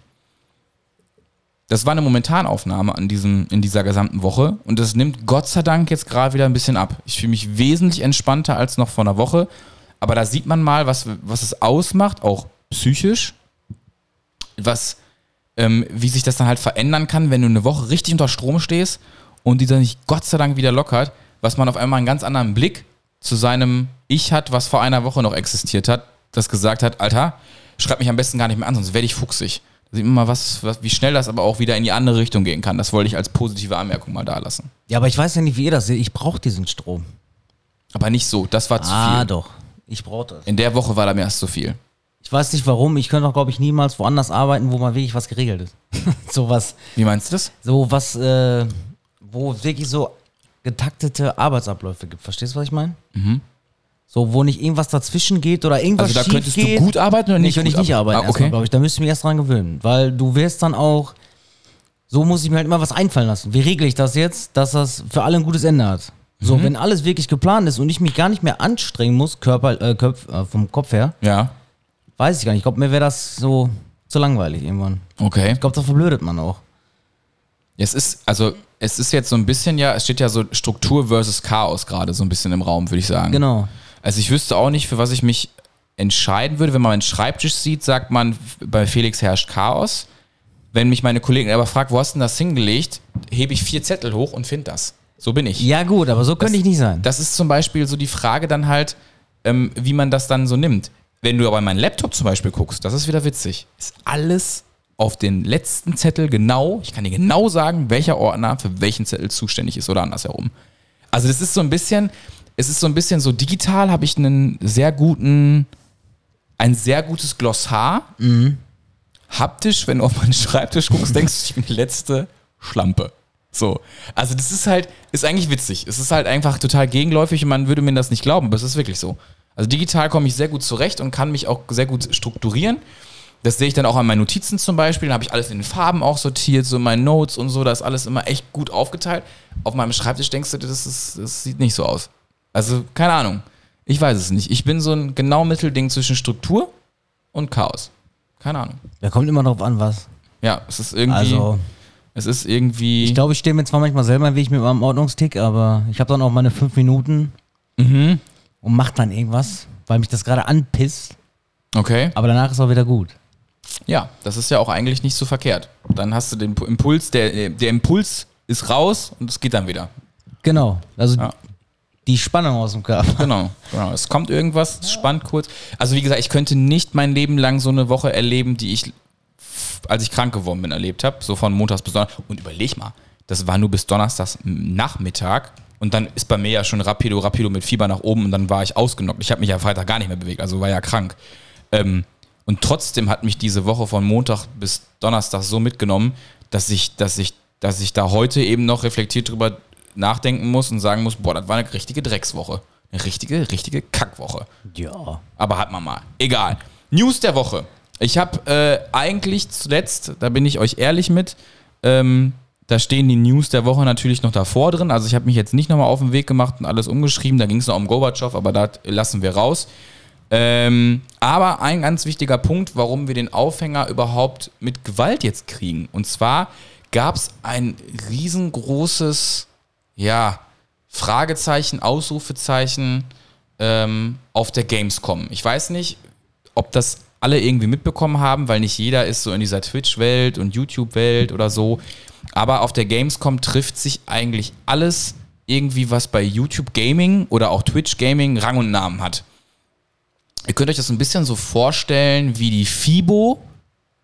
Das 1.69 1.85
war 1.85 1.93
eine 1.93 2.03
Momentanaufnahme 2.03 2.95
an 2.95 3.09
diesem, 3.09 3.49
in 3.51 3.61
dieser 3.61 3.83
gesamten 3.83 4.23
Woche 4.23 4.57
und 4.65 4.79
das 4.79 4.95
nimmt 4.95 5.27
Gott 5.27 5.49
sei 5.49 5.63
Dank 5.63 5.91
jetzt 5.91 6.09
gerade 6.09 6.35
wieder 6.35 6.45
ein 6.45 6.53
bisschen 6.53 6.77
ab. 6.77 7.03
Ich 7.07 7.17
fühle 7.17 7.31
mich 7.31 7.59
wesentlich 7.59 8.03
entspannter 8.03 8.57
als 8.57 8.77
noch 8.77 8.89
vor 8.89 9.03
einer 9.03 9.17
Woche, 9.17 9.49
aber 9.99 10.15
da 10.15 10.25
sieht 10.25 10.47
man 10.47 10.63
mal, 10.63 10.87
was, 10.87 11.07
was 11.23 11.43
es 11.43 11.61
ausmacht, 11.63 12.23
auch 12.23 12.47
psychisch, 12.71 13.35
was, 14.57 14.99
ähm, 15.57 15.85
wie 15.91 16.09
sich 16.09 16.23
das 16.23 16.37
dann 16.37 16.47
halt 16.47 16.61
verändern 16.61 17.09
kann, 17.09 17.31
wenn 17.31 17.43
du 17.43 17.49
eine 17.49 17.65
Woche 17.65 17.89
richtig 17.91 18.15
unter 18.15 18.29
Strom 18.29 18.61
stehst 18.61 19.01
und 19.47 19.61
dieser 19.61 19.79
nicht 19.79 20.05
Gott 20.09 20.25
sei 20.25 20.39
Dank 20.39 20.57
wieder 20.57 20.73
lockert, 20.73 21.13
was 21.41 21.57
man 21.57 21.69
auf 21.69 21.77
einmal 21.77 21.99
einen 21.99 22.07
ganz 22.07 22.25
anderen 22.25 22.53
Blick 22.53 22.85
zu 23.21 23.37
seinem 23.37 23.87
Ich 24.09 24.33
hat, 24.33 24.51
was 24.51 24.67
vor 24.67 24.83
einer 24.83 25.05
Woche 25.05 25.23
noch 25.23 25.33
existiert 25.35 25.87
hat, 25.87 26.05
das 26.33 26.49
gesagt 26.49 26.83
hat, 26.83 27.01
Alter, 27.01 27.35
schreib 27.79 28.01
mich 28.01 28.09
am 28.09 28.17
besten 28.17 28.39
gar 28.39 28.49
nicht 28.49 28.59
mehr 28.59 28.67
an, 28.67 28.75
sonst 28.75 28.93
werde 28.93 29.05
ich 29.05 29.15
fuchsig. 29.15 29.63
Da 29.91 29.97
sieht 29.99 30.05
man 30.05 30.15
mal, 30.15 30.27
was, 30.29 30.65
was, 30.65 30.83
wie 30.83 30.91
schnell 30.91 31.15
das 31.15 31.29
aber 31.29 31.43
auch 31.43 31.61
wieder 31.61 31.77
in 31.77 31.85
die 31.85 31.93
andere 31.93 32.17
Richtung 32.19 32.43
gehen 32.43 32.61
kann. 32.61 32.77
Das 32.77 32.93
wollte 32.93 33.07
ich 33.07 33.17
als 33.17 33.29
positive 33.29 33.77
Anmerkung 33.77 34.13
mal 34.15 34.25
da 34.25 34.39
lassen. 34.39 34.71
Ja, 34.89 34.99
aber 34.99 35.07
ich 35.07 35.17
weiß 35.17 35.37
ja 35.37 35.43
nicht, 35.43 35.57
wie 35.57 35.67
ihr 35.67 35.71
das 35.71 35.87
seht. 35.87 36.01
Ich 36.01 36.13
brauche 36.13 36.41
diesen 36.41 36.67
Strom. 36.67 37.05
Aber 37.93 38.11
nicht 38.11 38.27
so, 38.27 38.47
das 38.47 38.69
war 38.69 38.83
zu 38.83 38.91
Ah, 38.93 39.19
viel. 39.19 39.27
doch. 39.29 39.51
Ich 39.87 40.03
brauche 40.03 40.27
das. 40.27 40.45
In 40.47 40.57
der 40.57 40.75
Woche 40.75 40.97
war 40.97 41.07
da 41.07 41.15
mir 41.15 41.21
erst 41.21 41.39
zu 41.39 41.47
viel. 41.47 41.77
Ich 42.21 42.33
weiß 42.33 42.53
nicht 42.53 42.67
warum. 42.67 42.97
Ich 42.97 43.09
könnte 43.09 43.29
auch, 43.29 43.33
glaube 43.33 43.53
ich, 43.53 43.61
niemals 43.61 44.01
woanders 44.01 44.33
arbeiten, 44.33 44.73
wo 44.73 44.79
mal 44.79 44.97
wirklich 44.97 45.15
was 45.15 45.29
geregelt 45.29 45.61
ist. 45.63 45.75
so 46.35 46.49
was, 46.49 46.75
Wie 46.97 47.05
meinst 47.05 47.29
du 47.31 47.37
das? 47.37 47.53
so 47.63 47.89
was, 47.89 48.17
äh, 48.17 48.67
wo 49.37 49.53
es 49.53 49.63
wirklich 49.65 49.89
so 49.89 50.11
getaktete 50.63 51.39
Arbeitsabläufe 51.39 52.07
gibt. 52.07 52.23
Verstehst 52.23 52.55
du, 52.55 52.59
was 52.61 52.65
ich 52.67 52.73
meine? 52.73 52.95
So, 54.09 54.33
wo 54.33 54.45
nicht 54.45 54.61
irgendwas 54.63 54.89
dazwischen 54.89 55.41
geht 55.41 55.65
oder 55.65 55.83
irgendwas 55.83 56.09
Also 56.09 56.15
da 56.21 56.25
schief 56.25 56.33
könntest 56.33 56.57
geht. 56.57 56.79
du 56.81 56.85
gut 56.85 56.97
arbeiten 56.97 57.31
oder 57.31 57.39
nicht? 57.39 57.55
könnte 57.55 57.69
ich 57.69 57.75
gut 57.75 57.83
nicht 57.85 57.95
arbeiten, 57.95 58.27
Ah, 58.27 58.31
okay. 58.31 58.49
glaube 58.49 58.65
ich. 58.65 58.71
Da 58.71 58.79
müsste 58.79 58.97
ich 58.97 59.01
mich 59.01 59.09
erst 59.09 59.25
dran 59.25 59.37
gewöhnen. 59.37 59.79
Weil 59.83 60.13
du 60.13 60.35
wirst 60.35 60.63
dann 60.63 60.75
auch, 60.75 61.15
so 62.09 62.25
muss 62.25 62.45
ich 62.45 62.51
mir 62.51 62.57
halt 62.57 62.67
immer 62.67 62.81
was 62.81 62.93
einfallen 62.93 63.27
lassen. 63.27 63.53
Wie 63.53 63.61
regle 63.61 63.87
ich 63.87 63.95
das 63.95 64.15
jetzt, 64.15 64.57
dass 64.57 64.71
das 64.73 65.03
für 65.11 65.23
alle 65.25 65.37
ein 65.37 65.43
gutes 65.43 65.65
Ende 65.65 65.87
hat? 65.87 66.13
Mhm. 66.41 66.47
So, 66.47 66.63
wenn 66.63 66.77
alles 66.77 67.05
wirklich 67.05 67.27
geplant 67.29 67.69
ist 67.69 67.79
und 67.79 67.89
ich 67.89 68.01
mich 68.01 68.15
gar 68.15 68.29
nicht 68.29 68.43
mehr 68.43 68.61
anstrengen 68.61 69.17
muss, 69.17 69.41
Körper, 69.41 69.81
äh, 69.81 69.95
Köpf, 69.97 70.29
äh, 70.29 70.45
vom 70.45 70.71
Kopf 70.71 70.93
her, 70.93 71.15
Ja. 71.21 71.51
weiß 72.17 72.39
ich 72.39 72.45
gar 72.45 72.53
nicht. 72.53 72.61
Ich 72.61 72.65
glaube, 72.65 72.79
mir 72.79 72.91
wäre 72.91 73.01
das 73.01 73.37
so 73.37 73.71
zu 74.09 74.19
langweilig 74.21 74.63
irgendwann. 74.63 75.01
Okay. 75.21 75.53
Ich 75.53 75.61
glaube, 75.61 75.75
da 75.75 75.83
verblödet 75.83 76.23
man 76.23 76.39
auch. 76.39 76.59
Es 77.77 77.93
ist, 77.93 78.21
also, 78.25 78.53
es 78.79 78.99
ist 78.99 79.13
jetzt 79.13 79.29
so 79.29 79.37
ein 79.37 79.47
bisschen 79.47 79.79
ja, 79.79 79.95
es 79.95 80.05
steht 80.05 80.21
ja 80.21 80.29
so 80.29 80.45
Struktur 80.53 81.09
versus 81.09 81.43
Chaos 81.43 81.87
gerade 81.87 82.13
so 82.15 82.25
ein 82.25 82.29
bisschen 82.29 82.53
im 82.53 82.63
Raum, 82.63 82.91
würde 82.91 82.99
ich 82.99 83.07
sagen. 83.07 83.33
Genau. 83.33 83.69
Also 84.03 84.21
ich 84.21 84.31
wüsste 84.31 84.57
auch 84.57 84.71
nicht, 84.71 84.87
für 84.87 84.99
was 84.99 85.11
ich 85.11 85.23
mich 85.23 85.51
entscheiden 85.97 86.59
würde. 86.59 86.73
Wenn 86.73 86.83
man 86.83 86.93
meinen 86.93 87.03
Schreibtisch 87.03 87.55
sieht, 87.55 87.83
sagt 87.83 88.11
man, 88.11 88.37
bei 88.65 88.87
Felix 88.87 89.23
herrscht 89.23 89.49
Chaos. 89.49 90.07
Wenn 90.73 90.91
mich 90.91 91.03
meine 91.03 91.21
Kollegen 91.21 91.51
aber 91.51 91.67
fragt, 91.67 91.91
wo 91.91 91.99
hast 91.99 92.13
du 92.13 92.19
denn 92.19 92.21
das 92.21 92.37
hingelegt, 92.37 93.01
hebe 93.31 93.55
ich 93.55 93.63
vier 93.63 93.83
Zettel 93.83 94.13
hoch 94.13 94.33
und 94.33 94.47
finde 94.47 94.71
das. 94.71 94.95
So 95.17 95.33
bin 95.33 95.47
ich. 95.47 95.61
Ja, 95.61 95.83
gut, 95.85 96.11
aber 96.11 96.25
so 96.25 96.37
könnte 96.37 96.59
ich 96.59 96.65
nicht 96.65 96.77
sein. 96.77 97.01
Das 97.01 97.19
ist 97.19 97.35
zum 97.35 97.49
Beispiel 97.49 97.87
so 97.87 97.97
die 97.97 98.07
Frage 98.07 98.47
dann 98.47 98.67
halt, 98.67 98.97
ähm, 99.45 99.71
wie 99.75 99.95
man 99.95 100.11
das 100.11 100.27
dann 100.27 100.47
so 100.47 100.57
nimmt. 100.57 100.91
Wenn 101.23 101.39
du 101.39 101.47
aber 101.47 101.59
in 101.59 101.65
meinen 101.65 101.79
Laptop 101.79 102.15
zum 102.15 102.25
Beispiel 102.25 102.51
guckst, 102.51 102.85
das 102.85 102.93
ist 102.93 103.09
wieder 103.09 103.25
witzig, 103.25 103.67
ist 103.79 103.95
alles 104.05 104.66
auf 104.97 105.17
den 105.17 105.45
letzten 105.45 105.97
Zettel 105.97 106.29
genau, 106.29 106.81
ich 106.83 106.93
kann 106.93 107.05
dir 107.05 107.11
genau 107.11 107.49
sagen, 107.49 107.91
welcher 107.91 108.17
Ordner 108.17 108.59
für 108.59 108.81
welchen 108.81 109.05
Zettel 109.05 109.31
zuständig 109.31 109.77
ist 109.77 109.91
oder 109.91 110.03
andersherum. 110.03 110.51
Also 111.11 111.29
das 111.29 111.41
ist 111.41 111.55
so 111.55 111.61
ein 111.61 111.71
bisschen, 111.71 112.11
es 112.57 112.69
ist 112.69 112.81
so 112.81 112.87
ein 112.87 112.95
bisschen 112.95 113.21
so 113.21 113.33
digital, 113.33 113.91
habe 113.91 114.05
ich 114.05 114.17
einen 114.17 114.59
sehr 114.63 114.93
guten, 114.93 115.67
ein 116.59 116.75
sehr 116.75 117.03
gutes 117.03 117.37
Glossar. 117.37 118.03
Haptisch, 119.29 119.87
wenn 119.87 119.99
du 119.99 120.05
auf 120.05 120.17
meinen 120.17 120.33
Schreibtisch 120.33 120.89
guckst, 120.89 121.15
denkst 121.15 121.33
du, 121.33 121.47
ich 121.47 121.55
bin 121.55 121.65
die 121.67 121.75
letzte 121.75 122.27
Schlampe. 122.59 123.13
So. 123.51 123.81
Also 124.15 124.35
das 124.35 124.53
ist 124.53 124.67
halt, 124.67 124.89
ist 125.13 125.25
eigentlich 125.25 125.51
witzig. 125.51 125.87
Es 125.87 125.99
ist 125.99 126.11
halt 126.11 126.27
einfach 126.27 126.59
total 126.59 126.87
gegenläufig 126.87 127.43
und 127.43 127.49
man 127.49 127.69
würde 127.69 127.83
mir 127.83 127.93
das 127.93 128.11
nicht 128.11 128.23
glauben, 128.23 128.47
aber 128.47 128.57
es 128.57 128.63
ist 128.63 128.77
wirklich 128.77 128.99
so. 128.99 129.17
Also 129.55 129.69
digital 129.69 130.09
komme 130.09 130.27
ich 130.29 130.35
sehr 130.35 130.49
gut 130.49 130.63
zurecht 130.63 131.01
und 131.01 131.11
kann 131.11 131.33
mich 131.33 131.47
auch 131.49 131.61
sehr 131.69 131.87
gut 131.87 132.15
strukturieren. 132.15 132.79
Das 133.47 133.59
sehe 133.59 133.69
ich 133.69 133.75
dann 133.75 133.87
auch 133.87 133.95
an 133.95 134.07
meinen 134.07 134.19
Notizen 134.19 134.59
zum 134.59 134.75
Beispiel. 134.75 135.09
Da 135.09 135.15
habe 135.15 135.23
ich 135.23 135.33
alles 135.33 135.51
in 135.51 135.59
den 135.59 135.65
Farben 135.65 136.03
auch 136.03 136.19
sortiert, 136.19 136.67
so 136.67 136.81
meine 136.81 137.01
Notes 137.01 137.39
und 137.39 137.49
so. 137.49 137.63
Da 137.63 137.71
ist 137.71 137.81
alles 137.83 138.07
immer 138.07 138.27
echt 138.27 138.53
gut 138.53 138.71
aufgeteilt. 138.71 139.23
Auf 139.63 139.75
meinem 139.75 139.93
Schreibtisch 139.93 140.31
denkst 140.31 140.51
du, 140.51 140.59
das, 140.59 140.85
ist, 140.85 141.17
das 141.17 141.45
sieht 141.45 141.61
nicht 141.61 141.73
so 141.75 141.85
aus. 141.87 142.11
Also, 142.53 142.85
keine 142.95 143.13
Ahnung. 143.13 143.43
Ich 143.85 144.01
weiß 144.01 144.19
es 144.19 144.33
nicht. 144.33 144.51
Ich 144.51 144.65
bin 144.65 144.81
so 144.81 144.93
ein 144.93 145.15
genau 145.15 145.45
Mittelding 145.45 145.91
zwischen 145.91 146.17
Struktur 146.17 146.73
und 147.31 147.51
Chaos. 147.53 147.91
Keine 148.41 148.59
Ahnung. 148.59 148.75
Da 149.01 149.11
kommt 149.11 149.29
immer 149.29 149.45
drauf 149.45 149.63
an, 149.63 149.79
was. 149.79 150.09
Ja, 150.43 150.63
es 150.69 150.81
ist 150.81 150.93
irgendwie. 150.93 151.17
Also, 151.17 151.59
es 152.15 152.27
ist 152.27 152.47
irgendwie. 152.47 153.05
ich 153.05 153.15
glaube, 153.15 153.33
ich 153.33 153.39
stehe 153.39 153.55
mir 153.55 153.63
zwar 153.65 153.79
manchmal 153.79 154.03
selber 154.03 154.27
im 154.27 154.35
Weg 154.35 154.51
mit 154.51 154.61
meinem 154.61 154.83
Ordnungstick, 154.83 155.37
aber 155.37 155.83
ich 155.91 156.01
habe 156.01 156.09
dann 156.09 156.21
auch 156.23 156.31
meine 156.31 156.51
fünf 156.51 156.75
Minuten 156.75 157.33
Mhm. 157.79 158.19
und 158.61 158.75
mach 158.75 158.91
dann 158.91 159.13
irgendwas, 159.13 159.67
weil 159.87 160.01
mich 160.01 160.09
das 160.09 160.25
gerade 160.25 160.49
anpisst. 160.49 161.15
Okay. 161.77 162.11
Aber 162.15 162.27
danach 162.27 162.51
ist 162.51 162.59
auch 162.59 162.71
wieder 162.71 162.85
gut. 162.85 163.11
Ja, 163.87 164.09
das 164.25 164.37
ist 164.37 164.51
ja 164.51 164.59
auch 164.59 164.69
eigentlich 164.69 165.03
nicht 165.03 165.15
so 165.15 165.25
verkehrt. 165.27 165.69
Dann 165.89 166.15
hast 166.15 166.33
du 166.33 166.37
den 166.37 166.55
Impuls, 166.55 167.11
der, 167.11 167.51
der 167.51 167.69
Impuls 167.69 168.27
ist 168.47 168.69
raus 168.71 169.13
und 169.21 169.31
es 169.31 169.39
geht 169.41 169.55
dann 169.55 169.67
wieder. 169.67 169.89
Genau. 170.43 170.81
Also 170.97 171.17
Ja. 171.21 171.31
die 172.07 172.19
Spannung 172.19 172.57
aus 172.57 172.73
dem 172.73 172.83
Körper. 172.83 173.13
Genau, 173.19 173.51
genau. 173.71 173.93
Es 173.93 174.09
kommt 174.09 174.31
irgendwas, 174.31 174.81
es 174.81 174.93
spannt 174.93 175.25
kurz. 175.25 175.49
Also 175.79 175.95
wie 175.97 176.03
gesagt, 176.03 176.21
ich 176.21 176.29
könnte 176.29 176.55
nicht 176.57 176.95
mein 176.95 177.15
Leben 177.15 177.39
lang 177.39 177.61
so 177.61 177.69
eine 177.69 177.89
Woche 177.89 178.13
erleben, 178.13 178.57
die 178.57 178.73
ich, 178.73 178.93
als 179.89 180.03
ich 180.03 180.11
krank 180.11 180.33
geworden 180.35 180.63
bin, 180.63 180.71
erlebt 180.73 181.05
habe. 181.05 181.17
So 181.21 181.37
von 181.37 181.53
Montags 181.53 181.83
bis 181.83 181.93
Donnerstag. 181.93 182.23
Und 182.29 182.41
überleg 182.41 182.77
mal, 182.77 182.93
das 183.27 183.47
war 183.47 183.59
nur 183.59 183.71
bis 183.71 183.87
Donnerstags 183.87 184.39
Nachmittag. 184.45 185.53
Und 185.79 185.93
dann 185.95 186.09
ist 186.15 186.27
bei 186.27 186.39
mir 186.39 186.51
ja 186.51 186.65
schon 186.65 186.81
rapido, 186.81 187.19
rapido 187.19 187.51
mit 187.51 187.63
Fieber 187.65 187.87
nach 187.87 188.01
oben 188.01 188.25
und 188.25 188.31
dann 188.31 188.49
war 188.49 188.63
ich 188.63 188.77
ausgenockt. 188.77 189.21
Ich 189.23 189.31
habe 189.31 189.41
mich 189.41 189.51
ja 189.51 189.59
Freitag 189.59 189.87
gar 189.87 189.99
nicht 189.99 190.09
mehr 190.09 190.17
bewegt, 190.17 190.41
also 190.41 190.59
war 190.61 190.69
ja 190.71 190.81
krank. 190.81 191.15
Ähm, 191.71 192.05
und 192.47 192.63
trotzdem 192.63 193.11
hat 193.11 193.25
mich 193.25 193.37
diese 193.37 193.65
Woche 193.65 193.87
von 193.87 194.05
Montag 194.05 194.47
bis 194.59 194.83
Donnerstag 195.01 195.43
so 195.43 195.61
mitgenommen, 195.61 196.15
dass 196.51 196.71
ich, 196.71 196.95
dass 196.97 197.19
ich, 197.19 197.35
dass 197.61 197.81
ich 197.81 197.93
da 197.93 198.11
heute 198.11 198.41
eben 198.41 198.65
noch 198.65 198.85
reflektiert 198.85 199.29
drüber 199.29 199.59
nachdenken 199.97 200.51
muss 200.51 200.71
und 200.71 200.81
sagen 200.81 201.03
muss, 201.03 201.17
boah, 201.17 201.35
das 201.35 201.49
war 201.49 201.57
eine 201.57 201.73
richtige 201.73 202.03
Dreckswoche. 202.03 202.63
Eine 202.93 203.05
richtige, 203.05 203.51
richtige 203.51 203.83
Kackwoche. 203.83 204.47
Ja. 204.77 205.21
Aber 205.37 205.59
hat 205.59 205.73
man 205.73 205.83
mal. 205.83 206.03
Egal. 206.19 206.57
News 206.91 207.19
der 207.19 207.35
Woche. 207.35 207.67
Ich 207.99 208.17
habe 208.17 208.47
äh, 208.47 208.79
eigentlich 208.93 209.49
zuletzt, 209.49 210.13
da 210.21 210.29
bin 210.29 210.47
ich 210.47 210.61
euch 210.61 210.77
ehrlich 210.79 211.11
mit, 211.11 211.37
ähm, 211.83 212.33
da 212.69 212.79
stehen 212.79 213.09
die 213.09 213.17
News 213.17 213.49
der 213.49 213.65
Woche 213.65 213.85
natürlich 213.85 214.23
noch 214.23 214.33
davor 214.33 214.71
drin. 214.71 214.91
Also 214.93 215.07
ich 215.09 215.15
habe 215.15 215.25
mich 215.25 215.35
jetzt 215.35 215.55
nicht 215.55 215.69
nochmal 215.69 215.87
auf 215.87 215.99
den 215.99 216.13
Weg 216.13 216.27
gemacht 216.27 216.57
und 216.61 216.67
alles 216.67 216.87
umgeschrieben. 216.87 217.39
Da 217.39 217.47
ging 217.47 217.59
es 217.59 217.67
noch 217.67 217.77
um 217.77 217.87
Gorbatschow, 217.87 218.35
aber 218.35 218.53
da 218.53 218.71
lassen 218.85 219.23
wir 219.23 219.35
raus. 219.35 219.67
Ähm, 220.31 221.03
aber 221.21 221.63
ein 221.63 221.83
ganz 221.83 222.05
wichtiger 222.05 222.39
Punkt, 222.39 222.75
warum 222.75 223.09
wir 223.09 223.15
den 223.15 223.33
Aufhänger 223.33 223.89
überhaupt 223.89 224.51
mit 224.61 224.85
Gewalt 224.85 225.23
jetzt 225.25 225.47
kriegen. 225.47 225.89
Und 225.93 226.07
zwar 226.07 226.49
gab 226.91 227.17
es 227.17 227.31
ein 227.43 227.77
riesengroßes, 228.11 229.47
ja, 229.95 230.41
Fragezeichen, 230.89 231.81
Ausrufezeichen 231.81 233.05
ähm, 233.59 234.19
auf 234.33 234.51
der 234.51 234.65
Gamescom. 234.65 235.29
Ich 235.31 235.45
weiß 235.45 235.71
nicht, 235.71 235.99
ob 236.55 236.73
das 236.73 237.01
alle 237.21 237.41
irgendwie 237.41 237.67
mitbekommen 237.67 238.19
haben, 238.19 238.49
weil 238.49 238.61
nicht 238.61 238.79
jeder 238.79 239.07
ist 239.07 239.23
so 239.23 239.33
in 239.33 239.41
dieser 239.41 239.61
Twitch-Welt 239.61 240.39
und 240.39 240.55
YouTube-Welt 240.55 241.33
oder 241.33 241.51
so. 241.51 241.81
Aber 242.33 242.63
auf 242.63 242.73
der 242.73 242.85
Gamescom 242.85 243.41
trifft 243.41 243.77
sich 243.77 244.01
eigentlich 244.07 244.53
alles 244.65 245.15
irgendwie, 245.47 245.91
was 245.91 246.09
bei 246.09 246.23
YouTube 246.23 246.75
Gaming 246.75 247.27
oder 247.31 247.51
auch 247.51 247.63
Twitch 247.63 247.99
Gaming 247.99 248.39
Rang 248.39 248.57
und 248.57 248.71
Namen 248.71 249.01
hat. 249.01 249.25
Ihr 250.47 250.55
könnt 250.55 250.71
euch 250.71 250.77
das 250.77 250.91
ein 250.91 250.99
bisschen 250.99 251.25
so 251.25 251.35
vorstellen 251.37 252.39
wie 252.39 252.51
die 252.51 252.65
FIBO, 252.65 253.39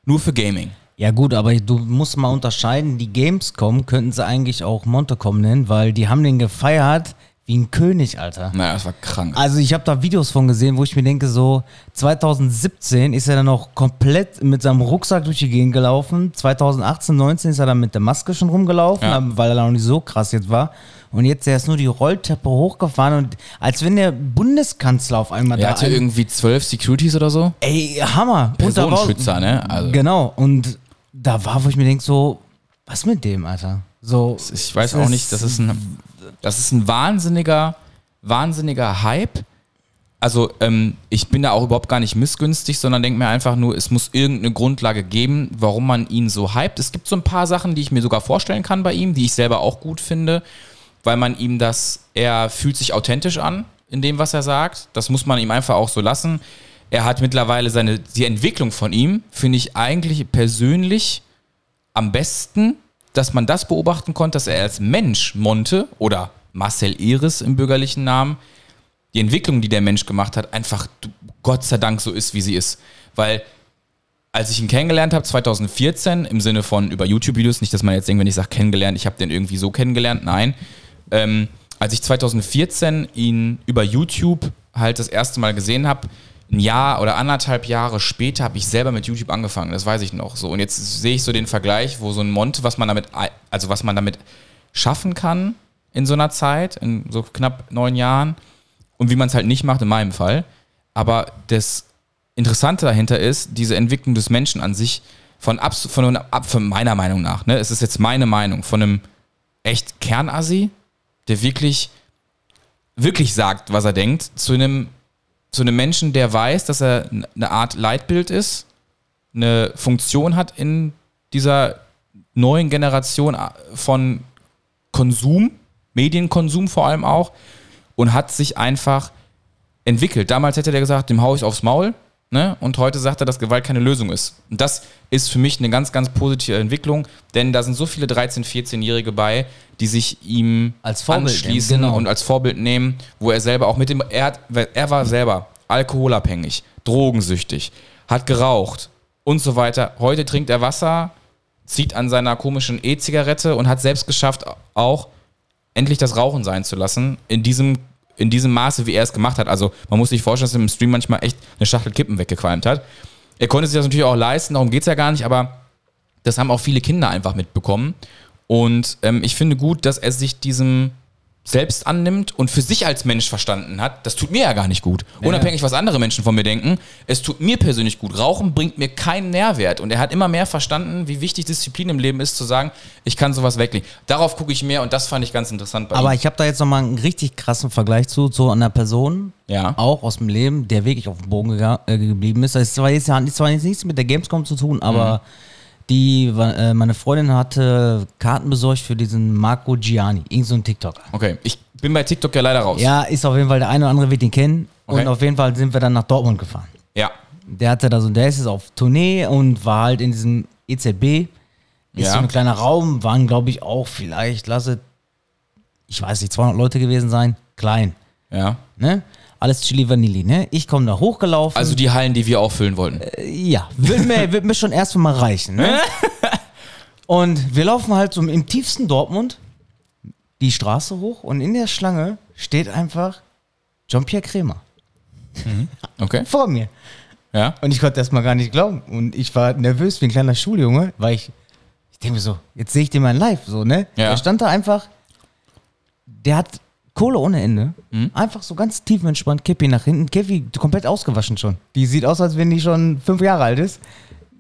nur 0.05 0.19
für 0.19 0.33
Gaming. 0.33 0.71
Ja 0.97 1.11
gut, 1.11 1.35
aber 1.35 1.55
du 1.55 1.79
musst 1.79 2.17
mal 2.17 2.29
unterscheiden, 2.29 2.99
die 2.99 3.13
Gamescom 3.13 3.87
könnten 3.87 4.13
sie 4.13 4.25
eigentlich 4.25 4.63
auch 4.63 4.85
Montecom 4.85 5.41
nennen, 5.41 5.69
weil 5.69 5.93
die 5.93 6.09
haben 6.09 6.23
den 6.23 6.39
gefeiert 6.39 7.15
wie 7.45 7.57
ein 7.59 7.71
König, 7.73 8.21
Alter. 8.21 8.53
Naja, 8.55 8.75
das 8.75 8.85
war 8.85 8.93
krank. 9.01 9.37
Also 9.37 9.59
ich 9.59 9.73
habe 9.73 9.83
da 9.85 10.01
Videos 10.03 10.31
von 10.31 10.47
gesehen, 10.47 10.77
wo 10.77 10.85
ich 10.85 10.95
mir 10.95 11.03
denke, 11.03 11.27
so 11.29 11.65
2017 11.93 13.13
ist 13.15 13.27
er 13.29 13.37
dann 13.37 13.47
noch 13.47 13.75
komplett 13.75 14.43
mit 14.45 14.63
seinem 14.63 14.81
Rucksack 14.81 15.25
durch 15.25 15.39
die 15.39 15.49
Gegend 15.49 15.73
gelaufen. 15.73 16.33
2018, 16.35 17.17
19 17.17 17.51
ist 17.51 17.59
er 17.59 17.67
dann 17.67 17.81
mit 17.81 17.95
der 17.95 18.01
Maske 18.01 18.33
schon 18.35 18.49
rumgelaufen, 18.49 19.09
Ja. 19.09 19.21
weil 19.37 19.51
er 19.51 19.65
noch 19.65 19.71
nicht 19.73 19.83
so 19.83 20.01
krass 20.01 20.31
jetzt 20.33 20.49
war. 20.49 20.71
Und 21.13 21.25
jetzt 21.27 21.47
er 21.47 21.57
ist 21.57 21.67
nur 21.69 21.77
die 21.77 21.87
Rolltreppe 21.87 22.49
hochgefahren 22.49 23.25
und 23.25 23.37
als 23.61 23.85
wenn 23.85 23.97
der 23.97 24.13
Bundeskanzler 24.13 25.19
auf 25.19 25.31
einmal 25.33 25.59
Er 25.59 25.67
da 25.67 25.71
hatte 25.73 25.87
ein- 25.87 25.93
irgendwie 25.93 26.27
zwölf 26.27 26.65
Securities 26.65 27.15
oder 27.15 27.29
so. 27.31 27.53
Ey, 27.61 28.01
Hammer. 28.03 28.55
Personenschützer, 28.59 29.39
ne? 29.39 29.69
Also, 29.71 29.93
Genau. 29.93 30.33
Und 30.37 30.79
da 31.13 31.45
war, 31.45 31.63
wo 31.65 31.69
ich 31.69 31.77
mir 31.77 31.85
denke, 31.85 32.03
so, 32.03 32.39
was 32.87 33.05
mit 33.07 33.23
dem, 33.25 33.45
Alter? 33.47 33.81
So, 34.01 34.37
ich 34.53 34.75
weiß 34.75 34.95
auch 34.97 35.09
nicht, 35.09 35.31
das 35.31 35.43
ist 35.43 35.59
ein, 35.61 35.99
das 36.41 36.59
ist 36.59 36.73
ein 36.73 36.89
wahnsinniger, 36.89 37.77
wahnsinniger 38.23 39.03
Hype. 39.03 39.45
Also 40.19 40.53
ähm, 40.61 40.95
ich 41.09 41.29
bin 41.29 41.43
da 41.43 41.51
auch 41.51 41.65
überhaupt 41.65 41.89
gar 41.89 41.99
nicht 41.99 42.15
missgünstig, 42.15 42.79
sondern 42.79 43.03
denke 43.03 43.19
mir 43.19 43.27
einfach 43.27 43.57
nur, 43.57 43.77
es 43.77 43.91
muss 43.91 44.11
irgendeine 44.13 44.53
Grundlage 44.55 45.03
geben, 45.03 45.51
warum 45.59 45.87
man 45.87 46.07
ihn 46.09 46.29
so 46.31 46.55
hypt. 46.55 46.79
Es 46.79 46.93
gibt 46.93 47.09
so 47.09 47.17
ein 47.17 47.23
paar 47.23 47.49
Sachen, 47.49 47.75
die 47.75 47.83
ich 47.83 47.91
mir 47.91 48.03
sogar 48.03 48.21
vorstellen 48.21 48.63
kann 48.63 48.85
bei 48.85 48.93
ihm, 48.93 49.15
die 49.15 49.25
ich 49.25 49.33
selber 49.33 49.59
auch 49.61 49.81
gut 49.81 50.01
finde, 50.01 50.43
weil 51.03 51.17
man 51.17 51.39
ihm 51.39 51.59
das, 51.59 52.05
er 52.15 52.51
fühlt 52.51 52.77
sich 52.77 52.93
authentisch 52.93 53.39
an 53.39 53.65
in 53.89 54.03
dem, 54.03 54.19
was 54.19 54.35
er 54.35 54.43
sagt. 54.43 54.89
Das 54.93 55.11
muss 55.11 55.27
man 55.27 55.39
ihm 55.39 55.51
einfach 55.51 55.75
auch 55.75 55.89
so 55.89 56.01
lassen. 56.01 56.41
Er 56.91 57.05
hat 57.05 57.21
mittlerweile 57.21 57.71
seine, 57.71 57.99
die 57.99 58.25
Entwicklung 58.25 58.71
von 58.71 58.93
ihm, 58.93 59.23
finde 59.31 59.59
ich 59.59 59.77
eigentlich 59.77 60.31
persönlich 60.31 61.23
am 61.95 62.13
besten, 62.13 62.77
dass 63.13 63.35
man 63.35 63.47
das 63.47 63.69
beobachten 63.69 64.15
konnte, 64.15 64.37
dass 64.37 64.47
er 64.47 64.63
als 64.63 64.81
Mensch 64.81 65.35
Monte 65.35 65.89
oder 65.99 66.31
Marcel 66.53 67.01
Iris 67.01 67.41
im 67.41 67.57
bürgerlichen 67.57 68.05
Namen, 68.05 68.37
die 69.15 69.21
Entwicklung, 69.21 69.61
die 69.61 69.69
der 69.69 69.81
Mensch 69.81 70.07
gemacht 70.07 70.37
hat, 70.37 70.55
einfach 70.55 70.87
Gott 71.43 71.65
sei 71.65 71.77
Dank 71.77 72.01
so 72.01 72.13
ist, 72.13 72.33
wie 72.35 72.41
sie 72.41 72.55
ist. 72.55 72.81
Weil 73.15 73.43
als 74.33 74.51
ich 74.51 74.61
ihn 74.61 74.69
kennengelernt 74.69 75.13
habe, 75.13 75.25
2014, 75.25 76.25
im 76.25 76.41
Sinne 76.41 76.63
von 76.63 76.91
über 76.91 77.05
YouTube-Videos, 77.05 77.61
nicht, 77.61 77.75
dass 77.75 77.83
man 77.83 77.95
jetzt 77.95 78.09
denkt, 78.09 78.21
wenn 78.21 78.27
ich 78.27 78.35
sage 78.35 78.49
kennengelernt, 78.49 78.97
ich 78.97 79.05
habe 79.05 79.17
den 79.19 79.31
irgendwie 79.31 79.59
so 79.59 79.71
kennengelernt, 79.71 80.25
nein. 80.25 80.55
Ähm, 81.13 81.47
als 81.79 81.93
ich 81.93 82.03
2014 82.03 83.09
ihn 83.15 83.59
über 83.67 83.85
YouTube 83.85 84.51
halt 84.75 84.99
das 84.99 85.09
erste 85.09 85.39
Mal 85.39 85.55
gesehen 85.55 85.87
habe, 85.87 86.09
ein 86.51 86.61
Jahr 86.61 87.01
oder 87.01 87.17
anderthalb 87.17 87.67
Jahre 87.67 88.01
später 88.01 88.45
habe 88.45 88.59
ich 88.59 88.67
selber 88.67 88.93
mit 88.93 89.07
YouTube 89.07 89.31
angefangen, 89.31 89.73
das 89.73 89.87
weiß 89.87 90.03
ich 90.03 90.13
noch 90.13 90.37
so. 90.37 90.51
Und 90.51 90.59
jetzt 90.59 91.01
sehe 91.01 91.15
ich 91.15 91.23
so 91.23 91.33
den 91.33 91.47
Vergleich, 91.47 92.01
wo 92.01 92.13
so 92.13 92.21
ein 92.21 92.31
Monte, 92.31 92.63
was 92.63 92.77
man 92.79 92.89
damit, 92.89 93.07
also 93.51 93.69
was 93.69 93.85
man 93.85 93.97
damit 93.97 94.19
schaffen 94.73 95.15
kann 95.15 95.55
in 95.93 96.07
so 96.07 96.15
einer 96.15 96.31
Zeit, 96.31 96.77
in 96.77 97.05
so 97.11 97.23
knapp 97.23 97.71
neun 97.71 97.97
Jahren, 97.97 98.37
und 98.97 99.11
wie 99.11 99.17
man 99.17 99.29
es 99.29 99.35
halt 99.35 99.47
nicht 99.47 99.65
macht 99.65 99.83
in 99.83 99.89
meinem 99.89 100.13
Fall. 100.13 100.45
Aber 100.95 101.27
das 101.49 101.87
Interessante 102.37 102.87
dahinter 102.87 103.19
ist, 103.19 103.51
diese 103.55 103.75
Entwicklung 103.75 104.15
des 104.15 104.31
Menschen 104.31 104.61
an 104.61 104.75
sich 104.75 105.03
von, 105.39 105.59
abs 105.59 105.87
von, 105.87 106.19
von 106.43 106.69
meiner 106.69 106.95
Meinung 106.95 107.21
nach, 107.21 107.47
ne, 107.47 107.59
es 107.59 107.71
ist 107.71 107.83
jetzt 107.83 107.99
meine 107.99 108.27
Meinung, 108.27 108.63
von 108.63 108.83
einem 108.83 109.01
echt 109.65 110.01
Kernassi, 110.01 110.71
der 111.29 111.43
wirklich, 111.43 111.91
wirklich 112.97 113.35
sagt, 113.35 113.73
was 113.73 113.85
er 113.85 113.93
denkt, 113.93 114.31
zu 114.35 114.55
einem, 114.55 114.89
zu 115.51 115.63
einem 115.63 115.77
Menschen, 115.77 116.13
der 116.13 116.33
weiß, 116.33 116.65
dass 116.65 116.81
er 116.81 117.11
eine 117.11 117.51
Art 117.51 117.75
Leitbild 117.75 118.31
ist 118.31 118.67
eine 119.35 119.73
Funktion 119.75 120.37
hat 120.37 120.59
in 120.59 120.93
dieser 121.33 121.81
neuen 122.35 122.71
Generation 122.71 123.37
von 123.75 124.21
Konsum, 124.91 125.53
Medienkonsum 125.95 126.69
vor 126.69 126.87
allem 126.87 127.05
auch, 127.05 127.33
und 127.95 128.13
hat 128.13 128.31
sich 128.31 128.59
einfach 128.59 129.13
entwickelt. 129.85 130.31
Damals 130.31 130.57
hätte 130.57 130.71
der 130.71 130.81
gesagt, 130.81 131.11
dem 131.11 131.23
hau 131.23 131.35
ich 131.35 131.45
aufs 131.45 131.63
Maul. 131.63 131.95
Ne? 132.33 132.57
Und 132.61 132.79
heute 132.79 132.99
sagt 132.99 133.21
er, 133.21 133.27
dass 133.27 133.39
Gewalt 133.39 133.63
keine 133.63 133.79
Lösung 133.79 134.11
ist. 134.11 134.37
Und 134.51 134.59
das 134.59 134.85
ist 135.11 135.31
für 135.31 135.39
mich 135.39 135.59
eine 135.59 135.69
ganz, 135.69 135.93
ganz 135.93 136.09
positive 136.09 136.57
Entwicklung, 136.57 137.07
denn 137.35 137.53
da 137.53 137.63
sind 137.63 137.75
so 137.75 137.85
viele 137.85 138.07
13-, 138.07 138.43
14-Jährige 138.43 139.13
bei, 139.13 139.45
die 139.81 139.87
sich 139.87 140.17
ihm 140.23 140.73
Als 140.81 141.03
Vorbild 141.03 141.29
anschließen 141.29 141.83
genau. 141.83 141.95
und 141.95 142.07
als 142.07 142.23
Vorbild 142.23 142.57
nehmen, 142.57 142.97
wo 143.21 143.31
er 143.31 143.41
selber 143.43 143.69
auch 143.69 143.77
mit 143.77 143.91
dem, 143.91 144.03
er, 144.09 144.25
hat, 144.25 144.41
er 144.73 144.89
war 144.89 145.05
selber 145.05 145.49
alkoholabhängig, 145.69 146.63
drogensüchtig, 146.85 147.71
hat 148.09 148.27
geraucht 148.27 148.89
und 149.25 149.41
so 149.41 149.55
weiter. 149.55 149.93
Heute 149.99 150.25
trinkt 150.25 150.49
er 150.49 150.63
Wasser, 150.63 151.11
zieht 151.67 151.93
an 151.93 152.09
seiner 152.09 152.37
komischen 152.37 152.81
E-Zigarette 152.83 153.57
und 153.57 153.69
hat 153.69 153.83
selbst 153.83 154.07
geschafft, 154.07 154.47
auch 154.73 155.09
endlich 155.75 155.99
das 155.99 156.17
Rauchen 156.17 156.45
sein 156.45 156.65
zu 156.65 156.77
lassen, 156.77 157.19
in 157.29 157.43
diesem, 157.43 157.77
in 158.17 158.31
diesem 158.31 158.53
Maße, 158.53 158.87
wie 158.87 158.93
er 158.93 159.03
es 159.03 159.13
gemacht 159.13 159.39
hat. 159.39 159.49
Also 159.49 159.73
man 159.89 159.99
muss 159.99 160.11
sich 160.11 160.23
vorstellen, 160.23 160.47
dass 160.47 160.55
er 160.55 160.61
im 160.61 160.69
Stream 160.69 160.91
manchmal 160.91 161.23
echt 161.23 161.37
eine 161.59 161.67
Schachtel 161.67 161.93
Kippen 161.93 162.19
weggequalmt 162.19 162.67
hat. 162.67 162.83
Er 163.39 163.49
konnte 163.49 163.67
sich 163.67 163.77
das 163.77 163.87
natürlich 163.87 164.05
auch 164.05 164.15
leisten, 164.15 164.55
darum 164.55 164.71
geht 164.71 164.83
es 164.83 164.87
ja 164.87 164.95
gar 164.95 165.11
nicht, 165.11 165.25
aber 165.25 165.63
das 166.23 166.39
haben 166.39 166.51
auch 166.51 166.61
viele 166.61 166.81
Kinder 166.81 167.09
einfach 167.09 167.35
mitbekommen. 167.35 167.95
Und 168.47 168.99
ähm, 169.03 169.23
ich 169.25 169.35
finde 169.35 169.57
gut, 169.57 169.87
dass 169.87 169.99
er 169.99 170.13
sich 170.13 170.39
diesem 170.39 170.93
selbst 171.45 171.89
annimmt 171.89 172.39
und 172.39 172.53
für 172.53 172.63
sich 172.63 172.87
als 172.87 173.05
Mensch 173.05 173.29
verstanden 173.29 173.81
hat, 173.81 174.07
das 174.07 174.15
tut 174.15 174.31
mir 174.31 174.43
ja 174.43 174.53
gar 174.53 174.69
nicht 174.69 174.81
gut. 174.81 175.05
Unabhängig, 175.23 175.61
was 175.63 175.73
andere 175.73 175.99
Menschen 175.99 176.23
von 176.23 176.37
mir 176.37 176.45
denken, 176.45 176.79
es 177.09 177.21
tut 177.21 177.41
mir 177.41 177.57
persönlich 177.57 177.99
gut. 177.99 178.17
Rauchen 178.17 178.55
bringt 178.55 178.79
mir 178.79 178.87
keinen 178.89 179.31
Nährwert. 179.31 179.81
Und 179.81 179.91
er 179.91 179.99
hat 179.99 180.13
immer 180.13 180.29
mehr 180.29 180.47
verstanden, 180.47 181.09
wie 181.09 181.21
wichtig 181.21 181.45
Disziplin 181.47 181.89
im 181.89 181.99
Leben 181.99 182.21
ist, 182.21 182.37
zu 182.37 182.45
sagen, 182.45 182.71
ich 183.03 183.17
kann 183.17 183.35
sowas 183.35 183.59
weglegen. 183.59 183.87
Darauf 184.07 184.37
gucke 184.37 184.53
ich 184.53 184.63
mehr 184.63 184.83
und 184.83 184.93
das 184.93 185.09
fand 185.09 185.25
ich 185.25 185.33
ganz 185.33 185.51
interessant 185.51 185.89
bei 185.89 185.97
Aber 185.97 186.13
ihm. 186.13 186.17
ich 186.17 186.27
habe 186.27 186.37
da 186.37 186.45
jetzt 186.45 186.61
nochmal 186.61 186.85
einen 186.85 186.99
richtig 186.99 187.35
krassen 187.35 187.71
Vergleich 187.71 188.07
zu, 188.07 188.29
zu 188.29 188.49
einer 188.49 188.71
Person, 188.71 189.33
Ja. 189.49 189.75
auch 189.77 190.05
aus 190.05 190.19
dem 190.19 190.29
Leben, 190.29 190.69
der 190.69 190.85
wirklich 190.85 191.09
auf 191.09 191.19
dem 191.19 191.29
Boden 191.29 191.51
gega- 191.51 191.81
äh, 191.89 191.99
geblieben 191.99 192.45
ist. 192.45 192.55
Das 192.55 192.63
ist 192.63 192.77
zwar 192.77 192.91
jetzt, 192.91 193.09
hat 193.09 193.29
zwar 193.35 193.51
jetzt 193.51 193.65
nichts 193.65 193.85
mit 193.85 193.99
der 193.99 194.05
Gamescom 194.05 194.45
zu 194.45 194.55
tun, 194.55 194.81
aber 194.81 195.15
Mhm. 195.15 195.52
Die, 195.89 196.27
äh, 196.37 196.75
meine 196.75 196.95
Freundin 196.95 197.33
hatte 197.33 198.07
Karten 198.19 198.51
besorgt 198.51 198.81
für 198.81 198.97
diesen 198.97 199.35
Marco 199.35 199.77
Gianni, 199.77 200.23
irgend 200.29 200.47
so 200.47 200.55
ein 200.55 200.65
TikToker. 200.65 201.03
Okay, 201.13 201.39
ich 201.43 201.59
bin 201.81 201.93
bei 201.93 202.03
TikTok 202.03 202.35
ja 202.35 202.41
leider 202.43 202.61
raus. 202.61 202.81
Ja, 202.81 203.03
ist 203.03 203.25
auf 203.27 203.37
jeden 203.37 203.49
Fall, 203.49 203.59
der 203.59 203.69
eine 203.69 203.85
oder 203.85 203.91
andere 203.91 204.11
wird 204.11 204.23
ihn 204.23 204.31
kennen. 204.31 204.69
Okay. 204.87 205.01
Und 205.03 205.09
auf 205.09 205.21
jeden 205.23 205.37
Fall 205.37 205.55
sind 205.57 205.73
wir 205.73 205.81
dann 205.81 205.93
nach 205.95 206.03
Dortmund 206.05 206.39
gefahren. 206.39 206.69
Ja. 206.95 207.11
Der 207.47 207.71
hatte 207.71 207.89
da 207.91 208.01
so, 208.01 208.09
der 208.11 208.29
ist 208.29 208.39
jetzt 208.39 208.47
auf 208.47 208.71
Tournee 208.75 209.27
und 209.27 209.65
war 209.65 209.85
halt 209.87 210.01
in 210.01 210.13
diesem 210.13 210.47
EZB. 210.69 211.29
Ist 211.95 212.07
Ja. 212.07 212.13
so 212.13 212.19
ein 212.19 212.29
kleiner 212.29 212.53
Raum, 212.53 213.03
waren 213.03 213.27
glaube 213.27 213.51
ich 213.51 213.63
auch 213.63 213.87
vielleicht, 213.87 214.47
lasse, 214.47 214.79
ich 215.87 216.01
weiß 216.01 216.21
nicht, 216.23 216.33
200 216.33 216.57
Leute 216.57 216.79
gewesen 216.79 217.11
sein. 217.11 217.37
Klein, 217.57 217.95
Ja. 218.31 218.57
ne? 218.77 219.03
Alles 219.43 219.63
Chili 219.63 219.89
Vanilli, 219.89 220.23
ne? 220.23 220.47
Ich 220.53 220.69
komme 220.69 220.87
da 220.87 221.01
hochgelaufen. 221.01 221.59
Also 221.59 221.75
die 221.75 221.91
Hallen, 221.91 222.15
die 222.15 222.27
wir 222.27 222.39
auffüllen 222.39 222.77
wollten. 222.77 223.01
ja, 223.25 223.69
wird 223.77 224.07
mir, 224.07 224.31
wird 224.31 224.45
mir 224.45 224.55
schon 224.55 224.71
erstmal 224.71 225.15
mal 225.15 225.19
reichen, 225.19 225.57
ne? 225.57 225.81
Und 227.07 227.57
wir 227.57 227.65
laufen 227.65 227.93
halt 227.93 228.15
so 228.15 228.23
im 228.23 228.47
tiefsten 228.47 228.87
Dortmund 228.87 229.39
die 230.41 230.53
Straße 230.53 230.99
hoch 230.99 231.25
und 231.25 231.41
in 231.41 231.55
der 231.55 231.67
Schlange 231.67 232.19
steht 232.37 232.69
einfach 232.69 233.21
Jean-Pierre 233.89 234.23
Kremer 234.23 234.57
Okay. 236.01 236.25
vor 236.27 236.47
mir. 236.47 236.69
Ja. 237.33 237.55
Und 237.61 237.73
ich 237.73 237.81
konnte 237.81 238.01
das 238.01 238.13
mal 238.13 238.23
gar 238.23 238.35
nicht 238.35 238.53
glauben. 238.53 238.83
Und 238.83 239.15
ich 239.15 239.35
war 239.35 239.55
nervös 239.55 240.01
wie 240.01 240.07
ein 240.07 240.11
kleiner 240.11 240.35
Schuljunge, 240.35 240.93
weil 240.99 241.15
ich, 241.15 241.31
ich 241.91 241.99
denke 241.99 242.15
mir 242.15 242.21
so, 242.21 242.39
jetzt 242.55 242.73
sehe 242.73 242.85
ich 242.85 242.91
den 242.91 243.03
mal 243.03 243.17
live, 243.17 243.45
so, 243.47 243.65
ne? 243.65 243.89
Ja. 243.97 244.11
Der 244.11 244.17
stand 244.17 244.41
da 244.41 244.47
einfach, 244.47 244.87
der 246.07 246.37
hat 246.37 246.61
Kohle 246.95 247.19
ohne 247.19 247.43
Ende. 247.43 247.73
Mhm. 247.91 248.11
Einfach 248.15 248.43
so 248.43 248.55
ganz 248.55 248.85
tiefenentspannt, 248.85 249.45
Kippi 249.45 249.67
nach 249.69 249.85
hinten. 249.85 250.11
Kippi 250.11 250.45
komplett 250.59 250.87
ausgewaschen 250.87 251.37
schon. 251.39 251.57
Die 251.75 251.87
sieht 251.87 252.05
aus, 252.05 252.21
als 252.21 252.37
wenn 252.37 252.51
die 252.51 252.61
schon 252.61 253.01
fünf 253.05 253.21
Jahre 253.23 253.45
alt 253.45 253.59
ist. 253.59 253.81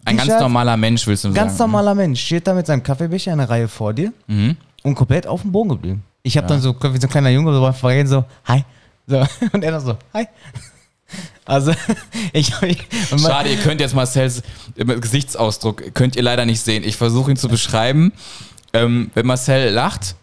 Ein 0.05 0.17
ganz 0.17 0.29
normaler 0.41 0.77
Mensch, 0.77 1.07
willst 1.07 1.25
du 1.25 1.33
Ganz 1.33 1.57
sagen. 1.57 1.71
normaler 1.71 1.95
Mensch. 1.95 2.21
Steht 2.21 2.47
da 2.47 2.55
mit 2.55 2.67
seinem 2.67 2.83
Kaffeebecher 2.83 3.33
in 3.33 3.39
der 3.39 3.49
Reihe 3.49 3.69
vor 3.69 3.95
dir 3.95 4.13
Mhm. 4.27 4.57
und 4.83 4.95
komplett 4.97 5.27
auf 5.27 5.43
dem 5.43 5.53
Boden 5.53 5.71
geblieben. 5.71 6.03
Ich 6.25 6.37
habe 6.37 6.47
dann 6.47 6.61
so, 6.61 6.75
wie 6.75 6.99
so 7.01 7.07
ein 7.07 7.11
kleiner 7.11 7.31
Junge, 7.31 7.53
so 7.55 7.61
beim 7.61 7.75
Vorgehen 7.75 8.07
so, 8.07 8.25
hi. 8.45 8.65
So, 9.07 9.19
und 9.53 9.65
er 9.65 9.73
dann 9.73 9.81
so, 9.81 9.97
hi. 10.13 10.27
Also, 11.45 11.73
ich 12.33 12.53
habe. 12.55 12.77
Schade, 13.19 13.51
ihr 13.51 13.59
könnt 13.59 13.81
jetzt 13.81 13.95
Marcells 13.95 14.43
äh, 14.77 14.85
Gesichtsausdruck, 14.85 15.95
könnt 15.95 16.17
ihr 16.17 16.23
leider 16.23 16.47
nicht 16.47 16.61
sehen. 16.61 16.85
Ich 16.85 16.97
versuche 16.97 17.31
ihn 17.31 17.37
zu 17.37 17.49
beschreiben. 17.49 18.13
Ähm, 18.73 19.11
wenn 19.15 19.27
Marcel 19.27 19.71
lacht, 19.73 20.15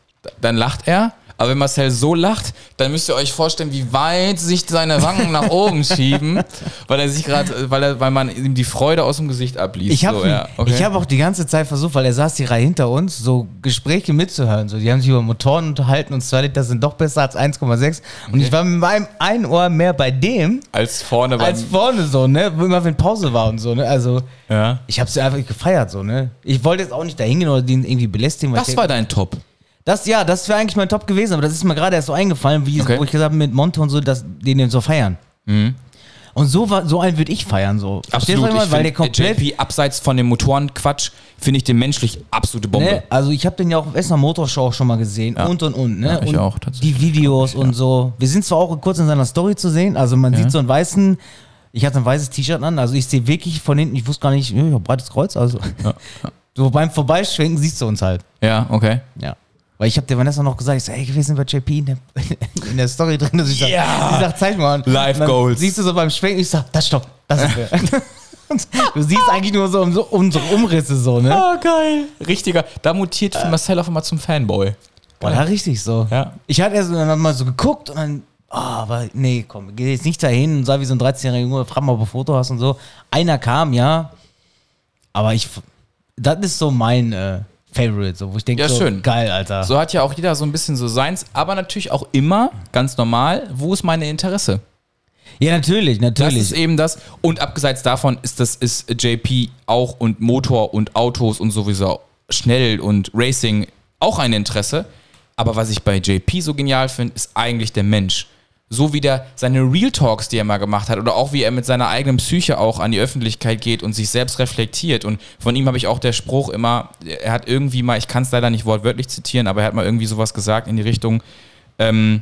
dann 0.42 0.56
lacht 0.56 0.88
er. 0.88 1.13
Aber 1.39 1.52
wenn 1.52 1.58
Marcel 1.58 1.89
so 1.89 2.15
lacht, 2.15 2.54
dann 2.75 2.91
müsst 2.91 3.08
ihr 3.08 3.15
euch 3.15 3.32
vorstellen, 3.32 3.71
wie 3.71 3.93
weit 3.93 4.38
sich 4.39 4.65
seine 4.67 5.02
Wangen 5.02 5.32
nach 5.32 5.49
oben 5.49 5.86
schieben, 5.86 6.43
weil 6.89 6.99
er 6.99 7.08
sich 7.08 7.23
gerade, 7.23 7.69
weil 7.71 7.82
er, 7.82 7.99
weil 8.02 8.12
man 8.12 8.30
ihm 8.30 8.54
die 8.54 8.65
Freude 8.65 9.06
aus 9.06 9.17
dem 9.17 9.30
Gesicht 9.30 9.58
abliest. 9.58 9.93
Ich 9.93 10.06
habe 10.06 10.19
so, 10.19 10.25
ja. 10.25 10.49
okay. 10.58 10.73
ich 10.75 10.84
hab 10.84 10.93
auch 10.95 11.06
die 11.06 11.15
ganze 11.15 11.47
Zeit 11.47 11.65
versucht, 11.65 11.95
weil 11.95 12.04
er 12.04 12.12
saß 12.12 12.36
die 12.36 12.43
Reihe 12.43 12.63
hinter 12.63 12.89
uns, 12.89 13.17
so 13.17 13.47
Gespräche 13.62 14.12
mitzuhören. 14.12 14.67
So, 14.67 14.80
die 14.80 14.91
haben 14.91 14.99
sich 14.99 15.10
über 15.10 15.21
Motoren 15.21 15.69
unterhalten 15.69 16.13
und 16.13 16.19
2 16.19 16.41
Liter 16.41 16.65
sind 16.65 16.84
doch 16.84 16.95
besser 16.95 17.21
als 17.21 17.38
1,6. 17.38 18.02
Und 18.34 18.41
ich 18.41 18.52
war 18.52 18.65
mit 18.65 18.78
meinem 18.78 19.08
ein 19.19 19.45
Ohr 19.45 19.69
mehr 19.69 19.93
bei 19.93 20.12
dem 20.12 20.60
als 20.73 21.02
vorne 21.02 21.38
beim, 21.38 21.47
als 21.47 21.63
vorne 21.63 22.06
so, 22.06 22.28
ne? 22.28 22.52
Wo 22.54 22.65
Immer 22.65 22.84
wenn 22.84 22.95
Pause 22.95 23.32
war 23.32 23.47
und 23.47 23.60
so, 23.60 23.73
ne? 23.73 23.88
Also, 23.88 24.21
ja. 24.49 24.80
ich 24.88 24.99
habe 24.99 25.10
sie 25.10 25.21
einfach 25.21 25.47
gefeiert, 25.47 25.89
so, 25.89 26.04
ne? 26.04 26.32
Ich 26.43 26.65
wollte 26.65 26.84
jetzt 26.84 26.91
auch 26.91 27.06
nicht 27.06 27.17
da 27.17 27.23
hingehen 27.23 27.47
oder 27.47 27.62
den 27.62 27.86
irgendwie 27.86 28.08
belästigen. 28.08 28.54
Das 28.54 28.67
ich 28.67 28.75
war 28.75 28.86
dein 28.86 29.08
Top. 29.08 29.38
Das, 29.89 30.06
ja, 30.06 30.23
das 30.23 30.47
wäre 30.47 30.60
eigentlich 30.60 30.75
mein 30.75 30.88
Top 30.88 31.08
gewesen, 31.08 31.34
aber 31.34 31.41
das 31.41 31.52
ist 31.54 31.63
mir 31.63 31.75
gerade 31.75 31.95
erst 31.95 32.08
so 32.08 32.13
eingefallen, 32.13 32.65
wie 32.65 32.82
Okay. 32.82 32.99
wo 32.99 33.04
ich 33.04 33.12
gesagt 33.12 33.32
habe, 33.32 33.36
mit 33.36 33.54
Monte 33.54 33.82
und 33.82 33.89
so, 33.89 33.99
dass 33.99 34.23
die 34.41 34.54
den 34.56 34.69
so 34.69 34.82
feiern. 34.82 35.17
Und 36.36 36.45
so, 36.45 36.69
war, 36.69 36.86
so 36.88 37.02
einen 37.02 37.17
würde 37.17 37.32
ich 37.32 37.43
feiern, 37.43 37.80
so. 37.80 38.02
Absolut. 38.12 38.49
ich? 38.54 38.63
Ich 38.63 38.71
Weil 38.71 38.84
der 38.84 38.93
komplett. 38.93 39.39
JP 39.39 39.56
abseits 39.58 39.99
von 39.99 40.15
dem 40.15 40.28
Motorenquatsch 40.28 41.10
finde 41.39 41.58
ich 41.58 41.63
den 41.63 41.78
menschlich 41.80 42.19
absolute 42.30 42.67
Bombe. 42.67 42.91
Ne? 42.91 43.04
Also 43.10 43.32
ich 43.32 43.45
habe 43.47 43.56
den 43.56 43.71
ja 43.71 43.80
auch 43.80 43.88
auf 43.88 43.95
Essener 43.95 44.17
Motorshow 44.17 44.67
auch 44.67 44.73
schon 44.73 44.88
mal 44.88 44.97
gesehen 44.97 45.36
und 45.36 45.63
und 45.63 45.73
und. 45.73 45.99
Ne? 45.99 46.08
Ja, 46.08 46.21
ich 46.21 46.30
und 46.30 46.38
auch, 46.38 46.60
tatsächlich. 46.60 46.95
Die 46.95 47.02
Videos 47.02 47.56
und 47.56 47.73
so. 47.73 48.13
Wir 48.19 48.28
sind 48.28 48.45
zwar 48.45 48.60
auch 48.60 48.80
kurz 48.80 48.99
in 48.99 49.08
seiner 49.08 49.25
Story 49.25 49.56
zu 49.56 49.69
sehen, 49.69 49.97
also 49.97 50.15
man 50.15 50.36
sieht 50.36 50.52
so 50.52 50.60
einen 50.60 50.67
weißen, 50.67 51.17
ich 51.71 51.86
hatte 51.86 51.97
ein 51.97 52.06
weißes 52.06 52.30
T-Shirt 52.30 52.62
an, 52.62 52.78
also 52.78 52.93
ich 52.93 53.08
sehe 53.08 53.25
wirklich 53.25 53.60
von 53.60 53.78
hinten, 53.78 53.95
ich 53.95 54.06
wusste 54.08 54.21
gar 54.21 54.32
nicht, 54.32 54.52
ja, 54.52 54.63
ich 54.67 54.73
hab 54.73 54.84
breites 54.84 55.10
Kreuz, 55.10 55.36
also. 55.36 55.58
So 56.56 56.69
beim 56.69 56.91
Vorbeischwenken 56.91 57.58
siehst 57.58 57.82
du 57.82 57.88
uns 57.88 58.02
halt. 58.02 58.21
Ja, 58.41 58.65
okay. 58.69 58.99
Ja. 59.21 59.36
Weil 59.80 59.88
ich 59.88 59.96
habe 59.96 60.06
der 60.06 60.18
Vanessa 60.18 60.44
noch 60.44 60.58
gesagt, 60.58 60.78
ich 60.78 60.84
sag, 60.84 60.98
ey, 60.98 61.08
wir 61.15 61.24
sind 61.24 61.38
bei 61.38 61.44
JP 61.44 61.78
in 61.78 61.86
der, 61.86 61.98
in 62.70 62.76
der 62.76 62.88
Story 62.89 63.18
drin. 63.18 63.30
dass 63.38 63.50
ich 63.50 63.58
sag, 63.60 63.70
Ja. 63.70 64.10
Sie 64.13 64.20
sagt, 64.20 64.38
zeig 64.38 64.58
mal. 64.58 64.84
Live 64.86 65.20
Goals. 65.20 65.58
Siehst 65.62 65.78
du 65.78 65.84
so 65.84 65.94
beim 65.94 66.10
Schwenken, 66.10 66.42
ich 66.42 66.50
sag, 66.50 66.70
das 66.74 66.86
stopp, 66.88 67.08
das 67.30 67.44
ist. 67.44 67.94
Und 68.50 68.68
du 68.96 69.02
siehst 69.02 69.30
eigentlich 69.32 69.54
nur 69.54 69.70
so, 69.70 69.82
um 69.82 69.94
so 69.94 70.04
unsere 70.08 70.44
Umrisse 70.54 70.98
so, 70.98 71.22
ne? 71.22 71.34
Oh, 71.34 71.58
geil. 71.62 72.04
Richtiger. 72.28 72.65
Da 72.82 72.94
mutiert 72.94 73.36
für 73.36 73.48
Marcel 73.48 73.80
auf 73.80 73.88
einmal 73.88 74.04
zum 74.04 74.20
Fanboy. 74.20 74.74
Boah, 75.18 75.32
ja, 75.32 75.42
richtig 75.44 75.82
so. 75.82 76.06
Ja. 76.12 76.34
Ich 76.46 76.60
hatte 76.60 76.76
erst 76.76 76.92
dann 76.92 77.18
mal 77.18 77.34
so 77.34 77.46
geguckt 77.46 77.89
und 77.89 77.96
dann, 77.96 78.24
ah, 78.50 78.82
aber 78.82 79.08
nee, 79.13 79.46
komm, 79.48 79.74
geh 79.78 79.92
jetzt 79.94 80.04
nicht 80.04 80.22
dahin 80.22 80.58
und 80.58 80.65
sag 80.65 80.82
wie 80.82 80.86
so 80.86 80.94
ein 80.94 81.00
13-jähriger 81.00 81.39
Junge, 81.39 81.63
frag 81.63 81.84
mal, 81.84 81.94
ob 81.94 82.00
du 82.00 82.04
ein 82.04 82.08
Foto 82.08 82.36
hast 82.36 82.52
und 82.52 82.60
so. 82.60 82.78
Einer 83.12 83.38
kam, 83.38 83.72
ja, 83.72 84.12
aber 85.13 85.34
ich, 85.34 85.48
das 86.18 86.38
ist 86.39 86.58
so 86.60 86.70
mein 86.70 87.13
äh, 87.13 87.39
Favorite, 87.71 88.17
so, 88.17 88.34
wo 88.34 88.38
ich 88.38 88.45
denke, 88.45 88.63
Ja, 88.63 88.69
so, 88.69 88.77
schön. 88.77 89.01
geil, 89.01 89.29
Alter. 89.29 89.63
So 89.63 89.77
hat 89.77 89.93
ja 89.93 90.01
auch 90.01 90.13
jeder 90.13 90.34
so 90.36 90.43
ein 90.45 90.51
bisschen 90.51 90.75
so 90.75 90.88
seins, 90.88 91.25
aber 91.34 91.53
natürlich 91.55 91.91
auch 91.91 92.08
immer, 92.12 92.51
ganz 92.71 92.97
normal, 92.97 93.47
wo 93.53 93.73
ist 93.73 93.84
meine 93.84 94.10
Interesse? 94.10 94.60
Ja, 95.39 95.51
natürlich, 95.55 95.99
Das 95.99 96.10
natürlich. 96.10 96.38
ist 96.38 96.51
eben 96.51 96.75
das. 96.75 96.97
Und 97.21 97.39
abseits 97.39 97.84
davon 97.84 98.17
ist 98.23 98.39
das 98.39 98.55
ist 98.55 98.89
JP 99.01 99.49
auch 99.67 99.95
und 99.99 100.19
Motor 100.19 100.73
und 100.73 100.95
Autos 100.95 101.39
und 101.39 101.51
sowieso 101.51 101.99
schnell 102.29 102.79
und 102.79 103.12
Racing 103.13 103.67
auch 103.99 104.19
ein 104.19 104.34
Interesse. 104.34 104.86
Aber 105.36 105.55
was 105.55 105.69
ich 105.69 105.84
bei 105.84 105.97
JP 105.97 106.41
so 106.41 106.53
genial 106.53 106.89
finde, 106.89 107.13
ist 107.15 107.32
eigentlich 107.36 107.71
der 107.71 107.84
Mensch. 107.84 108.27
So 108.71 108.93
wie 108.93 109.01
der 109.01 109.25
seine 109.36 109.62
Real 109.62 109.91
Talks, 109.91 110.29
die 110.29 110.38
er 110.38 110.43
mal 110.43 110.58
gemacht 110.58 110.89
hat, 110.89 110.99
oder 110.99 111.15
auch 111.15 111.34
wie 111.34 111.41
er 111.41 111.51
mit 111.51 111.65
seiner 111.65 111.88
eigenen 111.88 112.17
Psyche 112.17 112.60
auch 112.60 112.79
an 112.79 112.91
die 112.91 112.99
Öffentlichkeit 112.99 113.62
geht 113.62 113.82
und 113.82 113.93
sich 113.93 114.10
selbst 114.10 114.38
reflektiert. 114.38 115.05
Und 115.05 115.19
von 115.39 115.55
ihm 115.55 115.65
habe 115.65 115.77
ich 115.77 115.88
auch 115.88 115.97
der 115.97 116.13
Spruch 116.13 116.49
immer, 116.49 116.89
er 117.03 117.32
hat 117.32 117.47
irgendwie 117.47 117.82
mal, 117.82 117.97
ich 117.97 118.08
kann 118.08 118.23
es 118.23 118.32
leider 118.32 118.49
nicht 118.51 118.65
wortwörtlich 118.65 119.08
zitieren, 119.08 119.47
aber 119.47 119.62
er 119.62 119.67
hat 119.67 119.73
mal 119.73 119.86
irgendwie 119.86 120.05
sowas 120.05 120.34
gesagt 120.34 120.67
in 120.67 120.75
die 120.75 120.84
Richtung, 120.84 121.23
ähm, 121.79 122.21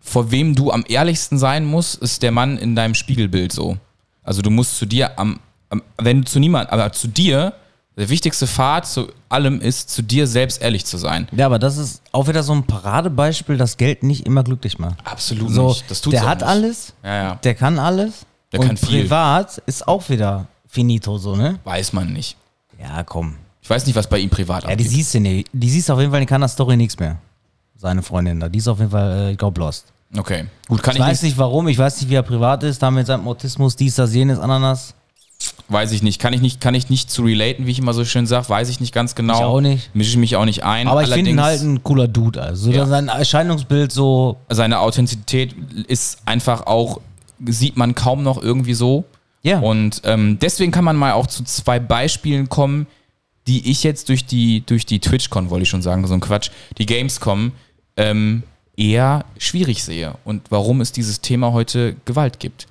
vor 0.00 0.30
wem 0.30 0.54
du 0.54 0.70
am 0.70 0.84
ehrlichsten 0.86 1.38
sein 1.38 1.64
musst, 1.64 2.00
ist 2.00 2.22
der 2.22 2.30
Mann 2.30 2.58
in 2.58 2.76
deinem 2.76 2.94
Spiegelbild 2.94 3.52
so. 3.52 3.76
Also 4.22 4.42
du 4.42 4.50
musst 4.50 4.76
zu 4.76 4.86
dir 4.86 5.18
am, 5.18 5.40
am 5.68 5.82
wenn 5.98 6.22
du 6.22 6.24
zu 6.26 6.38
niemand, 6.38 6.70
aber 6.70 6.92
zu 6.92 7.08
dir, 7.08 7.54
der 7.96 8.08
wichtigste 8.08 8.46
Pfad 8.46 8.86
zu 8.86 9.08
allem 9.28 9.60
ist, 9.60 9.88
zu 9.90 10.02
dir 10.02 10.26
selbst 10.26 10.60
ehrlich 10.60 10.84
zu 10.84 10.98
sein. 10.98 11.28
ja, 11.32 11.46
aber 11.46 11.58
das 11.58 11.78
ist 11.78 12.02
auch 12.12 12.28
wieder 12.28 12.42
so 12.42 12.52
ein 12.52 12.62
Paradebeispiel, 12.64 13.56
dass 13.56 13.76
Geld 13.76 14.02
nicht 14.02 14.26
immer 14.26 14.44
glücklich 14.44 14.78
macht. 14.78 14.98
Absolut 15.04 15.50
So, 15.50 15.68
nicht. 15.68 15.90
Das 15.90 16.00
tut's 16.00 16.12
der 16.16 16.26
hat 16.28 16.40
nicht. 16.40 16.48
alles, 16.48 16.92
Ja, 17.02 17.14
ja. 17.14 17.34
der 17.36 17.54
kann 17.54 17.78
alles. 17.78 18.26
Der 18.52 18.60
und 18.60 18.66
kann 18.66 18.76
viel. 18.76 19.02
privat 19.02 19.58
ist 19.66 19.88
auch 19.88 20.08
wieder 20.08 20.46
finito 20.68 21.16
so, 21.18 21.34
ne? 21.36 21.58
Weiß 21.64 21.92
man 21.92 22.12
nicht. 22.12 22.36
Ja, 22.78 23.02
komm. 23.02 23.36
Ich 23.62 23.70
weiß 23.70 23.86
nicht, 23.86 23.96
was 23.96 24.06
bei 24.06 24.18
ihm 24.18 24.30
privat 24.30 24.62
Ja, 24.64 24.68
die 24.68 24.74
abgeht. 24.84 24.88
siehst 24.90 25.14
du 25.14 25.20
nicht. 25.20 25.48
Die 25.52 25.68
siehst 25.70 25.90
auf 25.90 25.98
jeden 25.98 26.12
Fall 26.12 26.20
in 26.20 26.26
keiner 26.28 26.46
Story 26.48 26.76
nichts 26.76 26.98
mehr. 26.98 27.16
Seine 27.76 28.02
Freundin 28.02 28.38
da. 28.38 28.48
Die 28.48 28.58
ist 28.58 28.68
auf 28.68 28.78
jeden 28.78 28.90
Fall, 28.90 29.10
äh, 29.12 29.30
ich 29.32 29.38
glaube, 29.38 29.58
lost. 29.60 29.86
Okay, 30.16 30.44
gut, 30.68 30.82
kann 30.82 30.94
Ich 30.94 31.00
ich, 31.00 31.06
weiß 31.06 31.22
nicht 31.22 31.36
warum, 31.36 31.66
ich 31.66 31.76
weiß 31.76 32.00
nicht, 32.00 32.08
wie 32.08 32.14
er 32.14 32.22
privat 32.22 32.62
ist, 32.62 32.80
da 32.80 32.90
mit 32.92 33.06
seinem 33.08 33.26
Autismus, 33.26 33.74
dies, 33.74 33.96
das, 33.96 34.14
jenes, 34.14 34.38
Ananas. 34.38 34.94
Weiß 35.68 35.92
ich 35.92 36.02
nicht, 36.02 36.20
kann 36.20 36.32
ich 36.32 36.40
nicht, 36.40 36.60
kann 36.60 36.74
ich 36.74 36.88
nicht 36.90 37.10
zu 37.10 37.22
relaten, 37.22 37.66
wie 37.66 37.70
ich 37.70 37.78
immer 37.78 37.92
so 37.94 38.04
schön 38.04 38.26
sage, 38.26 38.48
weiß 38.48 38.68
ich 38.68 38.80
nicht 38.80 38.94
ganz 38.94 39.14
genau. 39.14 39.34
Ich 39.38 39.44
auch 39.44 39.60
nicht. 39.60 39.94
Mische 39.94 40.10
ich 40.10 40.16
mich 40.16 40.36
auch 40.36 40.44
nicht 40.44 40.62
ein. 40.64 40.88
Aber 40.88 41.02
ich 41.02 41.10
finde 41.10 41.30
ihn 41.30 41.42
halt 41.42 41.60
ein 41.62 41.82
cooler 41.82 42.08
Dude. 42.08 42.42
Also 42.42 42.70
Ja. 42.70 42.86
sein 42.86 43.08
Erscheinungsbild 43.08 43.90
so, 43.92 44.36
seine 44.48 44.80
Authentizität 44.80 45.54
ist 45.88 46.18
einfach 46.24 46.66
auch, 46.66 47.00
sieht 47.44 47.76
man 47.76 47.94
kaum 47.94 48.22
noch 48.22 48.40
irgendwie 48.42 48.74
so. 48.74 49.04
ja. 49.42 49.58
Und 49.60 50.02
ähm, 50.04 50.38
deswegen 50.40 50.72
kann 50.72 50.84
man 50.84 50.96
mal 50.96 51.12
auch 51.12 51.26
zu 51.26 51.44
zwei 51.44 51.78
Beispielen 51.80 52.48
kommen, 52.48 52.86
die 53.46 53.70
ich 53.70 53.82
jetzt 53.84 54.08
durch 54.08 54.24
die, 54.26 54.64
durch 54.66 54.86
die 54.86 54.98
TwitchCon, 54.98 55.50
wollte 55.50 55.62
ich 55.64 55.68
schon 55.68 55.82
sagen, 55.82 56.06
so 56.06 56.14
ein 56.14 56.20
Quatsch, 56.20 56.50
die 56.78 56.86
Gamescom, 56.86 57.52
ähm, 57.96 58.42
eher 58.76 59.24
schwierig 59.38 59.84
sehe. 59.84 60.14
Und 60.24 60.42
warum 60.50 60.80
es 60.80 60.92
dieses 60.92 61.20
Thema 61.20 61.52
heute 61.52 61.94
Gewalt 62.04 62.40
gibt. 62.40 62.66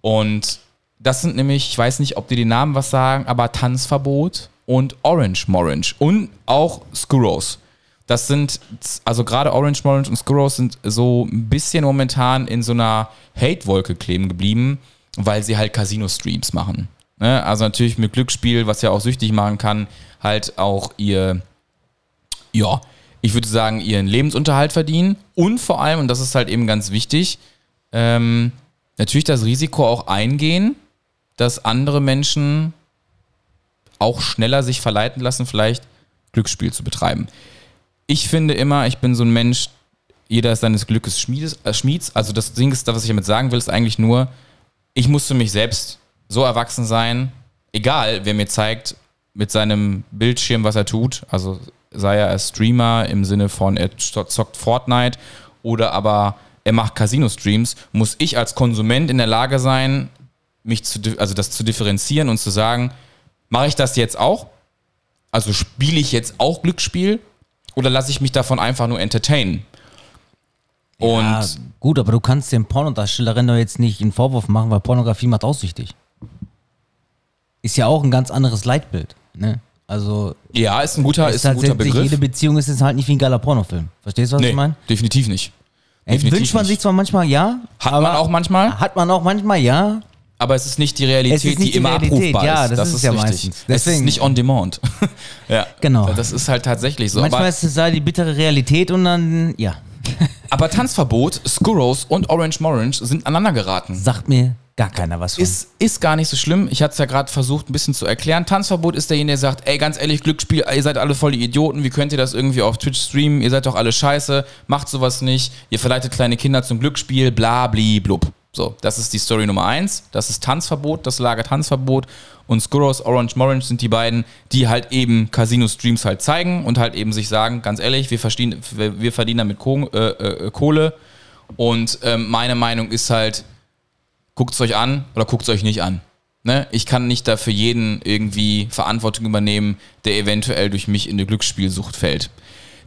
Und 0.00 0.58
das 0.98 1.22
sind 1.22 1.36
nämlich, 1.36 1.70
ich 1.70 1.78
weiß 1.78 2.00
nicht, 2.00 2.16
ob 2.16 2.28
die 2.28 2.36
den 2.36 2.48
Namen 2.48 2.74
was 2.74 2.90
sagen, 2.90 3.26
aber 3.26 3.52
Tanzverbot 3.52 4.48
und 4.66 4.96
Orange 5.02 5.46
Morange 5.48 5.94
und 5.98 6.30
auch 6.46 6.82
Skurros. 6.94 7.58
Das 8.06 8.26
sind, 8.28 8.60
also 9.04 9.24
gerade 9.24 9.52
Orange 9.52 9.84
Morange 9.84 10.08
und 10.08 10.16
Skurros 10.16 10.56
sind 10.56 10.78
so 10.82 11.26
ein 11.30 11.48
bisschen 11.48 11.84
momentan 11.84 12.46
in 12.46 12.62
so 12.62 12.72
einer 12.72 13.08
Hate-Wolke 13.34 13.94
kleben 13.96 14.28
geblieben, 14.28 14.78
weil 15.16 15.42
sie 15.42 15.56
halt 15.56 15.72
Casino-Streams 15.72 16.52
machen. 16.52 16.88
Ne? 17.18 17.42
Also 17.44 17.64
natürlich 17.64 17.98
mit 17.98 18.12
Glücksspiel, 18.12 18.66
was 18.66 18.82
ja 18.82 18.90
auch 18.90 19.00
süchtig 19.00 19.32
machen 19.32 19.58
kann, 19.58 19.88
halt 20.22 20.56
auch 20.58 20.92
ihr, 20.96 21.42
ja, 22.52 22.80
ich 23.22 23.34
würde 23.34 23.48
sagen, 23.48 23.80
ihren 23.80 24.06
Lebensunterhalt 24.06 24.72
verdienen 24.72 25.16
und 25.34 25.58
vor 25.58 25.80
allem, 25.80 26.00
und 26.00 26.08
das 26.08 26.20
ist 26.20 26.34
halt 26.34 26.48
eben 26.48 26.66
ganz 26.66 26.90
wichtig, 26.90 27.38
ähm, 27.92 28.52
natürlich 28.98 29.24
das 29.24 29.44
Risiko 29.44 29.86
auch 29.86 30.06
eingehen, 30.06 30.76
dass 31.36 31.64
andere 31.64 32.00
Menschen 32.00 32.72
auch 33.98 34.20
schneller 34.20 34.62
sich 34.62 34.80
verleiten 34.80 35.22
lassen, 35.22 35.46
vielleicht 35.46 35.84
Glücksspiel 36.32 36.72
zu 36.72 36.84
betreiben. 36.84 37.28
Ich 38.06 38.28
finde 38.28 38.54
immer, 38.54 38.86
ich 38.86 38.98
bin 38.98 39.14
so 39.14 39.24
ein 39.24 39.32
Mensch, 39.32 39.70
jeder 40.28 40.52
ist 40.52 40.60
seines 40.60 40.86
Glückes 40.86 41.20
Schmiedes, 41.20 41.58
äh, 41.64 41.72
Schmieds. 41.72 42.14
Also 42.14 42.32
das 42.32 42.52
Ding 42.52 42.72
ist, 42.72 42.86
was 42.86 43.04
ich 43.04 43.08
damit 43.08 43.24
sagen 43.24 43.50
will, 43.50 43.58
ist 43.58 43.70
eigentlich 43.70 43.98
nur, 43.98 44.28
ich 44.94 45.08
muss 45.08 45.26
für 45.26 45.34
mich 45.34 45.52
selbst 45.52 45.98
so 46.28 46.42
erwachsen 46.42 46.84
sein, 46.84 47.32
egal 47.72 48.24
wer 48.24 48.34
mir 48.34 48.46
zeigt 48.46 48.96
mit 49.34 49.50
seinem 49.50 50.04
Bildschirm, 50.10 50.64
was 50.64 50.76
er 50.76 50.86
tut, 50.86 51.22
also 51.28 51.60
sei 51.90 52.16
er 52.16 52.28
als 52.28 52.48
Streamer 52.48 53.06
im 53.08 53.24
Sinne 53.24 53.48
von 53.48 53.76
er 53.76 53.90
zockt 53.96 54.56
Fortnite 54.56 55.18
oder 55.62 55.92
aber 55.92 56.36
er 56.64 56.72
macht 56.72 56.96
Casino-Streams, 56.96 57.76
muss 57.92 58.16
ich 58.18 58.36
als 58.36 58.54
Konsument 58.54 59.10
in 59.10 59.18
der 59.18 59.26
Lage 59.26 59.58
sein, 59.58 60.08
mich 60.66 60.84
zu, 60.84 61.00
also 61.18 61.34
das 61.34 61.50
zu 61.50 61.62
differenzieren 61.62 62.28
und 62.28 62.38
zu 62.38 62.50
sagen, 62.50 62.92
mache 63.48 63.66
ich 63.68 63.74
das 63.74 63.96
jetzt 63.96 64.18
auch? 64.18 64.46
Also 65.30 65.52
spiele 65.52 65.98
ich 65.98 66.12
jetzt 66.12 66.34
auch 66.38 66.62
Glücksspiel 66.62 67.20
oder 67.74 67.90
lasse 67.90 68.10
ich 68.10 68.20
mich 68.20 68.32
davon 68.32 68.58
einfach 68.58 68.86
nur 68.86 69.00
entertainen? 69.00 69.64
Und 70.98 71.24
ja, 71.24 71.44
gut, 71.78 71.98
aber 71.98 72.12
du 72.12 72.20
kannst 72.20 72.52
den 72.52 72.64
Pornodarstellerinnen 72.64 73.48
doch 73.48 73.58
jetzt 73.58 73.78
nicht 73.78 74.00
einen 74.00 74.12
Vorwurf 74.12 74.48
machen, 74.48 74.70
weil 74.70 74.80
Pornografie 74.80 75.26
macht 75.26 75.44
aussüchtig. 75.44 75.90
Ist 77.62 77.76
ja 77.76 77.86
auch 77.86 78.02
ein 78.02 78.10
ganz 78.10 78.30
anderes 78.30 78.64
Leitbild, 78.64 79.14
ne? 79.34 79.60
Also, 79.88 80.34
ja, 80.52 80.80
ist 80.80 80.96
ein 80.96 81.04
guter, 81.04 81.30
ist 81.30 81.44
ein 81.46 81.50
halt 81.50 81.60
guter 81.60 81.74
Begriff. 81.76 82.02
jede 82.02 82.18
Beziehung 82.18 82.56
ist 82.58 82.66
jetzt 82.68 82.80
halt 82.82 82.96
nicht 82.96 83.06
wie 83.06 83.12
ein 83.14 83.18
geiler 83.18 83.38
Pornofilm. 83.38 83.88
Verstehst 84.02 84.32
du, 84.32 84.36
was 84.36 84.40
Nee, 84.42 84.50
ich 84.50 84.54
meine? 84.56 84.74
definitiv 84.88 85.28
nicht. 85.28 85.52
Definitiv 86.08 86.38
Wünscht 86.40 86.54
man 86.54 86.62
nicht. 86.62 86.68
sich 86.70 86.80
zwar 86.80 86.92
manchmal 86.92 87.26
ja, 87.26 87.60
Hat 87.78 87.92
aber 87.92 88.08
man 88.08 88.16
auch 88.16 88.28
manchmal, 88.28 88.80
hat 88.80 88.96
man 88.96 89.10
auch 89.10 89.22
manchmal 89.22 89.58
ja, 89.58 90.00
aber 90.38 90.54
es 90.54 90.66
ist 90.66 90.78
nicht 90.78 90.98
die 90.98 91.04
Realität, 91.06 91.44
ist 91.52 91.58
nicht 91.58 91.74
die 91.74 91.78
immer 91.78 91.98
die 91.98 92.06
Realität, 92.08 92.34
abrufbar 92.34 92.44
ja, 92.44 92.64
ist. 92.66 92.76
das 92.76 92.88
ist 92.90 92.94
es 92.96 93.02
ja 93.02 93.10
richtig. 93.12 93.30
meistens. 93.30 93.54
Es 93.54 93.60
ist 93.76 93.86
Deswegen- 93.86 94.04
nicht 94.04 94.20
on 94.20 94.34
demand. 94.34 94.80
ja, 95.48 95.66
Genau. 95.80 96.12
Das 96.14 96.32
ist 96.32 96.48
halt 96.48 96.64
tatsächlich 96.64 97.12
so. 97.12 97.20
manchmal 97.20 97.40
Aber, 97.42 97.48
ist 97.48 97.62
es 97.62 97.74
da 97.74 97.90
die 97.90 98.00
bittere 98.00 98.36
Realität 98.36 98.90
und 98.90 99.04
dann, 99.04 99.54
ja, 99.56 99.76
aber 100.50 100.70
Tanzverbot, 100.70 101.40
Skurros 101.46 102.04
und 102.08 102.28
Orange 102.30 102.60
Morange 102.60 102.94
sind 103.00 103.26
aneinander 103.26 103.52
geraten. 103.60 103.94
sagt 103.96 104.28
mir 104.28 104.54
gar 104.76 104.90
keiner 104.90 105.18
was 105.18 105.36
von. 105.36 105.42
Ist, 105.42 105.68
ist 105.78 106.00
gar 106.02 106.16
nicht 106.16 106.28
so 106.28 106.36
schlimm. 106.36 106.68
Ich 106.70 106.82
hatte 106.82 106.92
es 106.92 106.98
ja 106.98 107.06
gerade 107.06 107.32
versucht, 107.32 107.70
ein 107.70 107.72
bisschen 107.72 107.94
zu 107.94 108.04
erklären. 108.04 108.44
Tanzverbot 108.44 108.94
ist 108.94 109.08
derjenige, 109.08 109.32
der 109.32 109.38
sagt, 109.38 109.66
ey, 109.66 109.78
ganz 109.78 109.98
ehrlich, 109.98 110.22
Glücksspiel, 110.22 110.64
ihr 110.70 110.82
seid 110.82 110.98
alle 110.98 111.14
voll 111.14 111.32
die 111.32 111.42
Idioten, 111.42 111.82
wie 111.82 111.88
könnt 111.88 112.12
ihr 112.12 112.18
das 112.18 112.34
irgendwie 112.34 112.60
auf 112.60 112.76
Twitch 112.76 113.00
streamen? 113.00 113.40
Ihr 113.40 113.48
seid 113.48 113.64
doch 113.64 113.74
alle 113.74 113.90
scheiße, 113.90 114.44
macht 114.66 114.88
sowas 114.90 115.22
nicht, 115.22 115.50
ihr 115.70 115.78
verleitet 115.78 116.12
kleine 116.12 116.36
Kinder 116.36 116.62
zum 116.62 116.78
Glücksspiel, 116.78 117.32
bla, 117.32 117.68
bli, 117.68 118.00
blub. 118.00 118.30
So, 118.56 118.74
das 118.80 118.96
ist 118.96 119.12
die 119.12 119.18
Story 119.18 119.46
Nummer 119.46 119.66
eins. 119.66 120.04
Das 120.12 120.30
ist 120.30 120.42
Tanzverbot, 120.42 121.06
das 121.06 121.18
Lager 121.18 121.44
Tanzverbot. 121.44 122.06
Und 122.46 122.60
Skurros, 122.60 123.02
Orange, 123.02 123.36
Morange 123.36 123.60
sind 123.60 123.82
die 123.82 123.88
beiden, 123.88 124.24
die 124.50 124.66
halt 124.66 124.92
eben 124.92 125.30
Casino-Streams 125.30 126.06
halt 126.06 126.22
zeigen 126.22 126.64
und 126.64 126.78
halt 126.78 126.94
eben 126.94 127.12
sich 127.12 127.28
sagen, 127.28 127.60
ganz 127.60 127.80
ehrlich, 127.80 128.10
wir 128.10 128.18
verdienen, 128.18 128.62
wir 128.70 128.98
wir 128.98 129.12
verdienen 129.12 129.38
damit 129.38 129.58
Ko 129.58 129.90
äh, 129.92 129.98
äh, 129.98 130.50
Kohle. 130.52 130.94
Und 131.56 131.98
ähm, 132.02 132.30
meine 132.30 132.54
Meinung 132.54 132.90
ist 132.90 133.10
halt, 133.10 133.44
guckt 134.34 134.54
es 134.54 134.60
euch 134.62 134.74
an 134.74 135.04
oder 135.14 135.26
guckt 135.26 135.42
es 135.42 135.50
euch 135.50 135.62
nicht 135.62 135.82
an. 135.82 136.00
Ne? 136.42 136.66
Ich 136.70 136.86
kann 136.86 137.08
nicht 137.08 137.28
dafür 137.28 137.52
jeden 137.52 138.00
irgendwie 138.04 138.68
Verantwortung 138.70 139.26
übernehmen, 139.26 139.76
der 140.06 140.16
eventuell 140.16 140.70
durch 140.70 140.88
mich 140.88 141.10
in 141.10 141.16
eine 141.16 141.26
Glücksspielsucht 141.26 141.94
fällt. 141.94 142.30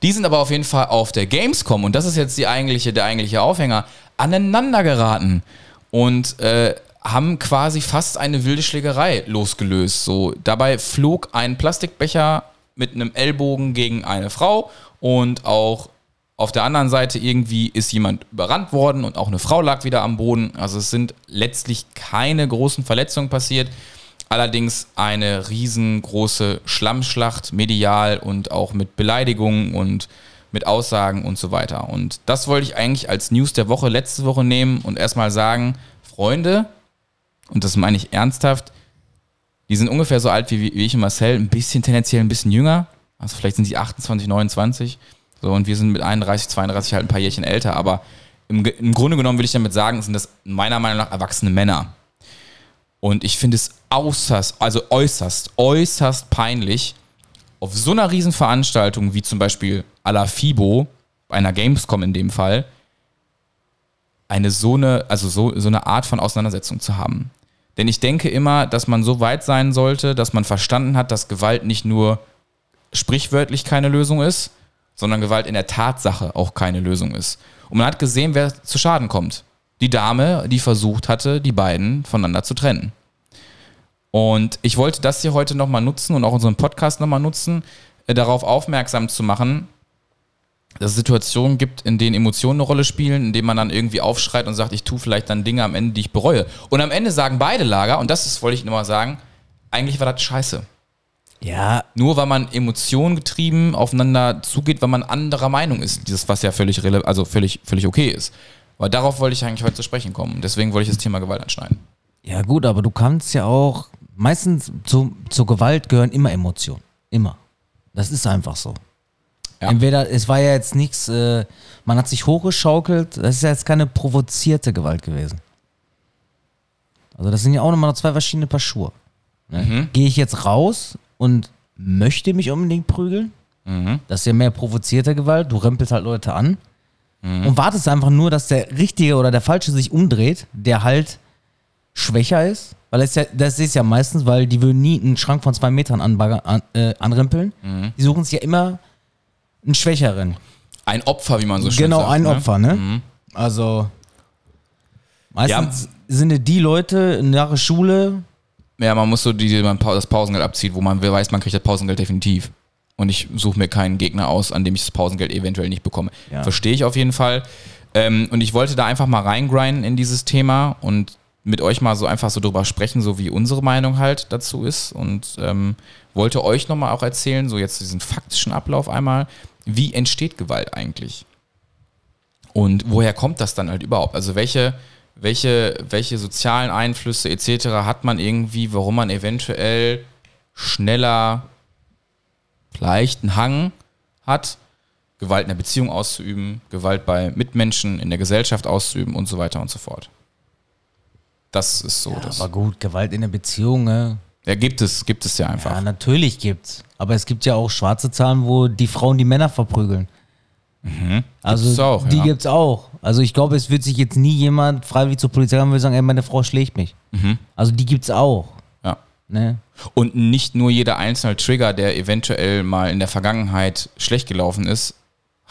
Die 0.01 0.13
sind 0.13 0.25
aber 0.25 0.39
auf 0.39 0.49
jeden 0.49 0.63
Fall 0.63 0.87
auf 0.87 1.11
der 1.11 1.25
Gamescom 1.25 1.83
und 1.83 1.93
das 1.93 2.05
ist 2.05 2.15
jetzt 2.15 2.37
die 2.37 2.47
eigentliche, 2.47 2.93
der 2.93 3.03
eigentliche 3.03 3.41
Aufhänger, 3.41 3.85
aneinander 4.19 4.83
geraten 4.83 5.43
und 5.91 6.39
äh, 6.39 6.75
haben 7.01 7.39
quasi 7.39 7.81
fast 7.81 8.17
eine 8.17 8.45
wilde 8.45 8.61
Schlägerei 8.61 9.23
losgelöst. 9.25 10.03
So, 10.03 10.33
dabei 10.43 10.77
flog 10.77 11.29
ein 11.31 11.57
Plastikbecher 11.57 12.43
mit 12.75 12.93
einem 12.93 13.11
Ellbogen 13.13 13.73
gegen 13.73 14.03
eine 14.03 14.29
Frau 14.29 14.69
und 14.99 15.45
auch 15.45 15.89
auf 16.35 16.51
der 16.53 16.63
anderen 16.63 16.89
Seite 16.89 17.19
irgendwie 17.19 17.67
ist 17.67 17.91
jemand 17.91 18.25
überrannt 18.31 18.71
worden 18.71 19.03
und 19.03 19.17
auch 19.17 19.27
eine 19.27 19.39
Frau 19.39 19.61
lag 19.61 19.83
wieder 19.83 20.01
am 20.03 20.15
Boden. 20.15 20.53
Also 20.55 20.77
es 20.77 20.89
sind 20.89 21.13
letztlich 21.27 21.85
keine 21.95 22.47
großen 22.47 22.85
Verletzungen 22.85 23.27
passiert. 23.27 23.69
Allerdings 24.29 24.87
eine 24.95 25.49
riesengroße 25.49 26.61
Schlammschlacht, 26.63 27.51
medial 27.51 28.19
und 28.19 28.51
auch 28.51 28.73
mit 28.73 28.95
Beleidigungen 28.95 29.73
und 29.73 30.07
mit 30.51 30.67
Aussagen 30.67 31.25
und 31.25 31.37
so 31.37 31.51
weiter. 31.51 31.89
Und 31.89 32.19
das 32.25 32.47
wollte 32.47 32.67
ich 32.67 32.75
eigentlich 32.75 33.09
als 33.09 33.31
News 33.31 33.53
der 33.53 33.67
Woche 33.67 33.89
letzte 33.89 34.25
Woche 34.25 34.43
nehmen 34.43 34.79
und 34.81 34.97
erstmal 34.97 35.31
sagen, 35.31 35.75
Freunde, 36.01 36.65
und 37.49 37.63
das 37.63 37.75
meine 37.75 37.97
ich 37.97 38.13
ernsthaft, 38.13 38.71
die 39.69 39.75
sind 39.75 39.87
ungefähr 39.87 40.19
so 40.19 40.29
alt 40.29 40.49
wie, 40.51 40.61
wie 40.61 40.85
ich 40.85 40.95
und 40.95 41.01
Marcel, 41.01 41.35
ein 41.35 41.47
bisschen 41.47 41.83
tendenziell 41.83 42.21
ein 42.21 42.27
bisschen 42.27 42.51
jünger. 42.51 42.87
Also 43.19 43.37
vielleicht 43.37 43.57
sind 43.57 43.65
sie 43.65 43.77
28, 43.77 44.27
29. 44.27 44.97
So, 45.41 45.53
und 45.53 45.67
wir 45.67 45.75
sind 45.75 45.91
mit 45.91 46.01
31, 46.01 46.49
32 46.49 46.93
halt 46.93 47.05
ein 47.05 47.07
paar 47.07 47.19
Jährchen 47.19 47.43
älter. 47.43 47.75
Aber 47.75 48.01
im, 48.47 48.65
im 48.65 48.93
Grunde 48.93 49.15
genommen 49.15 49.37
will 49.37 49.45
ich 49.45 49.51
damit 49.51 49.73
sagen, 49.73 50.01
sind 50.01 50.13
das 50.13 50.29
meiner 50.43 50.79
Meinung 50.79 50.97
nach 50.97 51.11
erwachsene 51.11 51.51
Männer. 51.51 51.93
Und 52.99 53.23
ich 53.23 53.37
finde 53.37 53.55
es 53.55 53.69
äußerst, 53.91 54.55
also 54.59 54.81
äußerst, 54.89 55.51
äußerst 55.55 56.29
peinlich, 56.29 56.95
auf 57.59 57.75
so 57.75 57.91
einer 57.91 58.11
Riesenveranstaltung 58.11 59.13
wie 59.13 59.21
zum 59.21 59.39
Beispiel 59.39 59.83
à 60.03 60.11
la 60.11 60.25
FIBO, 60.25 60.87
einer 61.29 61.53
Gamescom 61.53 62.03
in 62.03 62.13
dem 62.13 62.29
Fall, 62.29 62.65
eine 64.27 64.51
so 64.51 64.75
eine, 64.75 65.05
also 65.09 65.27
so, 65.27 65.57
so 65.59 65.67
eine 65.67 65.85
Art 65.87 66.05
von 66.05 66.19
Auseinandersetzung 66.19 66.79
zu 66.79 66.97
haben. 66.97 67.31
Denn 67.77 67.87
ich 67.87 67.99
denke 67.99 68.29
immer, 68.29 68.67
dass 68.67 68.87
man 68.87 69.03
so 69.03 69.19
weit 69.19 69.43
sein 69.43 69.73
sollte, 69.73 70.15
dass 70.15 70.33
man 70.33 70.43
verstanden 70.43 70.95
hat, 70.97 71.11
dass 71.11 71.27
Gewalt 71.27 71.65
nicht 71.65 71.85
nur 71.85 72.19
sprichwörtlich 72.93 73.63
keine 73.63 73.89
Lösung 73.89 74.21
ist, 74.21 74.51
sondern 74.95 75.21
Gewalt 75.21 75.47
in 75.47 75.53
der 75.53 75.67
Tatsache 75.67 76.35
auch 76.35 76.53
keine 76.53 76.79
Lösung 76.79 77.15
ist. 77.15 77.39
Und 77.69 77.77
man 77.77 77.87
hat 77.87 77.99
gesehen, 77.99 78.35
wer 78.35 78.63
zu 78.63 78.77
Schaden 78.77 79.07
kommt. 79.07 79.43
Die 79.81 79.89
Dame, 79.89 80.47
die 80.49 80.59
versucht 80.59 81.07
hatte, 81.07 81.39
die 81.39 81.53
beiden 81.53 82.03
voneinander 82.03 82.43
zu 82.43 82.53
trennen. 82.53 82.91
Und 84.11 84.59
ich 84.61 84.77
wollte 84.77 85.01
das 85.01 85.21
hier 85.21 85.33
heute 85.33 85.55
nochmal 85.55 85.81
nutzen 85.81 86.15
und 86.15 86.23
auch 86.23 86.33
unseren 86.33 86.55
Podcast 86.55 86.99
nochmal 86.99 87.19
nutzen, 87.19 87.63
äh, 88.07 88.13
darauf 88.13 88.43
aufmerksam 88.43 89.07
zu 89.07 89.21
machen, 89.23 89.67
dass 90.79 90.91
es 90.91 90.97
Situationen 90.97 91.57
gibt, 91.57 91.81
in 91.81 91.97
denen 91.97 92.15
Emotionen 92.15 92.59
eine 92.59 92.67
Rolle 92.67 92.83
spielen, 92.83 93.27
in 93.27 93.33
denen 93.33 93.45
man 93.47 93.57
dann 93.57 93.69
irgendwie 93.69 94.01
aufschreit 94.01 94.47
und 94.47 94.53
sagt, 94.55 94.71
ich 94.71 94.83
tue 94.83 94.99
vielleicht 94.99 95.29
dann 95.29 95.43
Dinge 95.43 95.63
am 95.63 95.75
Ende, 95.75 95.93
die 95.93 96.01
ich 96.01 96.11
bereue. 96.11 96.45
Und 96.69 96.81
am 96.81 96.91
Ende 96.91 97.11
sagen 97.11 97.39
beide 97.39 97.63
Lager, 97.63 97.99
und 97.99 98.09
das 98.09 98.25
ist, 98.25 98.41
wollte 98.41 98.55
ich 98.55 98.65
nur 98.65 98.73
mal 98.75 98.85
sagen, 98.85 99.17
eigentlich 99.71 99.99
war 99.99 100.11
das 100.11 100.21
scheiße. 100.21 100.63
ja, 101.41 101.83
Nur 101.95 102.17
weil 102.17 102.25
man 102.25 102.51
emotionengetrieben 102.51 103.75
aufeinander 103.75 104.41
zugeht, 104.41 104.81
weil 104.81 104.89
man 104.89 105.03
anderer 105.03 105.49
Meinung 105.49 105.81
ist. 105.81 106.07
Dieses, 106.07 106.27
was 106.29 106.41
ja 106.41 106.51
völlig, 106.51 106.83
also 107.05 107.25
völlig, 107.25 107.59
völlig 107.63 107.85
okay 107.87 108.09
ist. 108.09 108.33
Aber 108.77 108.89
darauf 108.89 109.19
wollte 109.19 109.33
ich 109.33 109.45
eigentlich 109.45 109.63
heute 109.63 109.75
zu 109.75 109.83
sprechen 109.83 110.13
kommen. 110.13 110.41
Deswegen 110.41 110.73
wollte 110.73 110.89
ich 110.89 110.95
das 110.95 111.03
Thema 111.03 111.19
Gewalt 111.19 111.41
anschneiden. 111.41 111.79
ja 112.23 112.41
gut, 112.41 112.65
aber 112.65 112.81
du 112.81 112.91
kannst 112.91 113.33
ja 113.33 113.45
auch, 113.45 113.89
meistens 114.19 114.71
zu, 114.83 115.15
zur 115.29 115.45
Gewalt 115.45 115.87
gehören 115.87 116.11
immer 116.11 116.31
Emotionen. 116.31 116.83
Immer. 117.09 117.37
Das 117.93 118.11
ist 118.11 118.27
einfach 118.27 118.55
so. 118.55 118.73
Ja. 119.61 119.69
Entweder, 119.69 120.09
es 120.09 120.27
war 120.27 120.39
ja 120.39 120.51
jetzt 120.51 120.75
nichts, 120.75 121.07
äh, 121.07 121.45
man 121.85 121.97
hat 121.97 122.07
sich 122.07 122.25
hochgeschaukelt, 122.27 123.17
das 123.17 123.37
ist 123.37 123.43
ja 123.43 123.49
jetzt 123.49 123.65
keine 123.65 123.87
provozierte 123.87 124.73
Gewalt 124.73 125.01
gewesen. 125.01 125.39
Also 127.17 127.31
das 127.31 127.43
sind 127.43 127.53
ja 127.53 127.61
auch 127.61 127.71
nochmal 127.71 127.89
noch 127.89 127.97
zwei 127.97 128.11
verschiedene 128.11 128.47
Paar 128.47 128.59
Schuhe. 128.59 128.91
Ne? 129.49 129.87
Gehe 129.93 130.07
ich 130.07 130.15
jetzt 130.15 130.45
raus 130.45 130.97
und 131.17 131.49
möchte 131.75 132.33
mich 132.33 132.51
unbedingt 132.51 132.87
prügeln? 132.87 133.31
Das 134.07 134.21
ist 134.21 134.25
ja 134.25 134.33
mehr 134.33 134.51
provozierte 134.51 135.15
Gewalt, 135.15 135.51
du 135.51 135.57
rempelst 135.57 135.91
halt 135.91 136.03
Leute 136.03 136.33
an 136.33 136.57
und 137.21 137.57
wartest 137.57 137.87
einfach 137.87 138.09
nur, 138.09 138.31
dass 138.31 138.47
der 138.47 138.77
Richtige 138.77 139.15
oder 139.15 139.31
der 139.31 139.41
Falsche 139.41 139.71
sich 139.71 139.91
umdreht, 139.91 140.47
der 140.53 140.83
halt 140.83 141.19
schwächer 141.93 142.47
ist. 142.47 142.75
Weil 142.91 143.01
das 143.01 143.11
ist 143.11 143.15
ja, 143.15 143.25
das 143.33 143.59
ist 143.59 143.75
ja 143.75 143.83
meistens, 143.83 144.25
weil 144.25 144.47
die 144.47 144.61
würden 144.61 144.81
nie 144.81 144.99
einen 144.99 145.17
Schrank 145.17 145.43
von 145.43 145.53
zwei 145.53 145.69
Metern 145.69 146.01
anbagger, 146.01 146.45
an, 146.45 146.61
äh, 146.73 146.93
anrempeln. 146.99 147.53
Die 147.97 148.01
suchen 148.01 148.23
sich 148.23 148.33
ja 148.33 148.39
immer 148.39 148.79
einen 149.63 149.75
Schwächeren. 149.75 150.37
Ein 150.85 151.03
Opfer, 151.03 151.39
wie 151.39 151.45
man 151.45 151.61
so 151.61 151.69
schön 151.69 151.83
genau, 151.83 151.99
sagt. 151.99 152.11
ein 152.11 152.23
ne? 152.23 152.29
Opfer, 152.29 152.57
ne? 152.57 153.01
Also 153.35 153.89
meistens 155.31 155.89
sind 156.07 156.31
es 156.31 156.43
die 156.43 156.59
Leute 156.59 157.21
nach 157.23 157.51
der 157.51 157.57
Schule, 157.57 158.23
Ja, 158.79 158.95
man 158.95 159.07
muss 159.07 159.21
so 159.21 159.33
die, 159.33 159.47
die 159.47 159.61
man 159.61 159.77
das 159.77 160.07
Pausengeld 160.07 160.43
abzieht, 160.43 160.73
wo 160.73 160.81
man 160.81 161.01
weiß, 161.01 161.31
man 161.31 161.41
kriegt 161.41 161.53
das 161.53 161.61
Pausengeld 161.61 161.99
definitiv. 161.99 162.51
Und 162.95 163.09
ich 163.09 163.27
suche 163.35 163.59
mir 163.59 163.67
keinen 163.67 163.97
Gegner 163.97 164.27
aus, 164.27 164.51
an 164.51 164.65
dem 164.65 164.75
ich 164.75 164.81
das 164.81 164.91
Pausengeld 164.91 165.31
eventuell 165.31 165.69
nicht 165.69 165.83
bekomme. 165.83 166.11
Ja. 166.31 166.43
Verstehe 166.43 166.73
ich 166.73 166.83
auf 166.83 166.95
jeden 166.95 167.13
Fall. 167.13 167.43
Ähm, 167.93 168.27
und 168.31 168.41
ich 168.41 168.53
wollte 168.53 168.75
da 168.75 168.85
einfach 168.85 169.05
mal 169.07 169.21
reingrinden 169.21 169.83
in 169.83 169.95
dieses 169.95 170.25
Thema 170.25 170.75
und 170.81 171.18
mit 171.49 171.61
euch 171.61 171.81
mal 171.81 171.95
so 171.95 172.05
einfach 172.05 172.29
so 172.29 172.39
drüber 172.39 172.63
sprechen, 172.63 173.01
so 173.01 173.17
wie 173.17 173.31
unsere 173.31 173.63
Meinung 173.63 173.97
halt 173.97 174.27
dazu 174.29 174.65
ist. 174.65 174.91
Und 174.91 175.35
ähm, 175.39 175.75
wollte 176.13 176.43
euch 176.43 176.67
nochmal 176.67 176.91
auch 176.91 177.01
erzählen, 177.01 177.49
so 177.49 177.57
jetzt 177.57 177.81
diesen 177.81 177.99
faktischen 177.99 178.53
Ablauf 178.53 178.87
einmal, 178.87 179.27
wie 179.65 179.93
entsteht 179.93 180.37
Gewalt 180.37 180.75
eigentlich? 180.75 181.25
Und 182.53 182.85
woher 182.87 183.13
kommt 183.13 183.41
das 183.41 183.55
dann 183.55 183.69
halt 183.69 183.81
überhaupt? 183.81 184.15
Also 184.15 184.35
welche, 184.35 184.75
welche, 185.15 185.75
welche 185.89 186.19
sozialen 186.19 186.69
Einflüsse 186.69 187.29
etc. 187.29 187.65
hat 187.83 188.03
man 188.03 188.19
irgendwie, 188.19 188.71
warum 188.71 188.95
man 188.95 189.09
eventuell 189.09 190.05
schneller 190.53 191.47
vielleicht 192.71 193.23
einen 193.23 193.35
Hang 193.35 193.71
hat, 194.25 194.57
Gewalt 195.17 195.43
in 195.43 195.49
der 195.49 195.55
Beziehung 195.55 195.89
auszuüben, 195.89 196.61
Gewalt 196.69 197.05
bei 197.07 197.31
Mitmenschen 197.31 197.99
in 197.99 198.09
der 198.09 198.19
Gesellschaft 198.19 198.67
auszuüben 198.67 199.15
und 199.15 199.27
so 199.27 199.37
weiter 199.39 199.61
und 199.61 199.69
so 199.69 199.79
fort. 199.79 200.09
Das 201.51 201.81
ist 201.81 202.03
so. 202.03 202.15
das. 202.21 202.39
aber 202.39 202.49
gut, 202.49 202.79
Gewalt 202.79 203.13
in 203.13 203.21
der 203.21 203.27
Beziehung, 203.27 203.83
ne? 203.83 204.17
Ja, 204.45 204.55
gibt 204.55 204.81
es, 204.81 205.05
gibt 205.05 205.25
es 205.25 205.37
ja 205.37 205.47
einfach. 205.47 205.71
Ja, 205.71 205.81
natürlich 205.81 206.39
gibt's. 206.39 206.83
Aber 206.97 207.13
es 207.13 207.25
gibt 207.25 207.45
ja 207.45 207.55
auch 207.55 207.69
schwarze 207.69 208.09
Zahlen, 208.11 208.45
wo 208.45 208.67
die 208.67 208.87
Frauen 208.87 209.17
die 209.17 209.25
Männer 209.25 209.49
verprügeln. 209.49 210.07
Also 211.41 211.65
Gibt's 211.65 211.79
auch, 211.79 212.07
die 212.07 212.17
ja. 212.17 212.23
gibt's 212.23 212.45
auch. 212.45 212.89
Also 213.01 213.21
ich 213.21 213.33
glaube, 213.33 213.57
es 213.57 213.69
wird 213.69 213.83
sich 213.83 213.97
jetzt 213.97 214.15
nie 214.15 214.31
jemand 214.31 214.85
freiwillig 214.85 215.17
zur 215.17 215.29
Polizei 215.29 215.57
gehen 215.57 215.71
und 215.71 215.79
sagen, 215.79 215.93
ey, 215.93 216.01
meine 216.01 216.23
Frau 216.23 216.41
schlägt 216.41 216.77
mich. 216.77 216.95
Also 217.55 217.71
die 217.73 217.85
gibt's 217.85 218.09
auch. 218.09 218.47
ja. 218.83 218.97
Ne? 219.27 219.57
Und 219.93 220.15
nicht 220.15 220.55
nur 220.55 220.71
jeder 220.71 220.97
einzelne 220.97 221.35
Trigger, 221.35 221.73
der 221.73 221.97
eventuell 221.97 222.63
mal 222.63 222.89
in 222.91 222.99
der 222.99 223.07
Vergangenheit 223.07 223.89
schlecht 223.97 224.27
gelaufen 224.27 224.65
ist, 224.67 224.95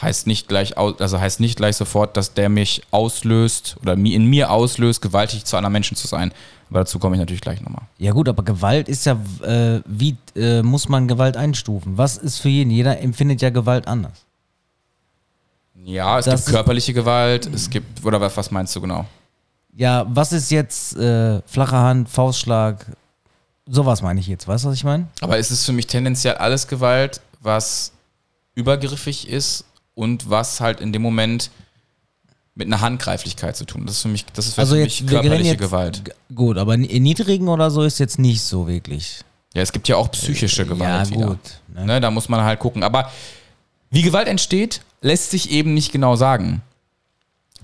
heißt 0.01 0.27
nicht 0.27 0.49
gleich, 0.49 0.79
also 0.79 1.21
heißt 1.21 1.41
nicht 1.41 1.57
gleich 1.57 1.77
sofort, 1.77 2.17
dass 2.17 2.35
der 2.35 2.49
mich 2.49 2.83
auslöst 2.91 3.77
oder 3.83 3.95
in 3.95 4.27
mir 4.27 4.51
auslöst, 4.51 5.03
gewaltig 5.03 5.45
zu 5.45 5.57
anderen 5.57 5.73
Menschen 5.73 5.97
zu 5.97 6.07
sein. 6.07 6.33
Aber 6.71 6.81
dazu 6.81 6.99
komme 6.99 7.17
ich 7.17 7.21
natürlich 7.21 7.41
gleich 7.41 7.61
nochmal. 7.61 7.83
Ja 7.99 8.13
gut, 8.13 8.29
aber 8.29 8.43
Gewalt 8.43 8.89
ist 8.89 9.07
ja, 9.07 9.19
äh, 9.43 9.81
wie 9.87 10.17
äh, 10.37 10.63
muss 10.63 10.89
man 10.89 11.09
Gewalt 11.09 11.37
einstufen? 11.37 11.97
Was 11.97 12.17
ist 12.17 12.39
für 12.39 12.49
jeden? 12.49 12.71
Jeder 12.71 13.01
empfindet 13.01 13.41
ja 13.41 13.51
Gewalt 13.51 13.89
anders. 13.89 14.25
Ja, 15.85 16.19
es 16.19 16.27
Das 16.27 16.45
gibt 16.45 16.55
körperliche 16.55 16.93
Gewalt, 16.93 17.47
es 17.47 17.71
gibt, 17.71 18.05
oder 18.05 18.21
was, 18.21 18.51
meinst 18.51 18.77
du 18.77 18.81
genau? 18.81 19.07
Ja, 19.75 20.07
was 20.09 20.33
ist 20.33 20.51
jetzt 20.51 20.97
äh, 20.97 21.41
flache 21.47 21.77
Hand, 21.77 22.09
Faustschlag? 22.09 22.85
Sowas 23.67 24.03
meine 24.03 24.21
ich 24.21 24.27
jetzt. 24.27 24.47
Weißt 24.47 24.65
du, 24.65 24.69
was 24.69 24.75
ich 24.75 24.85
meine? 24.85 25.07
Aber 25.21 25.39
es 25.39 25.51
ist 25.51 25.65
für 25.65 25.73
mich 25.73 25.87
tendenziell 25.87 26.35
alles 26.35 26.67
Gewalt, 26.69 27.21
was 27.41 27.93
übergriffig 28.55 29.29
ist 29.29 29.65
und 29.99 30.31
was 30.31 30.61
halt 30.61 30.81
in 30.81 30.93
dem 30.93 31.03
Moment 31.03 31.51
mit 32.55 32.69
einer 32.69 32.81
Handgreiflichkeit 32.81 33.57
zu 33.57 33.65
tun. 33.65 33.85
Das 33.85 33.97
ist 33.97 34.03
für 34.03 34.09
mich, 34.09 34.25
das 34.27 34.47
ist 34.47 34.55
für 34.55 34.61
Also 34.61 34.77
mich 34.77 35.01
jetzt, 35.01 35.11
reden 35.11 35.23
körperliche 35.23 35.51
jetzt, 35.51 35.59
Gewalt. 35.61 36.03
Gut, 36.35 36.57
aber 36.57 36.75
in 36.75 37.03
niedrigen 37.03 37.49
oder 37.49 37.71
so 37.71 37.83
ist 37.83 37.99
jetzt 37.99 38.19
nicht 38.19 38.41
so 38.43 38.69
wirklich. 38.69 39.21
Ja, 39.55 39.63
es 39.63 39.73
gibt 39.73 39.89
ja 39.89 39.97
auch 39.97 40.11
psychische 40.13 40.67
Gewalt 40.67 41.11
ja, 41.11 41.17
gut. 41.17 41.39
Ne? 41.75 41.85
Ne, 41.85 42.01
da 42.01 42.11
muss 42.13 42.29
man 42.29 42.43
halt 42.43 42.61
gucken. 42.61 42.85
Aber 42.85 43.11
wie 43.91 44.03
Gewalt 44.03 44.29
entsteht, 44.29 44.83
lässt 45.01 45.33
sich 45.33 45.51
eben 45.51 45.75
nicht 45.75 45.91
genau 45.91 46.15
sagen. 46.15 46.63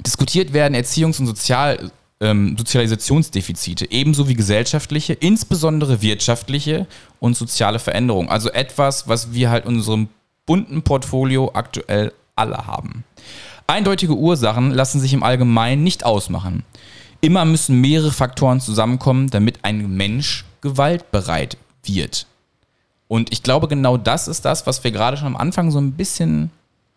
Diskutiert 0.05 0.53
werden 0.53 0.75
Erziehungs- 0.75 1.20
und 1.20 1.27
Sozial, 1.27 1.92
ähm, 2.20 2.57
Sozialisationsdefizite, 2.59 3.92
ebenso 3.92 4.29
wie 4.29 4.35
gesellschaftliche, 4.35 5.12
insbesondere 5.12 6.03
wirtschaftliche 6.03 6.88
und 7.20 7.37
soziale 7.37 7.79
Veränderungen. 7.79 8.29
Also 8.29 8.51
etwas, 8.51 9.07
was 9.07 9.33
wir 9.33 9.51
halt 9.51 9.66
in 9.66 9.77
unserem 9.77 10.09
bunten 10.47 10.83
Portfolio 10.83 11.51
aktuell 11.55 12.12
alle 12.37 12.66
haben. 12.66 13.05
Eindeutige 13.66 14.14
Ursachen 14.14 14.70
lassen 14.73 15.01
sich 15.01 15.12
im 15.12 15.23
Allgemeinen 15.23 15.83
nicht 15.83 16.05
ausmachen. 16.05 16.64
Immer 17.20 17.44
müssen 17.44 17.81
mehrere 17.81 18.12
Faktoren 18.12 18.61
zusammenkommen, 18.61 19.31
damit 19.31 19.61
ein 19.62 19.97
Mensch 19.97 20.44
gewaltbereit 20.61 21.57
wird. 21.85 22.27
Und 23.09 23.33
ich 23.33 23.42
glaube, 23.42 23.68
genau 23.68 23.97
das 23.97 24.29
ist 24.29 24.44
das, 24.44 24.66
was 24.66 24.83
wir 24.85 24.90
gerade 24.90 25.16
schon 25.16 25.29
am 25.29 25.37
Anfang 25.37 25.70
so 25.70 25.79
ein 25.79 25.92
bisschen, 25.92 26.51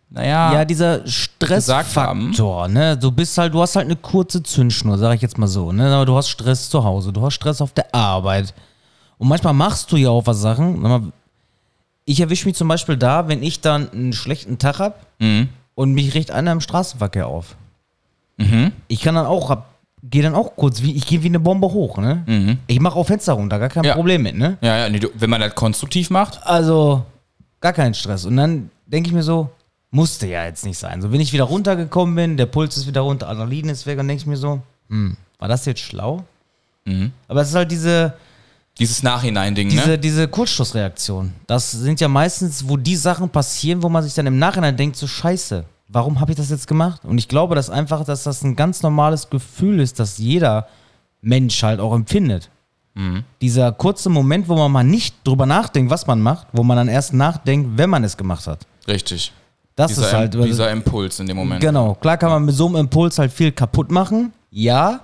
naja, 0.10 0.54
Ja, 0.54 0.66
dieser. 0.66 1.08
Stressfaktor, 1.08 2.68
ne? 2.68 2.98
Du 2.98 3.12
bist 3.12 3.38
halt, 3.38 3.54
du 3.54 3.62
hast 3.62 3.76
halt 3.76 3.86
eine 3.86 3.96
kurze 3.96 4.42
Zündschnur, 4.44 4.98
sag 4.98 5.16
ich 5.16 5.22
jetzt 5.22 5.38
mal 5.38 5.48
so, 5.48 5.72
ne? 5.72 5.94
Aber 5.94 6.06
du 6.06 6.16
hast 6.16 6.30
Stress 6.30 6.70
zu 6.70 6.84
Hause, 6.84 7.14
du 7.14 7.22
hast 7.22 7.36
Stress 7.36 7.62
auf 7.62 7.72
der 7.74 7.94
Arbeit. 7.94 8.54
Und 9.18 9.28
manchmal 9.28 9.54
machst 9.54 9.92
du 9.92 9.98
ja 9.98 10.10
auch 10.10 10.26
was 10.26 10.40
Sachen. 10.42 11.10
Ich 12.10 12.22
erwische 12.22 12.46
mich 12.48 12.56
zum 12.56 12.70
Beispiel 12.70 12.96
da, 12.96 13.28
wenn 13.28 13.44
ich 13.44 13.60
dann 13.60 13.92
einen 13.92 14.14
schlechten 14.14 14.58
Tag 14.58 14.80
hab 14.80 15.06
Mhm. 15.20 15.50
und 15.76 15.94
mich 15.94 16.14
riecht 16.14 16.32
einer 16.32 16.54
im 16.54 16.62
Straßenverkehr 16.62 17.28
auf. 17.28 17.56
Ich 18.88 19.02
kann 19.02 19.16
dann 19.16 19.26
auch, 19.26 19.58
gehe 20.04 20.22
dann 20.24 20.36
auch 20.36 20.56
kurz, 20.56 20.82
wie, 20.84 20.96
ich 20.96 21.06
gehe 21.08 21.22
wie 21.24 21.28
eine 21.28 21.40
Bombe 21.40 21.68
hoch, 21.68 21.98
ne? 21.98 22.56
Ich 22.68 22.80
mache 22.80 22.96
auch 22.98 23.04
Fenster 23.06 23.34
runter, 23.34 23.60
gar 23.60 23.70
kein 23.70 23.84
Ja. 23.84 23.94
Problem 23.94 24.22
mit, 24.24 24.38
ne? 24.38 24.58
ja, 24.62 24.78
ja 24.78 24.90
nee, 24.90 25.00
du, 25.00 25.10
wenn 25.16 25.30
man 25.30 25.42
das 25.42 25.54
konstruktiv 25.56 26.10
macht, 26.12 26.40
Also, 26.46 27.04
gar 27.60 27.74
keinen 27.74 27.94
Stress. 27.94 28.26
Und 28.26 28.38
dann 28.38 28.70
denke 28.86 29.10
ich 29.10 29.14
mir 29.14 29.24
so, 29.24 29.50
musste 29.92 30.28
ja 30.28 30.46
jetzt 30.46 30.66
nicht 30.66 30.78
sein. 30.78 31.02
So, 31.02 31.12
wenn 31.12 31.20
ich 31.20 31.34
wieder 31.34 31.46
runtergekommen 31.46 32.16
bin, 32.16 32.38
der 32.38 32.46
Puls 32.46 32.78
ist 32.78 32.88
wieder 32.88 33.02
runter, 33.02 33.28
Adrenalin 33.28 33.68
ist 33.70 33.86
weg, 33.86 33.98
dann 33.98 34.08
denke 34.08 34.22
ich 34.22 34.28
mir 34.28 34.38
so, 34.38 34.62
hm, 34.90 35.18
war 35.40 35.48
das 35.50 35.66
jetzt 35.66 35.82
schlau? 35.82 36.24
Aber 37.28 37.42
es 37.42 37.50
ist 37.50 37.56
halt 37.56 37.70
diese, 37.72 38.14
dieses 38.80 39.04
Nachhinein-Ding, 39.04 39.70
diese, 39.70 39.90
ne? 39.90 39.98
diese 39.98 40.28
Kurzschlussreaktion. 40.28 41.34
Das 41.48 41.72
sind 41.72 42.00
ja 42.00 42.08
meistens, 42.08 42.68
wo 42.68 42.78
die 42.78 42.96
Sachen 42.96 43.30
passieren, 43.30 43.82
wo 43.82 43.90
man 43.90 44.04
sich 44.04 44.14
dann 44.14 44.28
im 44.28 44.38
Nachhinein 44.40 44.78
denkt, 44.78 44.96
so 44.98 45.08
scheiße, 45.08 45.66
warum 45.88 46.20
habe 46.20 46.32
ich 46.32 46.38
das 46.38 46.50
jetzt 46.50 46.68
gemacht? 46.68 47.02
Und 47.04 47.18
ich 47.18 47.28
glaube, 47.28 47.56
dass 47.56 47.70
einfach, 47.70 48.04
dass 48.06 48.24
das 48.24 48.44
ein 48.44 48.56
ganz 48.56 48.84
normales 48.84 49.30
Gefühl 49.30 49.80
ist, 49.80 50.00
das 50.00 50.18
jeder 50.18 50.68
Mensch 51.22 51.64
halt 51.64 51.80
auch 51.80 51.94
empfindet. 51.94 52.50
Dieser 53.42 53.72
kurze 53.74 54.10
Moment, 54.10 54.50
wo 54.50 54.56
man 54.56 54.72
mal 54.72 54.84
nicht 54.84 55.16
drüber 55.24 55.46
nachdenkt, 55.46 55.92
was 55.92 56.08
man 56.08 56.20
macht, 56.20 56.48
wo 56.52 56.64
man 56.64 56.78
dann 56.78 56.88
erst 56.88 57.14
nachdenkt, 57.14 57.78
wenn 57.78 57.92
man 57.92 58.04
es 58.04 58.18
gemacht 58.18 58.48
hat. 58.48 58.66
Richtig. 58.88 59.34
Das 59.76 59.90
Dieser, 59.90 60.08
ist 60.08 60.14
halt. 60.14 60.34
Im, 60.34 60.42
dieser 60.42 60.72
Impuls 60.72 61.20
in 61.20 61.28
dem 61.28 61.38
Moment. 61.38 61.62
Genau, 61.62 61.94
klar 61.94 62.18
kann 62.18 62.32
man 62.32 62.44
mit 62.44 62.56
so 62.56 62.66
einem 62.66 62.78
Impuls 62.78 63.20
halt 63.20 63.32
viel 63.32 63.52
kaputt 63.52 63.92
machen, 63.92 64.34
ja. 64.50 65.02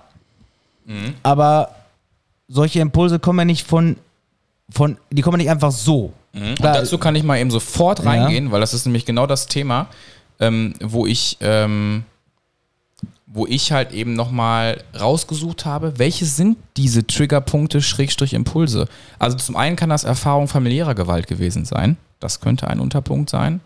Aber 1.22 1.70
solche 2.54 2.80
Impulse 2.80 3.20
kommen 3.20 3.40
ja 3.40 3.46
nicht 3.46 3.66
von, 3.66 3.98
von, 4.70 4.98
die 5.12 5.22
kommen 5.22 5.38
nicht 5.38 5.50
einfach 5.50 5.72
so. 5.72 6.14
Und 6.34 6.56
Klar, 6.56 6.74
dazu 6.74 6.98
kann 6.98 7.16
ich 7.16 7.24
mal 7.24 7.40
eben 7.40 7.52
sofort 7.52 8.06
reingehen, 8.06 8.52
weil 8.52 8.62
das 8.62 8.74
ist 8.74 8.86
nämlich 8.86 9.06
genau 9.06 9.26
das 9.26 9.48
Thema, 9.48 9.88
ähm, 10.40 10.74
wo 10.82 11.08
ich, 11.08 11.38
ähm, 11.42 12.04
wo 13.26 13.48
ich 13.48 13.72
halt 13.72 13.92
eben 13.92 14.14
nochmal 14.14 14.84
rausgesucht 15.00 15.66
habe, 15.66 15.98
welche 15.98 16.26
sind 16.26 16.58
diese 16.78 17.06
Triggerpunkte, 17.06 17.82
Schrägstrich 17.82 18.34
Impulse. 18.34 18.88
Also 19.18 19.38
zum 19.38 19.56
einen 19.56 19.76
kann 19.76 19.90
das 19.90 20.04
Erfahrung 20.04 20.48
familiärer 20.48 20.94
Gewalt 20.94 21.26
gewesen 21.28 21.66
sein. 21.66 21.98
Das 22.20 22.40
könnte 22.40 22.68
ein 22.68 22.80
Unterpunkt 22.80 23.32
sein. 23.32 23.62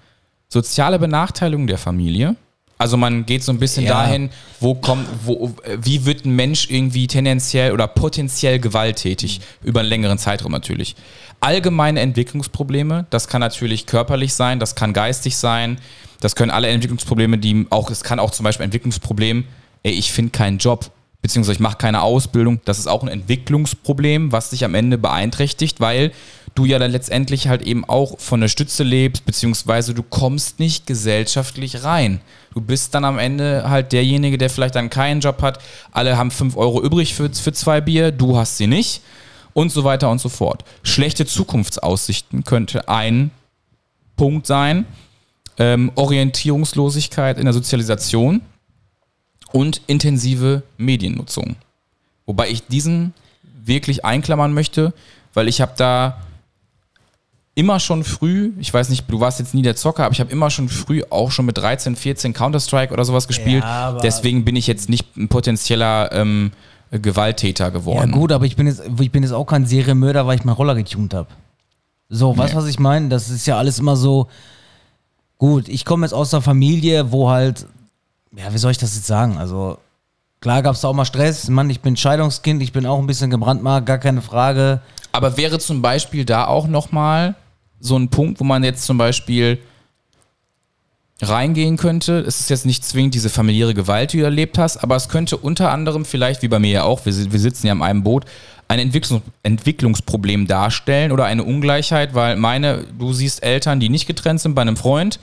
Soziale 0.48 0.98
Benachteiligung 0.98 1.68
der 1.68 1.78
Familie. 1.78 2.38
Also 2.78 2.96
man 2.98 3.26
geht 3.26 3.44
so 3.44 3.52
ein 3.52 3.60
bisschen 3.60 3.86
Ja. 3.86 3.94
dahin, 4.04 4.30
wo 4.60 4.76
kommt, 4.76 5.08
wo, 5.24 5.54
wie 5.82 6.06
wird 6.06 6.26
ein 6.26 6.36
Mensch 6.36 6.70
irgendwie 6.70 7.08
tendenziell 7.08 7.72
oder 7.72 7.88
potenziell 7.88 8.60
gewalttätig 8.60 9.42
über 9.64 9.80
einen 9.80 9.90
längeren 9.90 10.18
Zeitraum 10.18 10.52
natürlich. 10.52 10.96
Allgemeine 11.40 12.00
Entwicklungsprobleme, 12.02 13.06
das 13.10 13.28
kann 13.28 13.42
natürlich 13.42 13.86
körperlich 13.86 14.34
sein, 14.34 14.60
das 14.60 14.76
kann 14.76 14.94
geistig 14.94 15.38
sein, 15.38 15.80
das 16.20 16.36
können 16.36 16.52
alle 16.52 16.68
Entwicklungsprobleme, 16.68 17.38
die 17.38 17.68
auch, 17.70 17.92
es 17.92 18.04
kann 18.04 18.20
auch 18.20 18.32
zum 18.32 18.44
Beispiel 18.44 18.64
Entwicklungsproblem, 18.64 19.44
ey, 19.84 19.92
ich 19.92 20.12
finde 20.12 20.32
keinen 20.32 20.58
Job, 20.58 20.92
beziehungsweise 21.22 21.54
ich 21.54 21.60
mache 21.60 21.78
keine 21.78 22.02
Ausbildung. 22.02 22.60
Das 22.66 22.80
ist 22.80 22.88
auch 22.88 23.04
ein 23.04 23.10
Entwicklungsproblem, 23.10 24.32
was 24.32 24.50
dich 24.52 24.66
am 24.66 24.76
Ende 24.76 24.98
beeinträchtigt, 24.98 25.80
weil 25.80 26.12
du 26.58 26.66
ja 26.66 26.80
dann 26.80 26.92
letztendlich 26.92 27.48
halt 27.48 27.62
eben 27.62 27.86
auch 27.86 28.20
von 28.20 28.42
der 28.42 28.48
Stütze 28.48 28.84
lebst, 28.84 29.26
beziehungsweise 29.26 29.94
du 29.94 30.02
kommst 30.02 30.60
nicht 30.60 30.88
gesellschaftlich 30.88 31.84
rein. 31.84 32.20
Du 32.54 32.62
bist 32.62 32.96
dann 32.96 33.06
am 33.06 33.20
Ende 33.20 33.70
halt 33.70 33.92
derjenige, 33.92 34.40
der 34.40 34.50
vielleicht 34.50 34.76
dann 34.76 34.90
keinen 34.90 35.22
Job 35.22 35.42
hat. 35.44 35.60
Alle 35.92 36.18
haben 36.18 36.32
5 36.32 36.58
Euro 36.58 36.82
übrig 36.82 37.14
für, 37.14 37.30
für 37.30 37.54
zwei 37.54 37.80
Bier, 37.80 38.12
du 38.12 38.38
hast 38.38 38.58
sie 38.58 38.66
nicht 38.66 39.02
und 39.54 39.72
so 39.72 39.84
weiter 39.84 40.10
und 40.10 40.20
so 40.20 40.30
fort. 40.30 40.64
Schlechte 40.82 41.28
Zukunftsaussichten 41.28 42.44
könnte 42.44 42.90
ein 42.90 43.30
Punkt 44.16 44.48
sein. 44.48 44.86
Ähm, 45.60 45.92
Orientierungslosigkeit 45.96 47.38
in 47.38 47.46
der 47.46 47.54
Sozialisation 47.54 48.42
und 49.52 49.82
intensive 49.88 50.64
Mediennutzung. 50.78 51.56
Wobei 52.26 52.50
ich 52.50 52.68
diesen 52.68 53.14
wirklich 53.64 54.06
einklammern 54.06 54.54
möchte, 54.54 54.94
weil 55.34 55.48
ich 55.48 55.62
habe 55.62 55.74
da 55.78 56.22
immer 57.58 57.80
schon 57.80 58.04
früh, 58.04 58.52
ich 58.60 58.72
weiß 58.72 58.90
nicht, 58.90 59.10
du 59.10 59.20
warst 59.20 59.40
jetzt 59.40 59.56
nie 59.56 59.64
der 59.64 59.76
Zocker, 59.76 60.06
aber 60.06 60.14
ich 60.14 60.20
habe 60.20 60.32
immer 60.32 60.52
schon 60.52 60.70
früh 60.70 61.02
auch 61.10 61.32
schon 61.32 61.48
mit 61.48 61.58
13, 61.58 61.96
14 61.96 62.32
Counter-Strike 62.34 62.94
oder 62.94 63.04
sowas 63.04 63.28
gespielt. 63.28 63.64
Ja, 63.64 63.94
Deswegen 63.94 64.46
bin 64.46 64.56
ich 64.56 64.68
jetzt 64.68 64.90
nicht 64.90 65.18
ein 65.18 65.28
potenzieller 65.28 66.12
ähm, 66.12 66.52
Gewalttäter 66.92 67.66
Ja 67.66 67.70
geworden. 67.72 68.12
gut, 68.12 68.32
aber 68.32 68.46
ich 68.46 68.56
bin 68.56 68.68
jetzt, 68.68 68.84
ich 69.00 69.12
bin 69.12 69.24
jetzt 69.24 69.32
auch 69.32 69.46
kein 69.46 69.66
Serienmörder, 69.66 70.28
weil 70.28 70.38
ich 70.38 70.46
meinen 70.46 70.54
Roller 70.56 70.76
getunt 70.76 71.16
habe. 71.16 71.30
So, 72.10 72.38
weißt 72.38 72.54
du, 72.54 72.58
was 72.58 72.68
ich 72.68 72.78
meine? 72.78 73.10
Das 73.10 73.28
ist 73.32 73.48
ja 73.48 73.58
alles 73.58 73.80
immer 73.80 73.96
so. 73.96 74.28
Gut, 75.40 75.68
ich 75.68 75.84
komme 75.84 76.06
jetzt 76.06 76.14
aus 76.14 76.32
einer 76.36 76.44
Familie, 76.44 77.12
wo 77.12 77.32
halt, 77.32 77.66
ja, 78.36 78.54
wie 78.54 78.58
soll 78.60 78.70
ich 78.72 78.78
das 78.78 78.96
jetzt 78.96 79.08
sagen? 79.08 79.40
Also, 79.40 79.80
klar 80.42 80.62
gab 80.62 80.76
es 80.76 80.82
da 80.82 80.90
auch 80.90 80.94
mal 80.94 81.06
Stress. 81.06 81.50
Mann, 81.50 81.72
ich 81.72 81.82
bin 81.82 81.98
Scheidungskind, 81.98 82.62
ich 82.62 82.72
bin 82.72 82.86
auch 82.86 83.00
ein 83.00 83.08
bisschen 83.08 83.32
gebrandmarkt, 83.32 83.88
gar 83.88 83.98
keine 83.98 84.22
Frage. 84.22 84.80
Aber 85.12 85.38
wäre 85.38 85.58
zum 85.58 85.82
Beispiel 85.82 86.24
da 86.24 86.46
auch 86.46 86.68
nochmal 86.68 87.34
so 87.80 87.98
ein 87.98 88.10
Punkt, 88.10 88.40
wo 88.40 88.44
man 88.44 88.64
jetzt 88.64 88.84
zum 88.86 88.98
Beispiel 88.98 89.60
reingehen 91.22 91.78
könnte. 91.78 92.20
Es 92.20 92.40
ist 92.40 92.50
jetzt 92.50 92.66
nicht 92.66 92.86
zwingend 92.86 93.16
diese 93.16 93.30
familiäre 93.30 93.74
Gewalt, 93.74 94.14
die 94.14 94.20
du 94.20 94.24
erlebt 94.24 94.58
hast, 94.58 94.78
aber 94.78 94.96
es 94.96 95.10
könnte 95.10 95.38
unter 95.38 95.72
anderem 95.72 96.06
vielleicht, 96.06 96.42
wie 96.42 96.48
bei 96.48 96.60
mir 96.60 96.72
ja 96.72 96.84
auch, 96.84 97.06
wir, 97.06 97.32
wir 97.32 97.40
sitzen 97.40 97.68
ja 97.68 97.74
in 97.74 97.82
einem 97.82 98.04
Boot, 98.04 98.26
ein 98.68 98.80
Entwicklungs 98.80 99.24
Entwicklungsproblem 99.44 100.46
darstellen 100.46 101.12
oder 101.12 101.26
eine 101.26 101.44
Ungleichheit, 101.44 102.14
weil 102.14 102.36
meine, 102.36 102.86
du 102.98 103.14
siehst 103.14 103.42
Eltern, 103.42 103.80
die 103.80 103.90
nicht 103.90 104.08
getrennt 104.08 104.42
sind 104.42 104.56
bei 104.56 104.62
einem 104.62 104.78
Freund 104.78 105.20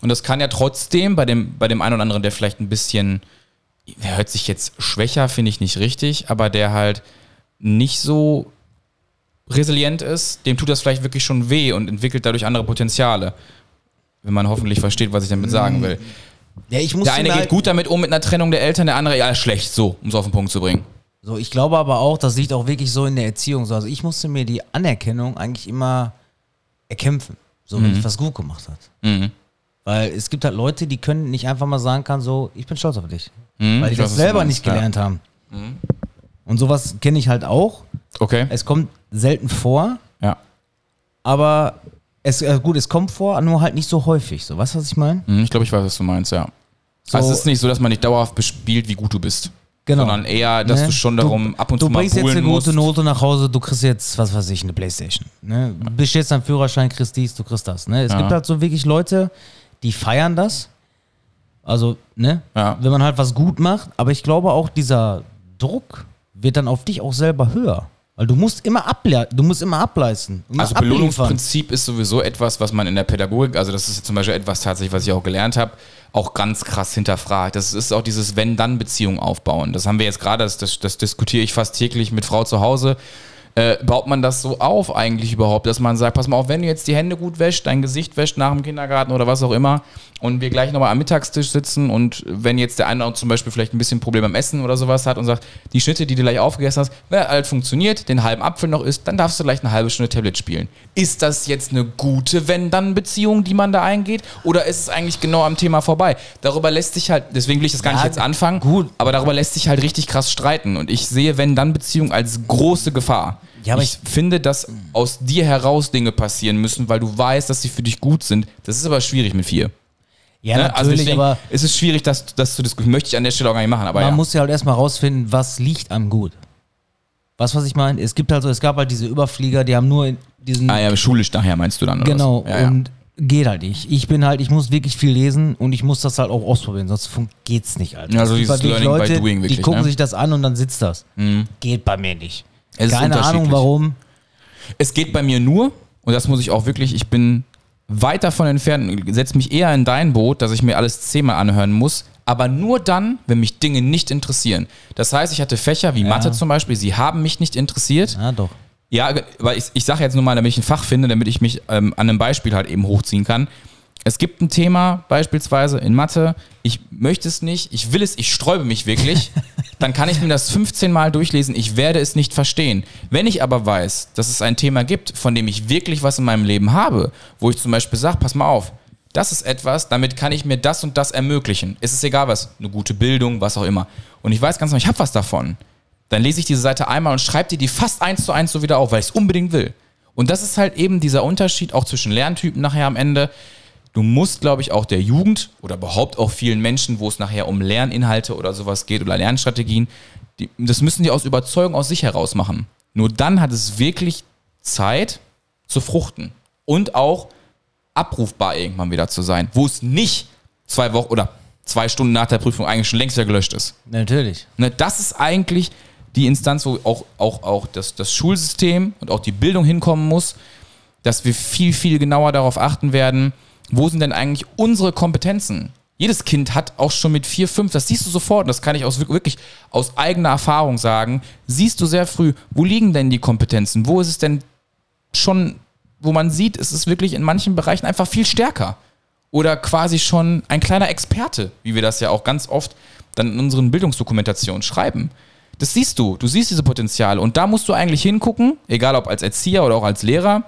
und 0.00 0.08
das 0.08 0.22
kann 0.22 0.40
ja 0.40 0.48
trotzdem 0.48 1.16
bei 1.16 1.24
dem, 1.24 1.58
bei 1.58 1.68
dem 1.68 1.82
einen 1.82 1.94
oder 1.94 2.02
anderen, 2.02 2.22
der 2.22 2.32
vielleicht 2.32 2.60
ein 2.60 2.68
bisschen, 2.68 3.22
der 4.02 4.16
hört 4.16 4.28
sich 4.28 4.46
jetzt 4.46 4.74
schwächer, 4.78 5.28
finde 5.28 5.48
ich 5.48 5.60
nicht 5.60 5.78
richtig, 5.78 6.30
aber 6.30 6.48
der 6.48 6.72
halt 6.72 7.02
nicht 7.58 8.00
so 8.00 8.52
resilient 9.48 10.02
ist, 10.02 10.44
dem 10.46 10.56
tut 10.56 10.68
das 10.68 10.80
vielleicht 10.80 11.02
wirklich 11.02 11.24
schon 11.24 11.50
weh 11.50 11.72
und 11.72 11.88
entwickelt 11.88 12.26
dadurch 12.26 12.46
andere 12.46 12.64
Potenziale. 12.64 13.34
Wenn 14.22 14.34
man 14.34 14.48
hoffentlich 14.48 14.80
versteht, 14.80 15.12
was 15.12 15.22
ich 15.24 15.30
damit 15.30 15.50
sagen 15.50 15.82
will. 15.82 15.98
Ja, 16.68 16.80
ich 16.80 16.96
muss 16.96 17.04
Der 17.04 17.14
eine 17.14 17.30
geht 17.30 17.48
gut 17.48 17.66
damit 17.66 17.86
um 17.86 18.00
mit 18.00 18.12
einer 18.12 18.20
Trennung 18.20 18.50
der 18.50 18.62
Eltern, 18.62 18.86
der 18.86 18.96
andere 18.96 19.16
ja 19.16 19.34
schlecht, 19.34 19.72
so, 19.72 19.96
um 20.02 20.08
es 20.08 20.14
auf 20.14 20.24
den 20.24 20.32
Punkt 20.32 20.50
zu 20.50 20.60
bringen. 20.60 20.84
So, 21.22 21.36
ich 21.36 21.50
glaube 21.50 21.76
aber 21.76 21.98
auch, 21.98 22.18
das 22.18 22.36
liegt 22.36 22.52
auch 22.52 22.66
wirklich 22.66 22.90
so 22.90 23.06
in 23.06 23.16
der 23.16 23.26
Erziehung. 23.26 23.66
So. 23.66 23.74
Also 23.74 23.88
ich 23.88 24.02
musste 24.02 24.28
mir 24.28 24.44
die 24.44 24.62
Anerkennung 24.72 25.36
eigentlich 25.36 25.68
immer 25.68 26.12
erkämpfen, 26.88 27.36
so 27.64 27.82
wenn 27.82 27.92
ich 27.92 28.04
was 28.04 28.16
gut 28.16 28.34
gemacht 28.34 28.68
hat. 28.68 28.78
Mhm. 29.02 29.30
Weil 29.84 30.10
es 30.10 30.30
gibt 30.30 30.44
halt 30.44 30.54
Leute, 30.54 30.86
die 30.86 30.96
können 30.96 31.30
nicht 31.30 31.46
einfach 31.46 31.66
mal 31.66 31.78
sagen 31.78 32.02
kann, 32.02 32.20
so, 32.20 32.50
ich 32.54 32.66
bin 32.66 32.76
stolz 32.76 32.96
auf 32.96 33.06
dich. 33.06 33.30
Mhm, 33.58 33.80
Weil 33.80 33.88
die 33.88 33.92
ich 33.92 33.98
das 33.98 34.10
weiß, 34.10 34.16
selber 34.16 34.44
nicht 34.44 34.66
ja. 34.66 34.72
gelernt 34.72 34.96
haben. 34.96 35.20
Und 36.44 36.58
sowas 36.58 36.96
kenne 37.00 37.18
ich 37.18 37.28
halt 37.28 37.44
auch. 37.44 37.84
Okay. 38.20 38.46
Es 38.48 38.64
kommt 38.64 38.88
selten 39.10 39.48
vor, 39.48 39.98
Ja. 40.20 40.36
aber 41.22 41.74
es, 42.22 42.42
äh, 42.42 42.58
gut, 42.62 42.76
es 42.76 42.88
kommt 42.88 43.10
vor, 43.10 43.40
nur 43.40 43.60
halt 43.60 43.74
nicht 43.74 43.88
so 43.88 44.04
häufig. 44.06 44.44
So, 44.44 44.56
weißt 44.56 44.74
du, 44.74 44.78
was 44.78 44.86
ich 44.90 44.96
meine? 44.96 45.22
Mhm, 45.26 45.40
Ich 45.44 45.50
glaube, 45.50 45.64
ich 45.64 45.72
weiß, 45.72 45.84
was 45.84 45.96
du 45.96 46.02
meinst, 46.02 46.32
ja. 46.32 46.46
So, 47.04 47.18
also 47.18 47.30
es 47.30 47.38
ist 47.40 47.46
nicht 47.46 47.60
so, 47.60 47.68
dass 47.68 47.78
man 47.78 47.90
nicht 47.90 48.02
dauerhaft 48.02 48.34
bespielt, 48.34 48.88
wie 48.88 48.94
gut 48.94 49.12
du 49.14 49.20
bist. 49.20 49.50
Genau. 49.84 50.02
Sondern 50.02 50.24
eher, 50.24 50.64
dass 50.64 50.80
Ne? 50.80 50.86
du 50.86 50.92
schon 50.92 51.16
darum 51.16 51.54
ab 51.54 51.70
und 51.70 51.80
du 51.80 51.86
zu 51.86 51.92
mal 51.92 52.00
bringst 52.00 52.16
jetzt 52.16 52.24
buhlen 52.24 52.38
eine 52.38 52.46
gute. 52.46 52.72
Note 52.72 53.04
nach 53.04 53.20
Hause, 53.20 53.48
du 53.48 53.60
kriegst 53.60 53.84
jetzt, 53.84 54.18
was 54.18 54.34
weiß 54.34 54.50
ich, 54.50 54.64
eine 54.64 54.72
Playstation. 54.72 55.28
Ne? 55.42 55.72
Du 55.78 55.90
bist 55.92 56.12
jetzt 56.14 56.32
am 56.32 56.42
Führerschein, 56.42 56.88
kriegst 56.88 57.16
dies, 57.16 57.32
du 57.36 57.44
kriegst 57.44 57.68
das. 57.68 57.86
Ne? 57.86 58.02
Es 58.02 58.10
Ja. 58.12 58.18
gibt 58.18 58.32
halt 58.32 58.44
so 58.44 58.60
wirklich 58.60 58.84
Leute, 58.84 59.30
die 59.84 59.92
feiern 59.92 60.34
das. 60.34 60.68
Also, 61.62 61.96
ne? 62.16 62.42
Ja. 62.56 62.76
Wenn 62.80 62.90
man 62.90 63.02
halt 63.04 63.16
was 63.18 63.32
gut 63.34 63.60
macht, 63.60 63.90
aber 63.96 64.10
ich 64.10 64.24
glaube 64.24 64.50
auch, 64.50 64.68
dieser 64.68 65.22
Druck 65.58 66.04
wird 66.34 66.56
dann 66.56 66.66
auf 66.66 66.84
dich 66.84 67.00
auch 67.00 67.12
selber 67.12 67.52
höher. 67.52 67.86
Weil 68.16 68.26
du 68.26 68.34
musst 68.34 68.64
immer 68.64 68.88
able 68.88 69.28
du 69.30 69.42
musst 69.42 69.60
immer 69.60 69.78
ableisten. 69.78 70.42
Musst 70.48 70.60
Also 70.60 70.74
abliefern. 70.76 70.96
Belohnungsprinzip 70.96 71.70
ist 71.70 71.84
sowieso 71.84 72.22
etwas, 72.22 72.60
was 72.60 72.72
man 72.72 72.86
in 72.86 72.94
der 72.94 73.04
Pädagogik, 73.04 73.56
also 73.56 73.72
das 73.72 73.88
ist 73.88 74.06
zum 74.06 74.16
Beispiel 74.16 74.34
etwas 74.34 74.62
tatsächlich, 74.62 74.92
was 74.92 75.06
ich 75.06 75.12
auch 75.12 75.22
gelernt 75.22 75.58
habe, 75.58 75.72
auch 76.12 76.32
ganz 76.32 76.64
krass 76.64 76.94
hinterfragt. 76.94 77.56
Das 77.56 77.74
ist 77.74 77.92
auch 77.92 78.00
dieses 78.00 78.34
Wenn-Dann-Beziehung 78.34 79.18
aufbauen. 79.18 79.74
Das 79.74 79.86
haben 79.86 79.98
wir 79.98 80.06
jetzt 80.06 80.18
gerade, 80.18 80.44
das, 80.44 80.56
das, 80.56 80.78
das 80.78 80.96
diskutiere 80.96 81.42
ich 81.42 81.52
fast 81.52 81.74
täglich 81.74 82.10
mit 82.10 82.24
Frau 82.24 82.44
zu 82.44 82.60
Hause. 82.60 82.96
Äh, 83.58 83.82
baut 83.82 84.06
man 84.06 84.20
das 84.20 84.42
so 84.42 84.58
auf 84.58 84.94
eigentlich 84.94 85.32
überhaupt, 85.32 85.64
dass 85.66 85.80
man 85.80 85.96
sagt, 85.96 86.14
pass 86.14 86.28
mal 86.28 86.36
auf, 86.36 86.48
wenn 86.48 86.60
du 86.60 86.68
jetzt 86.68 86.88
die 86.88 86.94
Hände 86.94 87.16
gut 87.16 87.38
wäscht, 87.38 87.66
dein 87.66 87.80
Gesicht 87.80 88.18
wäscht 88.18 88.36
nach 88.36 88.52
dem 88.52 88.62
Kindergarten 88.62 89.12
oder 89.12 89.26
was 89.26 89.42
auch 89.42 89.52
immer 89.52 89.80
und 90.20 90.42
wir 90.42 90.50
gleich 90.50 90.72
nochmal 90.72 90.92
am 90.92 90.98
Mittagstisch 90.98 91.48
sitzen 91.50 91.88
und 91.88 92.22
wenn 92.26 92.58
jetzt 92.58 92.78
der 92.78 92.86
eine 92.86 93.10
zum 93.14 93.30
Beispiel 93.30 93.50
vielleicht 93.50 93.72
ein 93.72 93.78
bisschen 93.78 93.98
Problem 93.98 94.20
beim 94.20 94.34
Essen 94.34 94.62
oder 94.62 94.76
sowas 94.76 95.06
hat 95.06 95.16
und 95.16 95.24
sagt, 95.24 95.46
die 95.72 95.80
Schnitte, 95.80 96.04
die 96.04 96.14
du 96.14 96.20
gleich 96.20 96.38
aufgegessen 96.38 96.80
hast, 96.80 96.92
wenn 97.08 97.26
halt 97.26 97.46
funktioniert, 97.46 98.10
den 98.10 98.22
halben 98.22 98.42
Apfel 98.42 98.68
noch 98.68 98.82
isst, 98.82 99.08
dann 99.08 99.16
darfst 99.16 99.40
du 99.40 99.44
gleich 99.44 99.60
eine 99.62 99.72
halbe 99.72 99.88
Stunde 99.88 100.10
Tablet 100.10 100.36
spielen. 100.36 100.68
Ist 100.94 101.22
das 101.22 101.46
jetzt 101.46 101.70
eine 101.70 101.84
gute 101.84 102.48
Wenn-Dann-Beziehung, 102.48 103.42
die 103.42 103.54
man 103.54 103.72
da 103.72 103.82
eingeht 103.82 104.22
oder 104.44 104.66
ist 104.66 104.80
es 104.80 104.88
eigentlich 104.90 105.20
genau 105.20 105.44
am 105.44 105.56
Thema 105.56 105.80
vorbei? 105.80 106.18
Darüber 106.42 106.70
lässt 106.70 106.92
sich 106.92 107.10
halt, 107.10 107.24
deswegen 107.34 107.60
will 107.60 107.66
ich 107.66 107.72
das 107.72 107.82
gar 107.82 107.92
Ja, 107.94 108.00
nicht 108.00 108.04
jetzt 108.04 108.18
anfangen, 108.18 108.60
gut. 108.60 108.90
aber 108.98 109.12
darüber 109.12 109.32
lässt 109.32 109.54
sich 109.54 109.68
halt 109.68 109.82
richtig 109.82 110.06
krass 110.08 110.30
streiten 110.30 110.76
und 110.76 110.90
ich 110.90 111.06
sehe 111.08 111.38
Wenn-Dann-Beziehung 111.38 112.12
als 112.12 112.40
große 112.46 112.92
Gefahr. 112.92 113.40
Ja, 113.64 113.74
aber 113.74 113.82
ich 113.82 113.98
finde, 114.04 114.40
dass 114.40 114.66
aus 114.92 115.18
dir 115.20 115.44
heraus 115.44 115.90
Dinge 115.90 116.12
passieren 116.12 116.56
müssen, 116.58 116.88
weil 116.88 117.00
du 117.00 117.16
weißt, 117.16 117.50
dass 117.50 117.62
sie 117.62 117.68
für 117.68 117.82
dich 117.82 118.00
gut 118.00 118.22
sind. 118.22 118.46
Das 118.64 118.76
ist 118.76 118.86
aber 118.86 119.00
schwierig 119.00 119.34
mit 119.34 119.46
vier. 119.46 119.70
Ja, 120.42 120.56
Ne? 120.56 120.62
natürlich, 120.62 120.78
also 120.78 120.90
deswegen 120.92 121.20
aber 121.20 121.38
ist 121.50 121.64
es 121.64 121.76
schwierig, 121.76 122.02
dass, 122.02 122.26
dass 122.34 122.56
du 122.56 122.62
das 122.62 122.76
möchte 122.84 123.08
ich 123.08 123.16
an 123.16 123.24
der 123.24 123.32
Stelle 123.32 123.50
auch 123.50 123.54
gar 123.54 123.60
nicht 123.60 123.70
machen. 123.70 123.86
Aber 123.86 124.00
man 124.00 124.10
ja. 124.10 124.14
muss 124.14 124.32
ja 124.32 124.40
halt 124.40 124.50
erstmal 124.50 124.74
rausfinden, 124.74 125.32
was 125.32 125.58
liegt 125.58 125.90
einem 125.90 126.08
gut. 126.08 126.32
Weißt 127.38 127.54
du, 127.54 127.58
was 127.58 127.66
ich 127.66 127.74
meine? 127.74 128.00
Es 128.00 128.14
gibt 128.14 128.30
halt 128.30 128.42
so, 128.42 128.48
es 128.48 128.60
gab 128.60 128.76
halt 128.76 128.90
diese 128.90 129.06
Überflieger, 129.06 129.64
die 129.64 129.74
haben 129.74 129.88
nur 129.88 130.14
diesen 130.38 130.70
ah 130.70 130.78
ja, 130.80 130.96
schulisch 130.96 131.32
nachher 131.32 131.56
meinst 131.56 131.82
du 131.82 131.86
dann, 131.86 132.00
oder? 132.00 132.10
Genau, 132.10 132.44
was? 132.44 132.50
Ja, 132.50 132.60
ja. 132.60 132.68
und 132.68 132.90
geht 133.18 133.46
halt 133.46 133.62
nicht. 133.62 133.90
Ich 133.90 134.08
bin 134.08 134.24
halt, 134.24 134.40
ich 134.40 134.50
muss 134.50 134.70
wirklich 134.70 134.96
viel 134.96 135.10
lesen 135.10 135.54
und 135.56 135.72
ich 135.72 135.82
muss 135.82 136.00
das 136.00 136.18
halt 136.18 136.30
auch 136.30 136.42
ausprobieren, 136.42 136.88
sonst 136.88 137.10
geht's 137.44 137.78
nicht, 137.78 137.96
Alter. 137.96 138.14
Ja, 138.14 138.26
so 138.26 138.34
Es 138.36 138.40
gibt 138.40 138.62
dieses 138.62 138.74
halt 138.74 138.84
Learning 138.84 139.06
by 139.06 139.20
doing 139.20 139.42
wirklich, 139.42 139.56
Die 139.58 139.62
gucken 139.62 139.80
ne? 139.80 139.84
sich 139.84 139.96
das 139.96 140.14
an 140.14 140.32
und 140.32 140.42
dann 140.42 140.56
sitzt 140.56 140.80
das. 140.82 141.04
Geht 141.60 141.84
bei 141.84 141.96
mir 141.96 142.14
nicht. 142.14 142.44
Es 142.76 142.92
ist 142.92 142.98
Keine 142.98 143.22
Ahnung 143.22 143.50
warum. 143.50 143.94
Es 144.78 144.94
geht 144.94 145.12
bei 145.12 145.22
mir 145.22 145.40
nur, 145.40 145.72
und 146.02 146.12
das 146.12 146.28
muss 146.28 146.40
ich 146.40 146.50
auch 146.50 146.66
wirklich, 146.66 146.94
ich 146.94 147.06
bin 147.08 147.44
weit 147.88 148.24
davon 148.24 148.46
entfernt, 148.46 149.02
setze 149.14 149.36
mich 149.36 149.52
eher 149.52 149.72
in 149.74 149.84
dein 149.84 150.12
Boot, 150.12 150.42
dass 150.42 150.50
ich 150.50 150.62
mir 150.62 150.76
alles 150.76 151.02
zehnmal 151.02 151.36
anhören 151.36 151.72
muss, 151.72 152.04
aber 152.24 152.48
nur 152.48 152.80
dann, 152.80 153.18
wenn 153.28 153.38
mich 153.38 153.60
Dinge 153.60 153.80
nicht 153.80 154.10
interessieren. 154.10 154.66
Das 154.96 155.12
heißt, 155.12 155.32
ich 155.32 155.40
hatte 155.40 155.56
Fächer 155.56 155.94
wie 155.94 156.02
Mathe 156.02 156.32
zum 156.32 156.48
Beispiel, 156.48 156.74
sie 156.74 156.94
haben 156.94 157.22
mich 157.22 157.38
nicht 157.38 157.54
interessiert. 157.54 158.18
Ja, 158.20 158.32
doch. 158.32 158.50
Ja, 158.90 159.14
weil 159.38 159.58
ich, 159.58 159.64
ich 159.74 159.84
sage 159.84 160.02
jetzt 160.02 160.14
nur 160.14 160.22
mal, 160.22 160.34
damit 160.34 160.50
ich 160.50 160.58
ein 160.58 160.62
Fach 160.62 160.84
finde, 160.84 161.08
damit 161.08 161.28
ich 161.28 161.40
mich 161.40 161.62
ähm, 161.68 161.94
an 161.96 162.08
einem 162.08 162.18
Beispiel 162.18 162.54
halt 162.54 162.68
eben 162.68 162.86
hochziehen 162.86 163.24
kann. 163.24 163.48
Es 164.06 164.18
gibt 164.18 164.40
ein 164.40 164.48
Thema 164.48 165.04
beispielsweise 165.08 165.78
in 165.78 165.92
Mathe, 165.92 166.36
ich 166.62 166.78
möchte 166.92 167.26
es 167.26 167.42
nicht, 167.42 167.72
ich 167.72 167.92
will 167.92 168.04
es, 168.04 168.16
ich 168.16 168.32
sträube 168.32 168.64
mich 168.64 168.86
wirklich, 168.86 169.32
dann 169.80 169.92
kann 169.92 170.08
ich 170.08 170.20
mir 170.20 170.28
das 170.28 170.48
15 170.48 170.92
Mal 170.92 171.10
durchlesen, 171.10 171.56
ich 171.56 171.76
werde 171.76 171.98
es 171.98 172.14
nicht 172.14 172.32
verstehen. 172.32 172.84
Wenn 173.10 173.26
ich 173.26 173.42
aber 173.42 173.66
weiß, 173.66 174.10
dass 174.14 174.28
es 174.28 174.42
ein 174.42 174.54
Thema 174.54 174.84
gibt, 174.84 175.18
von 175.18 175.34
dem 175.34 175.48
ich 175.48 175.68
wirklich 175.68 176.04
was 176.04 176.20
in 176.20 176.24
meinem 176.24 176.44
Leben 176.44 176.72
habe, 176.72 177.10
wo 177.40 177.50
ich 177.50 177.58
zum 177.58 177.72
Beispiel 177.72 177.98
sage, 177.98 178.18
pass 178.18 178.36
mal 178.36 178.46
auf, 178.46 178.72
das 179.12 179.32
ist 179.32 179.42
etwas, 179.42 179.88
damit 179.88 180.16
kann 180.16 180.30
ich 180.30 180.44
mir 180.44 180.56
das 180.56 180.84
und 180.84 180.96
das 180.96 181.10
ermöglichen. 181.10 181.76
Es 181.80 181.92
ist 181.92 182.04
egal 182.04 182.28
was, 182.28 182.50
eine 182.60 182.68
gute 182.70 182.94
Bildung, 182.94 183.40
was 183.40 183.56
auch 183.56 183.64
immer. 183.64 183.88
Und 184.22 184.30
ich 184.30 184.40
weiß 184.40 184.58
ganz 184.58 184.70
genau, 184.70 184.78
ich 184.78 184.86
habe 184.86 185.00
was 185.00 185.10
davon. 185.10 185.56
Dann 186.10 186.22
lese 186.22 186.38
ich 186.38 186.46
diese 186.46 186.60
Seite 186.60 186.86
einmal 186.86 187.12
und 187.12 187.20
schreibe 187.20 187.48
dir 187.48 187.58
die 187.58 187.66
fast 187.66 188.02
eins 188.02 188.24
zu 188.24 188.30
eins 188.30 188.52
so 188.52 188.62
wieder 188.62 188.78
auf, 188.78 188.92
weil 188.92 189.00
ich 189.00 189.06
es 189.06 189.10
unbedingt 189.10 189.50
will. 189.50 189.74
Und 190.14 190.30
das 190.30 190.44
ist 190.44 190.58
halt 190.58 190.76
eben 190.76 191.00
dieser 191.00 191.24
Unterschied 191.24 191.74
auch 191.74 191.84
zwischen 191.84 192.12
Lerntypen 192.12 192.62
nachher 192.62 192.86
am 192.86 192.94
Ende. 192.94 193.30
Du 193.96 194.02
musst, 194.02 194.42
glaube 194.42 194.60
ich, 194.60 194.72
auch 194.72 194.84
der 194.84 195.00
Jugend 195.00 195.48
oder 195.62 195.76
überhaupt 195.76 196.18
auch 196.18 196.30
vielen 196.30 196.60
Menschen, 196.60 196.98
wo 196.98 197.08
es 197.08 197.18
nachher 197.18 197.48
um 197.48 197.62
Lerninhalte 197.62 198.36
oder 198.36 198.52
sowas 198.52 198.84
geht 198.84 199.00
oder 199.00 199.16
Lernstrategien, 199.16 199.88
die, 200.38 200.50
das 200.58 200.82
müssen 200.82 201.02
die 201.02 201.10
aus 201.10 201.24
Überzeugung 201.24 201.74
aus 201.74 201.88
sich 201.88 202.02
heraus 202.02 202.34
machen. 202.34 202.66
Nur 202.92 203.08
dann 203.08 203.40
hat 203.40 203.52
es 203.52 203.78
wirklich 203.78 204.24
Zeit 204.60 205.18
zu 205.66 205.80
fruchten 205.80 206.32
und 206.66 206.94
auch 206.94 207.28
abrufbar 207.94 208.56
irgendwann 208.56 208.90
wieder 208.90 209.08
zu 209.08 209.22
sein, 209.22 209.48
wo 209.54 209.64
es 209.64 209.80
nicht 209.80 210.28
zwei 210.66 210.92
Wochen 210.92 211.08
oder 211.08 211.30
zwei 211.64 211.88
Stunden 211.88 212.12
nach 212.12 212.26
der 212.26 212.36
Prüfung 212.36 212.66
eigentlich 212.66 212.90
schon 212.90 212.98
längst 212.98 213.16
wieder 213.16 213.24
gelöscht 213.24 213.54
ist. 213.54 213.76
Natürlich. 213.86 214.46
Ne, 214.58 214.70
das 214.70 215.00
ist 215.00 215.14
eigentlich 215.14 215.70
die 216.16 216.26
Instanz, 216.26 216.66
wo 216.66 216.78
auch, 216.84 217.06
auch, 217.16 217.42
auch 217.44 217.66
das, 217.66 217.94
das 217.94 218.12
Schulsystem 218.12 218.92
und 219.00 219.10
auch 219.10 219.20
die 219.20 219.32
Bildung 219.32 219.64
hinkommen 219.64 220.06
muss, 220.06 220.36
dass 221.02 221.24
wir 221.24 221.32
viel, 221.32 221.72
viel 221.72 221.98
genauer 221.98 222.32
darauf 222.32 222.58
achten 222.58 222.92
werden, 222.92 223.32
wo 223.70 223.88
sind 223.88 224.00
denn 224.00 224.12
eigentlich 224.12 224.46
unsere 224.56 224.92
Kompetenzen? 224.92 225.72
Jedes 225.98 226.24
Kind 226.24 226.54
hat 226.54 226.74
auch 226.76 226.90
schon 226.90 227.12
mit 227.12 227.26
vier, 227.26 227.48
fünf, 227.48 227.72
das 227.72 227.88
siehst 227.88 228.04
du 228.04 228.10
sofort, 228.10 228.44
und 228.44 228.48
das 228.48 228.60
kann 228.60 228.76
ich 228.76 228.84
aus, 228.84 229.08
wirklich 229.08 229.38
aus 229.70 229.96
eigener 229.96 230.28
Erfahrung 230.28 230.76
sagen, 230.76 231.22
siehst 231.46 231.80
du 231.80 231.86
sehr 231.86 232.06
früh, 232.06 232.34
wo 232.50 232.64
liegen 232.64 232.92
denn 232.92 233.08
die 233.08 233.18
Kompetenzen? 233.18 233.86
Wo 233.86 234.00
ist 234.00 234.08
es 234.08 234.18
denn 234.18 234.42
schon, 235.14 235.56
wo 236.00 236.12
man 236.12 236.30
sieht, 236.30 236.58
es 236.58 236.72
ist 236.72 236.86
wirklich 236.86 237.14
in 237.14 237.22
manchen 237.22 237.54
Bereichen 237.54 237.86
einfach 237.86 238.06
viel 238.06 238.26
stärker. 238.26 238.76
Oder 239.30 239.56
quasi 239.56 239.98
schon 239.98 240.42
ein 240.48 240.60
kleiner 240.60 240.88
Experte, 240.88 241.50
wie 241.62 241.74
wir 241.74 241.82
das 241.82 242.00
ja 242.00 242.10
auch 242.10 242.24
ganz 242.24 242.48
oft 242.48 242.76
dann 243.14 243.32
in 243.32 243.38
unseren 243.38 243.70
Bildungsdokumentationen 243.70 244.62
schreiben. 244.62 245.10
Das 245.58 245.72
siehst 245.72 245.98
du, 245.98 246.16
du 246.16 246.26
siehst 246.26 246.50
diese 246.50 246.62
Potenziale 246.62 247.20
und 247.20 247.36
da 247.36 247.46
musst 247.46 247.68
du 247.68 247.72
eigentlich 247.72 248.02
hingucken, 248.02 248.58
egal 248.68 248.94
ob 248.94 249.08
als 249.08 249.22
Erzieher 249.22 249.64
oder 249.64 249.74
auch 249.74 249.84
als 249.84 250.02
Lehrer 250.02 250.42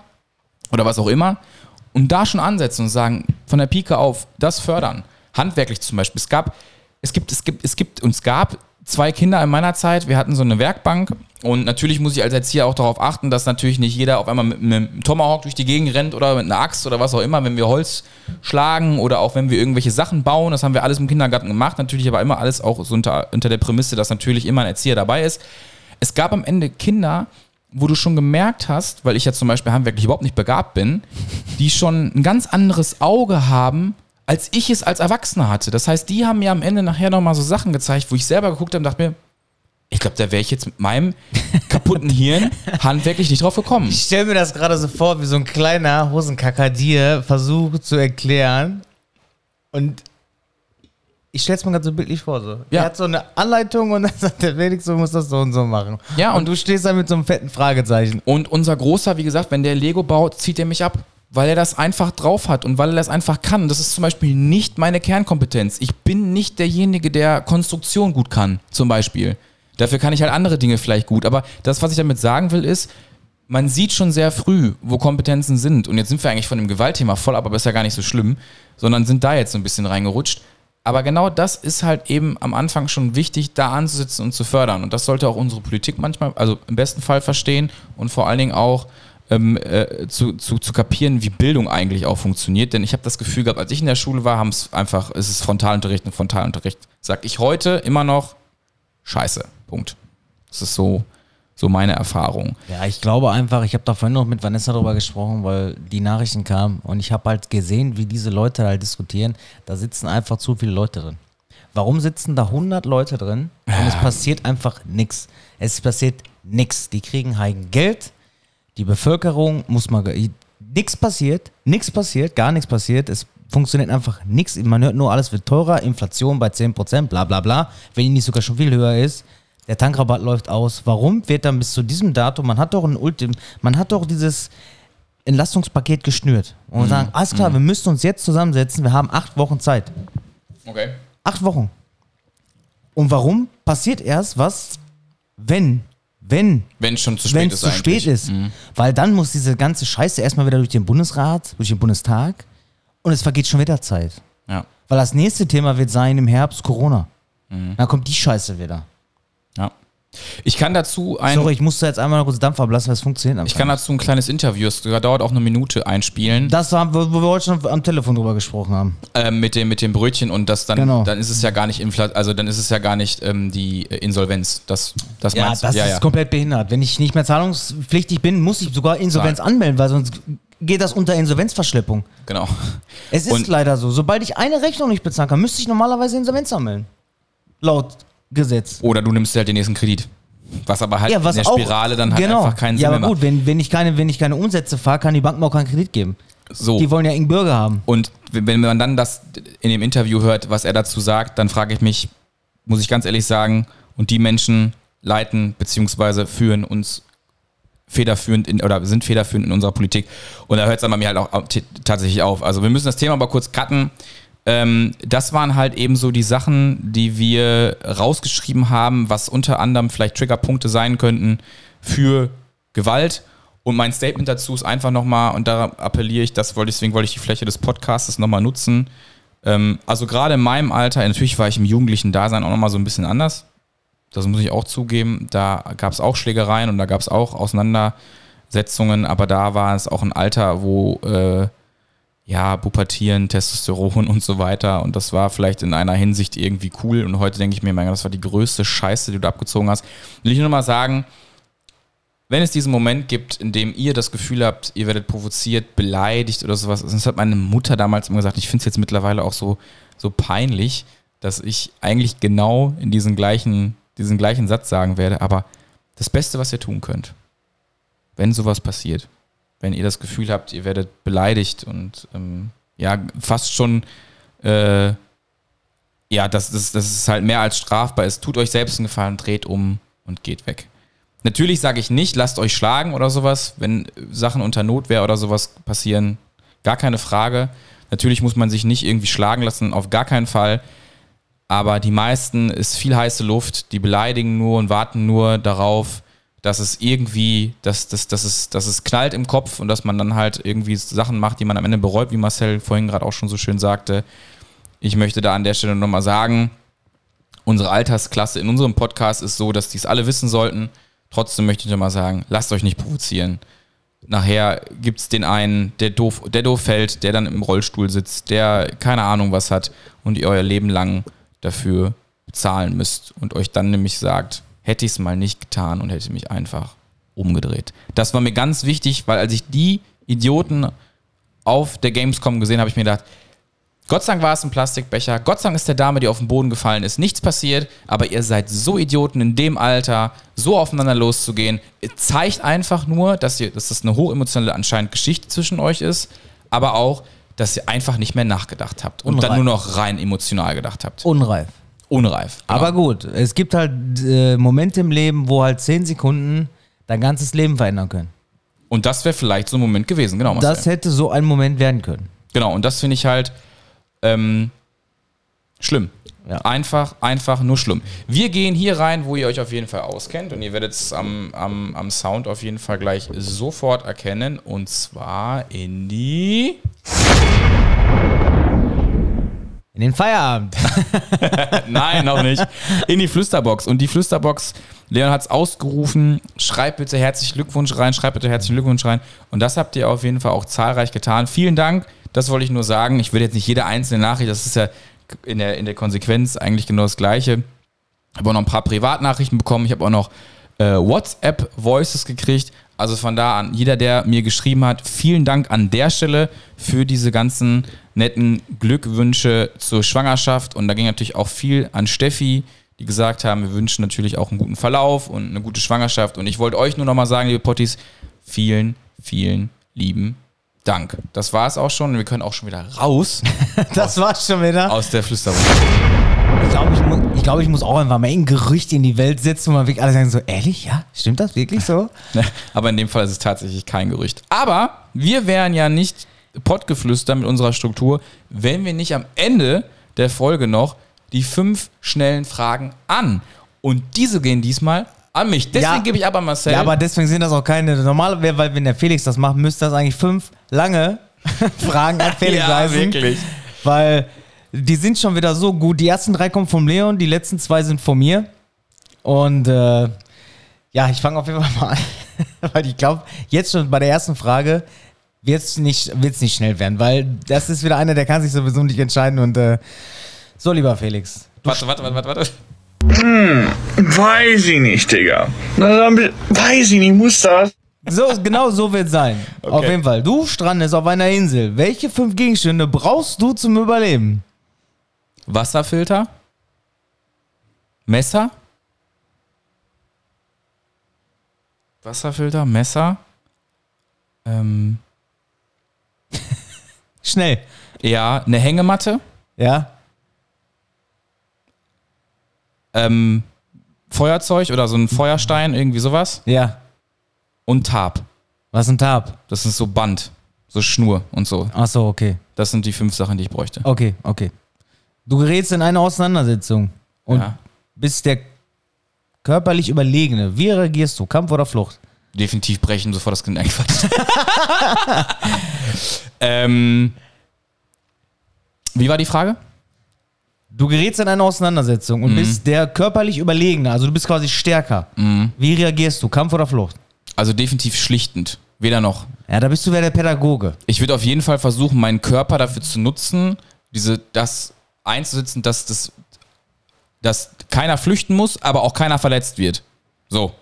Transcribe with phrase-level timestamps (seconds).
[0.71, 1.39] oder was auch immer,
[1.93, 5.05] und da schon ansetzen und sagen, von der Pike auf, das fördern.
[5.35, 6.19] Handwerklich zum Beispiel.
[6.19, 6.55] Es gab,
[7.03, 10.09] es gibt, es gibt, es gibt und es gab zwei Kinder in meiner Zeit.
[10.09, 11.13] Wir hatten so eine Werkbank
[11.43, 14.45] und natürlich muss ich als Erzieher auch darauf achten, dass natürlich nicht jeder auf einmal
[14.45, 17.45] mit einem Tomahawk durch die Gegend rennt oder mit einer Axt oder was auch immer,
[17.45, 18.03] wenn wir Holz
[18.43, 20.51] schlagen oder auch wenn wir irgendwelche Sachen bauen.
[20.51, 21.79] Das haben wir alles im Kindergarten gemacht.
[21.79, 24.97] Natürlich aber immer alles auch so unter, unter der Prämisse, dass natürlich immer ein Erzieher
[24.97, 25.41] dabei ist.
[26.01, 27.27] Es gab am Ende Kinder,
[27.73, 31.03] wo du schon gemerkt hast, weil ich ja zum Beispiel handwerklich überhaupt nicht begabt bin,
[31.59, 33.95] die schon ein ganz anderes Auge haben,
[34.27, 35.71] als ich es als Erwachsener hatte.
[35.71, 38.51] Das heißt, die haben mir am Ende nachher nochmal so Sachen gezeigt, wo ich selber
[38.51, 39.15] geguckt habe und dachte mir,
[39.91, 41.15] ich glaube, da wäre ich jetzt mit meinem
[41.69, 42.51] kaputten Hirn
[42.81, 43.89] handwerklich nicht drauf gekommen.
[43.89, 47.97] Ich stelle mir das gerade so vor, wie so ein kleiner Hosenkacker dir versucht zu
[47.97, 48.83] erklären.
[49.73, 50.03] Und
[51.39, 52.41] ich stelle es mir gerade so bildlich vor.
[52.41, 52.51] So.
[52.71, 52.81] Ja.
[52.81, 55.53] Er hat so eine Anleitung und dann sagt der Felix, du musst das so und
[55.53, 55.99] so machen.
[56.17, 58.21] Ja, und, und- du stehst da mit so einem fetten Fragezeichen.
[58.25, 60.99] Und unser Großer, wie gesagt, wenn der Lego baut, zieht er mich ab.
[61.31, 63.69] Weil er das einfach drauf hat und weil er das einfach kann.
[63.69, 65.77] Das ist zum Beispiel nicht meine Kernkompetenz.
[65.81, 69.37] Ich bin nicht derjenige, der Konstruktion gut kann, zum Beispiel.
[69.77, 71.27] Dafür kann ich halt andere Dinge vielleicht gut.
[71.27, 72.91] Aber das, was ich damit sagen will, ist,
[73.47, 75.87] man sieht schon sehr früh, wo Kompetenzen sind.
[75.87, 78.01] Und jetzt sind wir eigentlich von dem Gewaltthema voll, aber ist ja gar nicht so
[78.03, 78.39] schlimm,
[78.79, 80.41] sondern sind da jetzt so ein bisschen reingerutscht.
[80.89, 84.83] Aber genau das ist halt eben am Anfang schon wichtig, da anzusitzen und zu fördern.
[84.83, 87.69] Und das sollte auch unsere Politik manchmal, also im besten Fall verstehen
[87.99, 88.87] und vor allen Dingen auch
[89.29, 92.73] ähm, äh, zu, zu, zu kapieren, wie Bildung eigentlich auch funktioniert.
[92.73, 95.11] Denn ich habe das Gefühl gehabt, als ich in der Schule war, haben es einfach,
[95.15, 96.79] es ist Frontalunterricht und Frontalunterricht.
[97.03, 98.35] Sag ich heute immer noch,
[99.05, 99.45] scheiße.
[99.67, 99.95] Punkt.
[100.49, 101.05] Das ist so,
[101.59, 102.55] so meine Erfahrung.
[102.69, 105.99] Ja, ich glaube einfach, ich habe da vorhin noch mit Vanessa darüber gesprochen, weil die
[105.99, 109.35] Nachrichten kamen und ich habe halt gesehen, wie diese Leute halt diskutieren.
[109.67, 111.17] Da sitzen einfach zu viele Leute drin.
[111.75, 115.27] Warum sitzen da 100 Leute drin und es passiert einfach nichts?
[115.59, 116.91] Es passiert nichts.
[116.91, 118.13] Die kriegen halt Geld,
[118.77, 120.05] die Bevölkerung muss mal.
[120.61, 123.09] Nichts passiert, nichts passiert, gar nichts passiert.
[123.09, 124.55] Es funktioniert einfach nichts.
[124.57, 127.73] Man hört nur, alles wird teurer, Inflation bei 10%, bla bla bla.
[127.95, 129.25] Wenn die nicht sogar schon viel höher ist.
[129.69, 130.83] Der Tankrabatt läuft aus.
[130.87, 134.07] Warum wird dann bis zu diesem Datum, man hat doch ein Ultim, man hat doch
[134.07, 134.51] dieses
[135.27, 136.57] Entlastungspaket geschnürt.
[136.71, 139.93] Und wir sagen, alles klar, wir müssen uns jetzt zusammensetzen, wir haben acht Wochen Zeit.
[140.65, 140.89] Okay.
[141.23, 141.71] Acht Wochen.
[142.95, 144.79] Und warum passiert erst was,
[145.37, 145.83] wenn,
[146.21, 148.33] wenn, Wenn es schon zu spät wenn ist zu spät ist?
[148.75, 152.47] Weil dann muss diese ganze Scheiße erstmal wieder durch den Bundesrat, durch den Bundestag
[153.03, 154.13] und es vergeht schon wieder Zeit.
[154.49, 154.65] Ja.
[154.89, 157.07] Weil das nächste Thema wird sein im Herbst Corona.
[157.51, 157.77] Mhm.
[157.77, 158.85] Dann kommt die Scheiße wieder.
[160.45, 161.35] Ich kann dazu ein.
[161.37, 163.93] Sorry, ich musste jetzt einmal noch kurz Dampf ablassen, weil es funktioniert Ich kann dazu
[163.93, 166.49] ein kleines Interview, das dauert auch eine Minute, einspielen.
[166.49, 168.97] Das war, wo wir heute schon am Telefon drüber gesprochen haben.
[169.15, 171.05] ähm, mit, dem, mit dem Brötchen und das dann, Genau.
[171.05, 173.51] dann ist es ja gar nicht Infla also dann ist es ja gar nicht ähm,
[173.51, 174.63] die äh, Insolvenz.
[174.67, 175.75] Das, das Ja, meinst das?
[175.75, 175.99] Ja, ist ja.
[176.01, 176.71] komplett behindert.
[176.71, 180.13] Wenn ich nicht mehr zahlungspflichtig bin, muss ich sogar Insolvenz anmelden, weil sonst
[180.61, 182.05] geht das unter Insolvenzverschleppung.
[182.27, 182.49] Genau.
[183.11, 183.91] Es ist Und- leider so.
[183.91, 186.87] Sobald ich eine Rechnung nicht bezahlen kann, müsste ich normalerweise Insolvenz anmelden.
[187.61, 187.97] Laut
[188.31, 188.79] Gesetz.
[188.83, 190.09] Oder du nimmst halt den nächsten Kredit.
[190.67, 192.45] Was aber halt Ja, was in der auch, Spirale dann halt genau.
[192.45, 194.79] einfach keinen Sinn Ja, aber mehr gut, wenn, wenn, ich keine, wenn ich keine Umsätze
[194.79, 196.17] fahre, kann die Bank mir auch keinen Kredit geben.
[196.51, 196.79] So.
[196.79, 197.83] Die wollen ja einen Bürger haben.
[197.85, 199.21] Und wenn man dann das
[199.61, 202.09] in dem Interview hört, was er dazu sagt, dann frage ich mich,
[202.65, 203.67] muss ich ganz ehrlich sagen,
[203.97, 204.73] und die Menschen
[205.03, 207.03] leiten beziehungsweise führen uns
[207.87, 210.07] federführend in, oder sind federführend in unserer Politik.
[210.47, 211.45] Und da hört es dann bei mir halt auch
[211.85, 212.43] tatsächlich auf.
[212.43, 213.91] Also wir müssen das Thema aber kurz cutten.
[214.49, 219.91] Ähm, das waren halt eben so die Sachen, die wir rausgeschrieben haben, was unter anderem
[219.91, 221.41] vielleicht Triggerpunkte sein könnten
[221.83, 222.31] für
[222.73, 223.25] Gewalt.
[223.63, 227.05] Und mein Statement dazu ist einfach nochmal, und da appelliere ich, das wollte deswegen wollte
[227.05, 228.89] ich die Fläche des Podcasts nochmal nutzen.
[229.45, 232.79] Ähm, also gerade in meinem Alter, natürlich war ich im jugendlichen Dasein auch nochmal so
[232.79, 233.45] ein bisschen anders.
[234.13, 235.27] Das muss ich auch zugeben.
[235.31, 239.89] Da gab es auch Schlägereien und da gab es auch Auseinandersetzungen, aber da war es
[239.89, 241.49] auch ein Alter, wo äh,
[242.29, 244.83] ja, Pubertieren, Testosteron und so weiter.
[244.83, 247.07] Und das war vielleicht in einer Hinsicht irgendwie cool.
[247.07, 249.71] Und heute denke ich mir, mein Gott, das war die größte Scheiße, die du abgezogen
[249.71, 249.83] hast.
[250.23, 251.07] Will ich nur mal sagen,
[252.29, 256.45] wenn es diesen Moment gibt, in dem ihr das Gefühl habt, ihr werdet provoziert, beleidigt
[256.45, 259.33] oder sowas, das hat meine Mutter damals immer gesagt, ich finde es jetzt mittlerweile auch
[259.33, 259.57] so,
[259.97, 260.85] so peinlich,
[261.21, 265.47] dass ich eigentlich genau in diesen gleichen, diesen gleichen Satz sagen werde, aber
[265.97, 267.15] das Beste, was ihr tun könnt,
[268.17, 269.09] wenn sowas passiert,
[269.61, 273.83] wenn ihr das Gefühl habt, ihr werdet beleidigt und ähm, ja, fast schon,
[274.43, 274.93] äh,
[276.11, 279.17] ja, dass das, das ist halt mehr als strafbar ist, tut euch selbst einen Gefallen,
[279.17, 280.69] dreht um und geht weg.
[281.25, 285.55] Natürlich sage ich nicht, lasst euch schlagen oder sowas, wenn Sachen unter Notwehr oder sowas
[285.65, 286.17] passieren.
[286.63, 287.49] Gar keine Frage.
[287.91, 290.63] Natürlich muss man sich nicht irgendwie schlagen lassen, auf gar keinen Fall.
[291.49, 296.03] Aber die meisten ist viel heiße Luft, die beleidigen nur und warten nur darauf,
[296.43, 299.99] dass es irgendwie, dass, dass, dass, es, dass es knallt im Kopf und dass man
[299.99, 303.13] dann halt irgendwie Sachen macht, die man am Ende bereut, wie Marcel vorhin gerade auch
[303.13, 304.05] schon so schön sagte.
[304.81, 306.51] Ich möchte da an der Stelle nochmal sagen,
[307.45, 310.69] unsere Altersklasse in unserem Podcast ist so, dass die es alle wissen sollten.
[311.11, 313.41] Trotzdem möchte ich nochmal sagen, lasst euch nicht provozieren.
[314.07, 318.31] Nachher gibt es den einen, der doof, der doof fällt, der dann im Rollstuhl sitzt,
[318.31, 319.73] der keine Ahnung was hat
[320.05, 321.05] und ihr euer Leben lang
[321.41, 321.95] dafür
[322.27, 326.13] bezahlen müsst und euch dann nämlich sagt, hätte ich es mal nicht getan und hätte
[326.13, 326.75] mich einfach
[327.15, 327.73] umgedreht.
[327.95, 330.67] Das war mir ganz wichtig, weil als ich die Idioten
[331.43, 333.05] auf der Gamescom gesehen habe, habe ich mir gedacht,
[333.89, 335.21] Gott sei Dank war es ein Plastikbecher.
[335.21, 337.67] Gott sei Dank ist der Dame, die auf den Boden gefallen ist, nichts passiert.
[337.87, 341.61] Aber ihr seid so Idioten in dem Alter, so aufeinander loszugehen.
[341.97, 346.11] Zeigt einfach nur, dass, ihr, dass das eine hochemotionale anscheinend Geschichte zwischen euch ist.
[346.51, 347.05] Aber auch,
[347.37, 349.03] dass ihr einfach nicht mehr nachgedacht habt.
[349.03, 349.31] Und Unreif.
[349.31, 351.07] dann nur noch rein emotional gedacht habt.
[351.07, 351.49] Unreif.
[351.89, 352.39] Unreif.
[352.47, 352.59] Genau.
[352.61, 353.73] Aber gut, es gibt halt
[354.05, 356.49] äh, Momente im Leben, wo halt 10 Sekunden
[356.87, 358.09] dein ganzes Leben verändern können.
[358.69, 360.19] Und das wäre vielleicht so ein Moment gewesen.
[360.19, 360.51] Genau, Marcel.
[360.51, 362.09] Das hätte so ein Moment werden können.
[362.35, 363.33] Genau, und das finde ich halt
[364.03, 364.51] ähm,
[365.61, 365.91] schlimm.
[366.29, 366.37] Ja.
[366.43, 367.81] Einfach, einfach nur schlimm.
[368.07, 370.93] Wir gehen hier rein, wo ihr euch auf jeden Fall auskennt und ihr werdet es
[370.93, 376.57] am, am, am Sound auf jeden Fall gleich sofort erkennen und zwar in die.
[379.79, 380.57] In den Feierabend.
[381.69, 382.45] Nein, noch nicht.
[382.89, 383.69] In die Flüsterbox.
[383.69, 384.55] Und die Flüsterbox,
[384.89, 388.99] Leon hat es ausgerufen, schreibt bitte herzlichen Glückwunsch rein, schreibt bitte herzlichen Glückwunsch rein.
[389.31, 391.29] Und das habt ihr auf jeden Fall auch zahlreich getan.
[391.29, 391.87] Vielen Dank.
[392.13, 392.99] Das wollte ich nur sagen.
[392.99, 394.69] Ich will jetzt nicht jede einzelne Nachricht, das ist ja
[395.25, 397.45] in der, in der Konsequenz eigentlich genau das Gleiche.
[398.15, 399.65] Ich habe auch noch ein paar Privatnachrichten bekommen.
[399.65, 400.11] Ich habe auch noch
[400.59, 402.51] äh, WhatsApp-Voices gekriegt.
[402.79, 406.87] Also von da an, jeder, der mir geschrieben hat, vielen Dank an der Stelle für
[406.87, 410.55] diese ganzen netten Glückwünsche zur Schwangerschaft.
[410.55, 412.45] Und da ging natürlich auch viel an Steffi,
[412.79, 416.17] die gesagt haben, wir wünschen natürlich auch einen guten Verlauf und eine gute Schwangerschaft.
[416.19, 417.77] Und ich wollte euch nur nochmal sagen, liebe Potties,
[418.25, 420.17] vielen, vielen lieben
[420.63, 420.97] Dank.
[421.13, 421.97] Das war es auch schon.
[421.97, 423.23] Wir können auch schon wieder raus
[423.75, 424.71] Das war's schon wieder.
[424.71, 425.37] aus der Flüsterung.
[426.45, 428.97] Ich glaube, ich, mu ich, glaub, ich muss auch einfach mal ein Gerücht in die
[428.97, 430.85] Welt setzen, wo man wirklich alle sagen so, ehrlich, ja?
[430.95, 431.89] Stimmt das wirklich so?
[432.55, 434.23] Aber in dem Fall ist es tatsächlich kein Gerücht.
[434.29, 436.07] Aber wir wären ja nicht
[436.45, 439.65] Pottgeflüster mit unserer Struktur, wenn wir nicht am Ende
[439.97, 440.77] der Folge noch
[441.13, 443.21] die fünf schnellen Fragen an.
[443.61, 445.51] Und diese gehen diesmal an mich.
[445.51, 445.79] Deswegen Ja.
[445.81, 446.53] gebe ich aber Marcel.
[446.53, 449.65] Ja, aber deswegen sind das auch keine normale, weil wenn der Felix das macht, müsste
[449.67, 450.99] das eigentlich fünf lange
[451.59, 452.77] Fragen an Felix Ja, heißen.
[452.77, 453.19] wirklich.
[453.65, 454.07] Weil
[454.53, 455.81] die sind schon wieder so gut.
[455.81, 458.27] Die ersten drei kommen vom Leon, die letzten zwei sind von mir.
[459.03, 459.89] Und äh,
[460.73, 461.79] ja, ich fange auf jeden Fall mal an.
[462.53, 464.65] weil ich glaube, jetzt schon bei der ersten Frage
[465.23, 468.33] wird es nicht, wird's nicht schnell werden, weil das ist wieder einer, der kann sich
[468.33, 469.19] sowieso nicht entscheiden.
[469.19, 469.59] Und äh,
[470.37, 471.29] so, lieber Felix.
[471.43, 472.31] warte, warte, warte, warte, warte.
[473.77, 475.29] Weiß ich nicht, Digga.
[475.57, 477.53] Weiß ich nicht, muss das?
[477.89, 479.17] So, genau so wird es sein.
[479.43, 480.03] Auf jeden Fall.
[480.03, 481.57] Du strandest auf einer Insel.
[481.57, 484.23] Welche fünf Gegenstände brauchst du zum Überleben?
[485.35, 486.09] Wasserfilter?
[487.87, 488.31] Messer?
[491.83, 492.97] Wasserfilter, Messer?
[494.25, 494.79] Ähm,
[497.03, 497.39] Schnell.
[497.83, 499.01] ja, eine Hängematte?
[499.37, 499.71] Ja?
[502.75, 503.23] ähm,
[503.91, 506.23] Feuerzeug oder so ein Feuerstein, irgendwie sowas.
[506.27, 506.59] Ja.
[507.45, 508.03] Und Tab.
[508.51, 509.19] Was ist ein Tab?
[509.29, 510.11] Das ist so Band,
[510.49, 511.51] so Schnur und so.
[511.55, 512.17] Ach so, okay.
[512.35, 513.61] Das sind die fünf Sachen, die ich bräuchte.
[513.65, 514.31] Okay, okay.
[515.09, 516.71] Du gerätst in eine Auseinandersetzung
[517.05, 517.39] und Ja.
[517.75, 518.19] bist der
[519.23, 520.37] körperlich Überlegene.
[520.37, 521.07] Wie reagierst du?
[521.07, 521.79] Kampf oder Flucht?
[522.15, 523.87] Definitiv brechen, sofort das Kind einquatscht.
[526.21, 526.93] ähm,
[528.75, 529.37] wie war die Frage?
[530.51, 532.05] Du gerätst in eine Auseinandersetzung Mhm.
[532.07, 533.71] und bist der körperlich Überlegene.
[533.71, 534.89] Also du bist quasi stärker.
[534.97, 535.33] Mhm.
[535.39, 536.09] Wie reagierst du?
[536.09, 536.77] Kampf oder Flucht?
[537.17, 538.39] Also definitiv schlichtend.
[538.59, 539.07] Weder noch.
[539.29, 540.55] Ja, da bist du wieder der Pädagoge.
[540.67, 543.37] Ich würde auf jeden Fall versuchen, meinen Körper dafür zu nutzen,
[543.73, 544.53] diese, das
[544.89, 545.93] einzusetzen, dass, das,
[547.03, 549.63] dass keiner flüchten muss, aber auch keiner verletzt wird.
[550.09, 550.33] So.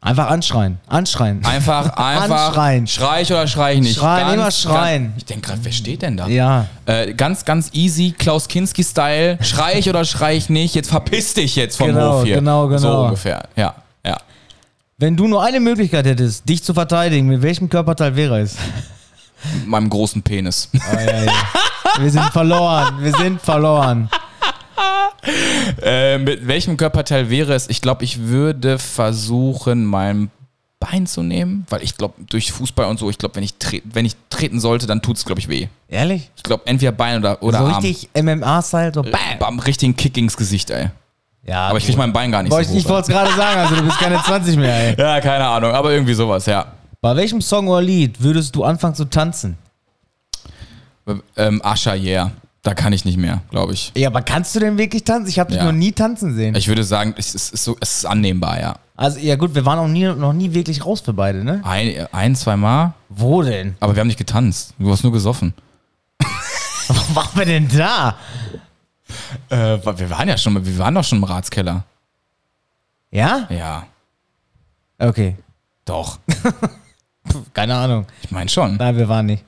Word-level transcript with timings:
Einfach 0.00 0.28
anschreien. 0.28 0.78
Anschreien. 0.86 1.44
Einfach, 1.44 1.90
einfach. 1.96 2.48
Anschreien. 2.48 2.86
Schrei 2.86 3.22
ich 3.22 3.32
oder 3.32 3.46
schrei 3.48 3.74
ich 3.74 3.80
nicht? 3.80 3.98
Schreien, 3.98 4.34
immer 4.34 4.50
schreien. 4.50 5.04
Ganz, 5.08 5.16
ich 5.18 5.24
denke 5.24 5.48
gerade, 5.48 5.64
wer 5.64 5.72
steht 5.72 6.02
denn 6.02 6.16
da? 6.16 6.28
Ja. 6.28 6.66
Äh, 6.84 7.12
ganz, 7.14 7.44
ganz 7.44 7.70
easy, 7.72 8.14
Klaus 8.16 8.46
Kinski-Style. 8.46 9.38
Schrei 9.42 9.78
ich 9.78 9.88
oder 9.88 10.04
schrei 10.04 10.36
ich 10.36 10.48
nicht? 10.48 10.74
Jetzt 10.74 10.90
verpiss 10.90 11.34
dich 11.34 11.56
jetzt 11.56 11.76
vom 11.76 11.88
Genau, 11.88 12.18
Hof 12.18 12.24
hier. 12.24 12.36
genau, 12.36 12.68
So 12.70 12.76
genau. 12.88 13.04
ungefähr, 13.06 13.48
ja. 13.56 13.74
ja. 14.04 14.16
Wenn 14.98 15.16
du 15.16 15.26
nur 15.26 15.42
eine 15.42 15.60
Möglichkeit 15.60 16.06
hättest, 16.06 16.48
dich 16.48 16.62
zu 16.62 16.72
verteidigen, 16.72 17.26
mit 17.26 17.42
welchem 17.42 17.68
Körperteil 17.68 18.14
wäre 18.14 18.40
es? 18.40 18.56
Mit 19.54 19.66
meinem 19.66 19.90
großen 19.90 20.22
Penis. 20.22 20.68
Wir 21.98 22.10
sind 22.10 22.24
verloren. 22.32 22.96
Wir 23.00 23.12
sind 23.14 23.40
verloren. 23.40 24.08
äh, 25.82 26.18
mit 26.18 26.46
welchem 26.46 26.76
Körperteil 26.76 27.30
wäre 27.30 27.54
es? 27.54 27.68
Ich 27.68 27.80
glaube, 27.80 28.04
ich 28.04 28.20
würde 28.22 28.78
versuchen, 28.78 29.84
mein 29.84 30.30
Bein 30.78 31.06
zu 31.06 31.22
nehmen, 31.22 31.66
weil 31.70 31.82
ich 31.82 31.96
glaube, 31.96 32.14
durch 32.28 32.52
Fußball 32.52 32.86
und 32.86 32.98
so, 32.98 33.08
ich 33.08 33.16
glaube, 33.18 33.36
wenn, 33.36 33.42
ich 33.42 33.54
wenn 33.84 34.04
ich 34.04 34.14
treten 34.28 34.60
sollte, 34.60 34.86
dann 34.86 35.00
tut 35.00 35.16
es, 35.16 35.24
glaube 35.24 35.40
ich, 35.40 35.48
weh. 35.48 35.68
Ehrlich? 35.88 36.30
Ich 36.36 36.42
glaube, 36.42 36.64
entweder 36.66 36.92
Bein 36.92 37.18
oder, 37.18 37.42
oder 37.42 37.58
so 37.58 37.64
Arm. 37.64 37.82
richtig 37.84 38.10
MMA-Style, 38.14 38.92
so 38.94 39.02
bam. 39.02 39.12
Bam, 39.38 39.58
richtigen 39.60 39.96
Kick 39.96 40.16
ins 40.18 40.36
Gesicht, 40.36 40.70
ey. 40.70 40.90
Ja, 41.44 41.68
Aber 41.68 41.78
ich 41.78 41.86
krieg 41.86 41.96
mein 41.96 42.12
Bein 42.12 42.30
gar 42.32 42.42
nicht 42.42 42.50
Boah, 42.50 42.62
so 42.62 42.70
ich, 42.72 42.78
ich 42.78 42.84
hoch. 42.84 42.90
wollte 42.90 43.12
es 43.12 43.16
gerade 43.16 43.32
sagen, 43.34 43.60
also 43.60 43.76
du 43.76 43.82
bist 43.84 43.98
keine 43.98 44.20
20 44.22 44.56
mehr, 44.56 44.74
ey. 44.88 44.96
Ja, 44.98 45.20
keine 45.20 45.46
Ahnung, 45.46 45.72
aber 45.72 45.92
irgendwie 45.92 46.14
sowas, 46.14 46.44
ja. 46.46 46.66
Bei 47.06 47.14
welchem 47.14 47.40
Song 47.40 47.68
oder 47.68 47.82
Lied 47.82 48.20
würdest 48.20 48.56
du 48.56 48.64
anfangen 48.64 48.96
zu 48.96 49.04
tanzen? 49.04 49.56
Ähm, 51.36 51.60
Ascha, 51.64 51.94
yeah. 51.94 52.32
Da 52.64 52.74
kann 52.74 52.92
ich 52.92 53.04
nicht 53.04 53.16
mehr, 53.16 53.42
glaube 53.50 53.74
ich. 53.74 53.92
Ja, 53.94 54.08
aber 54.08 54.22
kannst 54.22 54.56
du 54.56 54.58
denn 54.58 54.76
wirklich 54.76 55.04
tanzen? 55.04 55.28
Ich 55.28 55.38
habe 55.38 55.50
dich 55.52 55.58
Ja. 55.58 55.66
noch 55.66 55.70
nie 55.72 55.92
tanzen 55.92 56.34
sehen. 56.34 56.56
Ich 56.56 56.66
würde 56.66 56.82
sagen, 56.82 57.14
es 57.16 57.36
ist, 57.36 57.62
so, 57.62 57.76
es 57.78 57.98
ist 57.98 58.06
annehmbar, 58.06 58.58
ja. 58.60 58.74
Also, 58.96 59.20
ja 59.20 59.36
gut, 59.36 59.54
wir 59.54 59.64
waren 59.64 59.78
auch 59.78 59.86
nie, 59.86 60.02
noch 60.06 60.32
nie 60.32 60.52
wirklich 60.52 60.84
raus 60.84 61.00
für 61.00 61.12
beide, 61.12 61.44
ne? 61.44 61.60
Ein, 61.62 62.08
ein 62.10 62.34
zwei 62.34 62.56
Mal, 62.56 62.92
Wo 63.08 63.40
denn? 63.40 63.76
aber 63.78 63.94
wir 63.94 64.00
haben 64.00 64.08
nicht 64.08 64.18
getanzt. 64.18 64.74
Du 64.76 64.90
hast 64.90 65.04
nur 65.04 65.12
gesoffen. 65.12 65.54
Wo 66.88 67.14
waren 67.14 67.38
wir 67.38 67.44
denn 67.46 67.68
da? 67.68 68.16
Äh, 69.48 69.78
wir 69.78 70.10
waren 70.10 70.28
ja 70.28 70.36
schon, 70.36 70.66
wir 70.66 70.78
waren 70.78 70.96
doch 70.96 71.04
schon 71.04 71.18
im 71.18 71.24
Ratskeller. 71.24 71.84
Ja? 73.12 73.46
Ja, 73.48 73.86
Okay. 74.98 75.36
doch. 75.84 76.18
Keine 77.54 77.74
Ahnung. 77.74 78.06
Ich 78.22 78.30
meine 78.30 78.48
schon. 78.48 78.76
Nein, 78.76 78.96
wir 78.96 79.08
waren 79.08 79.26
nicht. 79.26 79.44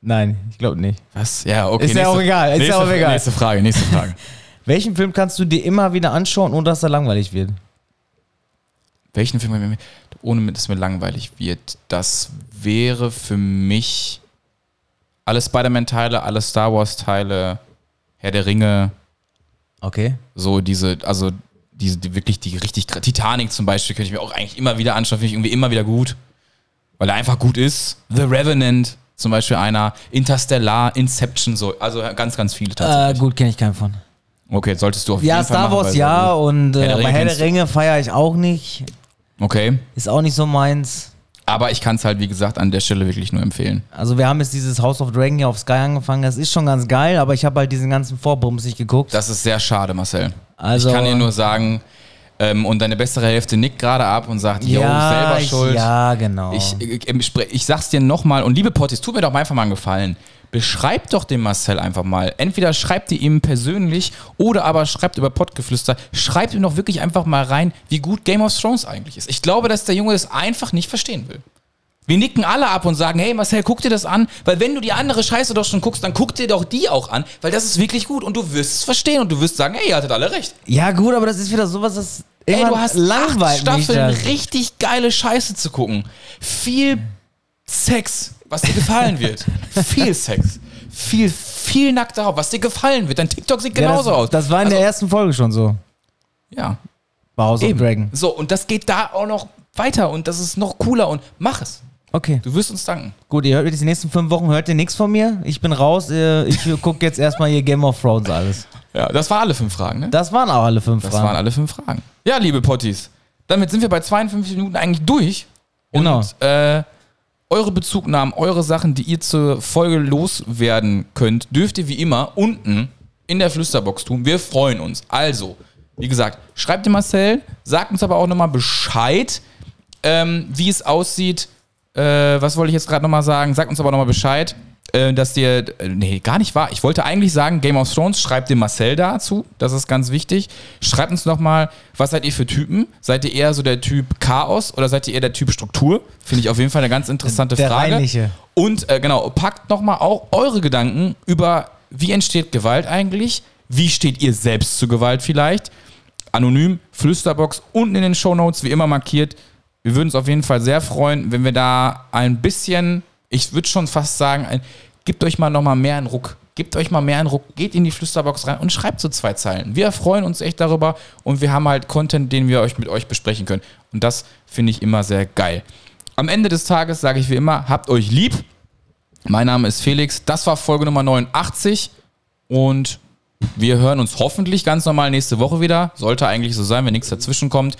Nein, 0.00 0.36
ich 0.50 0.58
glaube 0.58 0.80
nicht. 0.80 1.02
Was? 1.14 1.44
Ja, 1.44 1.68
okay. 1.68 1.86
Ist 1.86 1.94
ja 1.94 2.08
auch 2.08 2.20
egal, 2.20 2.50
ist 2.50 2.58
ja 2.58 2.64
nächste, 2.64 2.76
auch 2.78 2.90
egal. 2.90 3.12
Nächste 3.12 3.32
Frage, 3.32 3.62
nächste 3.62 3.84
Frage. 3.84 4.14
Welchen 4.66 4.96
Film 4.96 5.12
kannst 5.12 5.38
du 5.38 5.44
dir 5.44 5.64
immer 5.64 5.92
wieder 5.92 6.12
anschauen, 6.12 6.52
ohne 6.52 6.64
dass 6.64 6.82
er 6.82 6.88
langweilig 6.90 7.32
wird? 7.32 7.50
Welchen 9.14 9.40
Film, 9.40 9.76
ohne 10.22 10.52
dass 10.52 10.68
mir 10.68 10.74
langweilig 10.74 11.32
wird? 11.38 11.78
Das 11.88 12.30
wäre 12.50 13.10
für 13.10 13.36
mich 13.36 14.20
alle 15.24 15.40
Spider-Man-Teile, 15.40 16.22
alle 16.22 16.40
Star 16.40 16.72
Wars-Teile, 16.72 17.58
Herr 18.18 18.30
der 18.30 18.46
Ringe, 18.46 18.90
Okay. 19.80 20.14
so 20.34 20.60
diese, 20.60 20.98
also 21.04 21.30
diese, 21.72 21.98
die 21.98 22.14
wirklich 22.14 22.40
die 22.40 22.56
richtig, 22.56 22.86
Titanic 22.86 23.52
zum 23.52 23.66
Beispiel, 23.66 23.94
könnte 23.94 24.06
ich 24.06 24.12
mir 24.12 24.20
auch 24.20 24.32
eigentlich 24.32 24.56
immer 24.56 24.78
wieder 24.78 24.94
anschauen, 24.94 25.18
finde 25.18 25.26
ich 25.26 25.32
irgendwie 25.34 25.52
immer 25.52 25.70
wieder 25.70 25.84
gut, 25.84 26.16
weil 26.98 27.08
er 27.08 27.14
einfach 27.14 27.38
gut 27.38 27.56
ist. 27.56 27.98
The 28.08 28.22
Revenant 28.22 28.96
zum 29.16 29.30
Beispiel 29.30 29.56
einer, 29.56 29.92
Interstellar, 30.10 30.94
Inception, 30.96 31.56
so, 31.56 31.78
also 31.78 32.02
ganz, 32.16 32.36
ganz 32.36 32.52
viele 32.54 32.72
Äh, 32.72 32.74
tatsächlich. 32.74 33.18
gut, 33.20 33.36
kenne 33.36 33.50
ich 33.50 33.56
keinen 33.56 33.74
von. 33.74 33.94
Okay, 34.50 34.74
solltest 34.74 35.08
du 35.08 35.14
auf 35.14 35.22
Ja, 35.22 35.36
jeden 35.36 35.46
Fall 35.46 35.56
Star 35.56 35.68
machen, 35.70 35.84
Wars 35.84 35.94
ja 35.94 36.32
und 36.32 36.74
Herr 36.76 36.82
äh, 36.82 36.92
Ringe 36.94 37.02
bei 37.04 37.12
Herr 37.12 37.24
der. 37.24 37.38
Ringe 37.38 37.66
feiere 37.66 37.98
ich 38.00 38.10
auch 38.10 38.34
nicht. 38.34 38.84
Okay, 39.40 39.78
Ist 39.96 40.08
auch 40.08 40.20
nicht 40.22 40.34
so 40.34 40.46
meins. 40.46 41.10
aber 41.46 41.70
ich 41.70 41.80
kann 41.80 41.96
es 41.96 42.04
halt, 42.04 42.18
wie 42.18 42.28
gesagt, 42.28 42.58
an 42.58 42.70
der 42.70 42.80
Stelle 42.80 43.06
wirklich 43.06 43.32
nur 43.32 43.42
empfehlen. 43.42 43.82
Also 43.90 44.16
wir 44.18 44.26
haben 44.28 44.40
jetzt 44.40 44.52
dieses 44.52 44.80
House 44.80 45.00
of 45.00 45.12
Dragon 45.12 45.38
hier 45.38 45.48
auf 45.48 45.58
Sky 45.58 45.72
angefangen. 45.74 46.22
Das 46.22 46.36
ist 46.36 46.52
schon 46.52 46.66
ganz 46.66 46.86
geil, 46.88 47.18
aber 47.18 47.34
ich 47.34 47.44
habe 47.44 47.60
halt 47.60 47.72
diesen 47.72 47.90
ganzen 47.90 48.18
Vorbums 48.18 48.64
nicht 48.64 48.78
geguckt. 48.78 49.12
Das 49.14 49.28
ist 49.28 49.42
sehr 49.42 49.58
schade, 49.60 49.94
Marcel. 49.94 50.32
Also- 50.56 50.88
ich 50.88 50.94
kann 50.94 51.04
dir 51.04 51.14
nur 51.16 51.32
sagen, 51.32 51.80
ähm, 52.38 52.66
und 52.66 52.80
deine 52.80 52.96
bessere 52.96 53.26
Hälfte 53.26 53.56
nickt 53.56 53.78
gerade 53.78 54.04
ab 54.04 54.28
und 54.28 54.38
sagt, 54.38 54.64
yo, 54.64 54.80
selber 54.80 55.36
ich, 55.40 55.48
schuld. 55.48 55.74
Ja, 55.74 56.14
genau. 56.14 56.52
Ich, 56.52 56.74
ich, 56.80 57.36
ich, 57.52 57.64
sag's 57.64 57.90
dir 57.90 58.00
nochmal, 58.00 58.42
und 58.42 58.54
liebe 58.54 58.70
Pottis, 58.70 59.00
tut 59.00 59.14
mir 59.14 59.20
doch 59.20 59.32
mal 59.32 59.40
einfach 59.40 59.54
mal 59.54 59.62
einen 59.62 59.70
Gefallen. 59.70 60.16
Beschreibt 60.50 61.12
doch 61.12 61.24
dem 61.24 61.40
Marcel 61.40 61.80
einfach 61.80 62.04
mal. 62.04 62.32
Entweder 62.36 62.72
schreibt 62.72 63.10
ihr 63.10 63.20
ihm 63.20 63.40
persönlich 63.40 64.12
oder 64.36 64.64
aber 64.64 64.86
schreibt 64.86 65.18
über 65.18 65.28
Pottgeflüster. 65.30 65.96
Schreibt 66.12 66.54
ihm 66.54 66.62
doch 66.62 66.76
wirklich 66.76 67.00
einfach 67.00 67.24
mal 67.24 67.42
rein, 67.42 67.72
wie 67.88 67.98
gut 67.98 68.24
Game 68.24 68.40
of 68.40 68.56
Thrones 68.56 68.84
eigentlich 68.84 69.16
ist. 69.16 69.28
Ich 69.28 69.42
glaube, 69.42 69.68
dass 69.68 69.84
der 69.84 69.96
Junge 69.96 70.12
das 70.12 70.30
einfach 70.30 70.72
nicht 70.72 70.88
verstehen 70.88 71.28
will. 71.28 71.40
Wir 72.06 72.18
nicken 72.18 72.44
alle 72.44 72.68
ab 72.68 72.84
und 72.84 72.94
sagen, 72.96 73.18
hey 73.18 73.32
Marcel, 73.32 73.62
guck 73.62 73.80
dir 73.80 73.88
das 73.88 74.04
an, 74.04 74.28
weil 74.44 74.60
wenn 74.60 74.74
du 74.74 74.80
die 74.80 74.92
andere 74.92 75.22
Scheiße 75.22 75.54
doch 75.54 75.64
schon 75.64 75.80
guckst, 75.80 76.04
dann 76.04 76.12
guck 76.12 76.34
dir 76.34 76.46
doch 76.46 76.64
die 76.64 76.88
auch 76.88 77.08
an, 77.10 77.24
weil 77.40 77.50
das 77.50 77.64
ist 77.64 77.78
wirklich 77.78 78.06
gut 78.06 78.22
und 78.24 78.36
du 78.36 78.52
wirst 78.52 78.74
es 78.74 78.84
verstehen 78.84 79.20
und 79.22 79.32
du 79.32 79.40
wirst 79.40 79.56
sagen, 79.56 79.74
hey, 79.74 79.88
ihr 79.88 79.96
hattet 79.96 80.12
alle 80.12 80.30
recht. 80.30 80.54
ja 80.66 80.92
gut, 80.92 81.14
aber 81.14 81.26
das 81.26 81.38
ist 81.38 81.50
wieder 81.50 81.66
sowas, 81.66 81.94
das 81.94 82.24
Ey, 82.46 82.62
du 82.62 82.76
hast 82.76 82.98
acht 83.10 83.58
Staffeln 83.60 84.10
richtig 84.26 84.78
geile 84.78 85.10
Scheiße 85.10 85.54
zu 85.54 85.70
gucken. 85.70 86.04
Viel 86.40 86.98
Sex, 87.64 88.32
was 88.50 88.60
dir 88.60 88.74
gefallen 88.74 89.18
wird. 89.18 89.46
viel 89.86 90.12
Sex. 90.14 90.60
Viel, 90.90 91.30
viel 91.30 91.92
nackte 91.92 92.22
Haut, 92.22 92.36
was 92.36 92.50
dir 92.50 92.58
gefallen 92.58 93.08
wird. 93.08 93.18
Dein 93.18 93.30
TikTok 93.30 93.62
sieht 93.62 93.76
Ja, 93.78 93.88
genauso 93.88 94.10
das, 94.10 94.18
aus. 94.18 94.30
Das 94.30 94.50
war 94.50 94.60
in 94.60 94.66
Also, 94.66 94.76
der 94.76 94.86
ersten 94.86 95.08
Folge 95.08 95.32
schon 95.32 95.50
so. 95.52 95.74
Ja, 96.50 96.76
House 97.36 97.62
eben. 97.62 97.78
Dragon. 97.78 98.10
So, 98.12 98.28
und 98.28 98.50
das 98.50 98.66
geht 98.66 98.88
da 98.88 99.10
auch 99.12 99.26
noch 99.26 99.48
weiter 99.74 100.10
und 100.10 100.28
das 100.28 100.38
ist 100.38 100.56
noch 100.58 100.78
cooler 100.78 101.08
und 101.08 101.22
mach 101.38 101.62
es. 101.62 101.80
Okay. 102.14 102.40
Du 102.44 102.54
wirst 102.54 102.70
uns 102.70 102.84
danken. 102.84 103.12
Gut, 103.28 103.44
ihr 103.44 103.56
hört 103.56 103.66
jetzt 103.66 103.80
die 103.80 103.84
nächsten 103.84 104.08
fünf 104.08 104.30
Wochen, 104.30 104.46
hört 104.46 104.68
ihr 104.68 104.76
nichts 104.76 104.94
von 104.94 105.10
mir. 105.10 105.40
Ich 105.42 105.60
bin 105.60 105.72
raus. 105.72 106.10
Ich 106.10 106.60
gucke 106.80 107.04
jetzt 107.04 107.18
erstmal 107.18 107.50
hier 107.50 107.60
Game 107.60 107.82
of 107.82 108.00
Thrones 108.00 108.30
alles. 108.30 108.68
Ja, 108.92 109.08
das 109.08 109.28
waren 109.30 109.40
alle 109.40 109.54
fünf 109.54 109.72
Fragen, 109.72 109.98
ne? 109.98 110.10
Das 110.10 110.32
waren 110.32 110.48
auch 110.48 110.62
alle 110.62 110.80
fünf 110.80 111.02
Das 111.02 111.10
Fragen. 111.10 111.26
waren 111.26 111.34
alle 111.34 111.50
fünf 111.50 111.72
Fragen. 111.72 112.02
Ja, 112.24 112.36
liebe 112.36 112.62
Potties, 112.62 113.10
damit 113.48 113.68
sind 113.72 113.80
wir 113.80 113.88
bei 113.88 113.98
52 113.98 114.54
Minuten 114.54 114.76
eigentlich 114.76 115.04
durch. 115.04 115.46
Genau. 115.90 116.18
Und 116.18 116.36
äh, 116.40 116.84
eure 117.50 117.72
Bezugnahmen, 117.72 118.32
eure 118.34 118.62
Sachen, 118.62 118.94
die 118.94 119.02
ihr 119.02 119.18
zur 119.18 119.60
Folge 119.60 119.98
loswerden 119.98 121.06
könnt, 121.14 121.48
dürft 121.50 121.78
ihr 121.78 121.88
wie 121.88 121.94
immer 122.00 122.30
unten 122.36 122.92
in 123.26 123.40
der 123.40 123.50
Flüsterbox 123.50 124.04
tun. 124.04 124.24
Wir 124.24 124.38
freuen 124.38 124.78
uns. 124.78 125.02
Also, 125.08 125.56
wie 125.96 126.06
gesagt, 126.06 126.38
schreibt 126.54 126.86
dem 126.86 126.92
Marcel, 126.92 127.42
sagt 127.64 127.90
uns 127.90 128.04
aber 128.04 128.14
auch 128.14 128.28
nochmal 128.28 128.46
Bescheid, 128.46 129.42
ähm, 130.04 130.46
wie 130.54 130.68
es 130.68 130.80
aussieht. 130.80 131.48
Äh, 131.94 132.40
was 132.40 132.56
wollte 132.56 132.70
ich 132.70 132.74
jetzt 132.74 132.88
gerade 132.88 133.02
nochmal 133.02 133.22
sagen? 133.22 133.54
Sagt 133.54 133.70
uns 133.70 133.78
aber 133.80 133.90
nochmal 133.90 134.06
Bescheid, 134.06 134.56
äh, 134.92 135.12
dass 135.12 135.36
ihr. 135.36 135.64
Äh, 135.78 135.88
nee, 135.88 136.18
gar 136.18 136.38
nicht 136.38 136.54
wahr. 136.54 136.68
Ich 136.72 136.82
wollte 136.82 137.04
eigentlich 137.04 137.32
sagen, 137.32 137.60
Game 137.60 137.76
of 137.76 137.92
Thrones, 137.92 138.20
schreibt 138.20 138.50
dem 138.50 138.58
Marcel 138.58 138.96
dazu. 138.96 139.44
Das 139.58 139.72
ist 139.72 139.86
ganz 139.86 140.10
wichtig. 140.10 140.48
Schreibt 140.80 141.12
uns 141.12 141.24
nochmal, 141.24 141.70
was 141.96 142.10
seid 142.10 142.24
ihr 142.24 142.32
für 142.32 142.46
Typen? 142.46 142.88
Seid 143.00 143.24
ihr 143.24 143.32
eher 143.32 143.54
so 143.54 143.62
der 143.62 143.80
Typ 143.80 144.20
Chaos 144.20 144.76
oder 144.76 144.88
seid 144.88 145.06
ihr 145.08 145.14
eher 145.14 145.20
der 145.20 145.32
Typ 145.32 145.52
Struktur? 145.52 146.00
Finde 146.24 146.40
ich 146.40 146.48
auf 146.48 146.58
jeden 146.58 146.70
Fall 146.70 146.82
eine 146.82 146.90
ganz 146.90 147.08
interessante 147.08 147.54
Der 147.54 147.68
Frage. 147.68 147.92
Reinliche. 147.92 148.30
Und 148.54 148.90
äh, 148.90 148.98
genau, 149.00 149.30
packt 149.30 149.70
nochmal 149.70 149.98
auch 149.98 150.28
eure 150.32 150.60
Gedanken 150.60 151.14
über, 151.26 151.70
wie 151.90 152.12
entsteht 152.12 152.50
Gewalt 152.52 152.86
eigentlich? 152.86 153.42
Wie 153.68 153.88
steht 153.88 154.20
ihr 154.20 154.32
selbst 154.32 154.78
zu 154.78 154.88
Gewalt 154.88 155.22
vielleicht? 155.22 155.70
Anonym, 156.32 156.80
Flüsterbox, 156.92 157.62
unten 157.72 157.94
in 157.94 158.02
den 158.02 158.14
Shownotes, 158.14 158.64
wie 158.64 158.70
immer 158.70 158.86
markiert. 158.86 159.36
Wir 159.84 159.94
würden 159.94 160.08
uns 160.08 160.14
auf 160.14 160.26
jeden 160.26 160.42
Fall 160.42 160.62
sehr 160.62 160.80
freuen, 160.80 161.30
wenn 161.30 161.44
wir 161.44 161.52
da 161.52 162.06
ein 162.10 162.40
bisschen, 162.40 163.02
ich 163.28 163.52
würde 163.52 163.68
schon 163.68 163.86
fast 163.86 164.16
sagen, 164.16 164.46
ein, 164.46 164.62
gebt 165.04 165.22
euch 165.22 165.38
mal 165.38 165.50
nochmal 165.50 165.76
mehr 165.76 165.96
einen 165.96 166.06
Ruck. 166.06 166.38
Gebt 166.54 166.74
euch 166.76 166.90
mal 166.90 167.02
mehr 167.02 167.18
einen 167.18 167.28
Ruck, 167.28 167.54
geht 167.54 167.74
in 167.74 167.84
die 167.84 167.90
Flüsterbox 167.90 168.46
rein 168.46 168.58
und 168.58 168.72
schreibt 168.72 169.00
so 169.00 169.10
zwei 169.10 169.34
Zeilen. 169.34 169.76
Wir 169.76 169.92
freuen 169.92 170.24
uns 170.24 170.40
echt 170.40 170.58
darüber 170.60 170.96
und 171.22 171.42
wir 171.42 171.52
haben 171.52 171.68
halt 171.68 171.86
Content, 171.86 172.32
den 172.32 172.48
wir 172.48 172.62
euch 172.62 172.78
mit 172.78 172.88
euch 172.88 173.08
besprechen 173.08 173.44
können. 173.44 173.60
Und 173.92 174.02
das 174.02 174.24
finde 174.46 174.70
ich 174.70 174.80
immer 174.80 175.04
sehr 175.04 175.26
geil. 175.26 175.62
Am 176.16 176.28
Ende 176.28 176.48
des 176.48 176.64
Tages 176.64 177.02
sage 177.02 177.20
ich 177.20 177.28
wie 177.28 177.36
immer, 177.36 177.68
habt 177.68 177.90
euch 177.90 178.10
lieb. 178.10 178.32
Mein 179.24 179.48
Name 179.48 179.68
ist 179.68 179.82
Felix. 179.82 180.24
Das 180.24 180.46
war 180.46 180.56
Folge 180.56 180.86
Nummer 180.86 181.02
89 181.02 181.90
und 182.48 183.00
wir 183.56 183.76
hören 183.76 184.00
uns 184.00 184.18
hoffentlich 184.18 184.64
ganz 184.64 184.86
normal 184.86 185.10
nächste 185.10 185.38
Woche 185.38 185.60
wieder. 185.60 185.92
Sollte 185.94 186.26
eigentlich 186.26 186.54
so 186.54 186.64
sein, 186.64 186.86
wenn 186.86 186.92
nichts 186.92 187.10
dazwischen 187.10 187.50
kommt. 187.50 187.76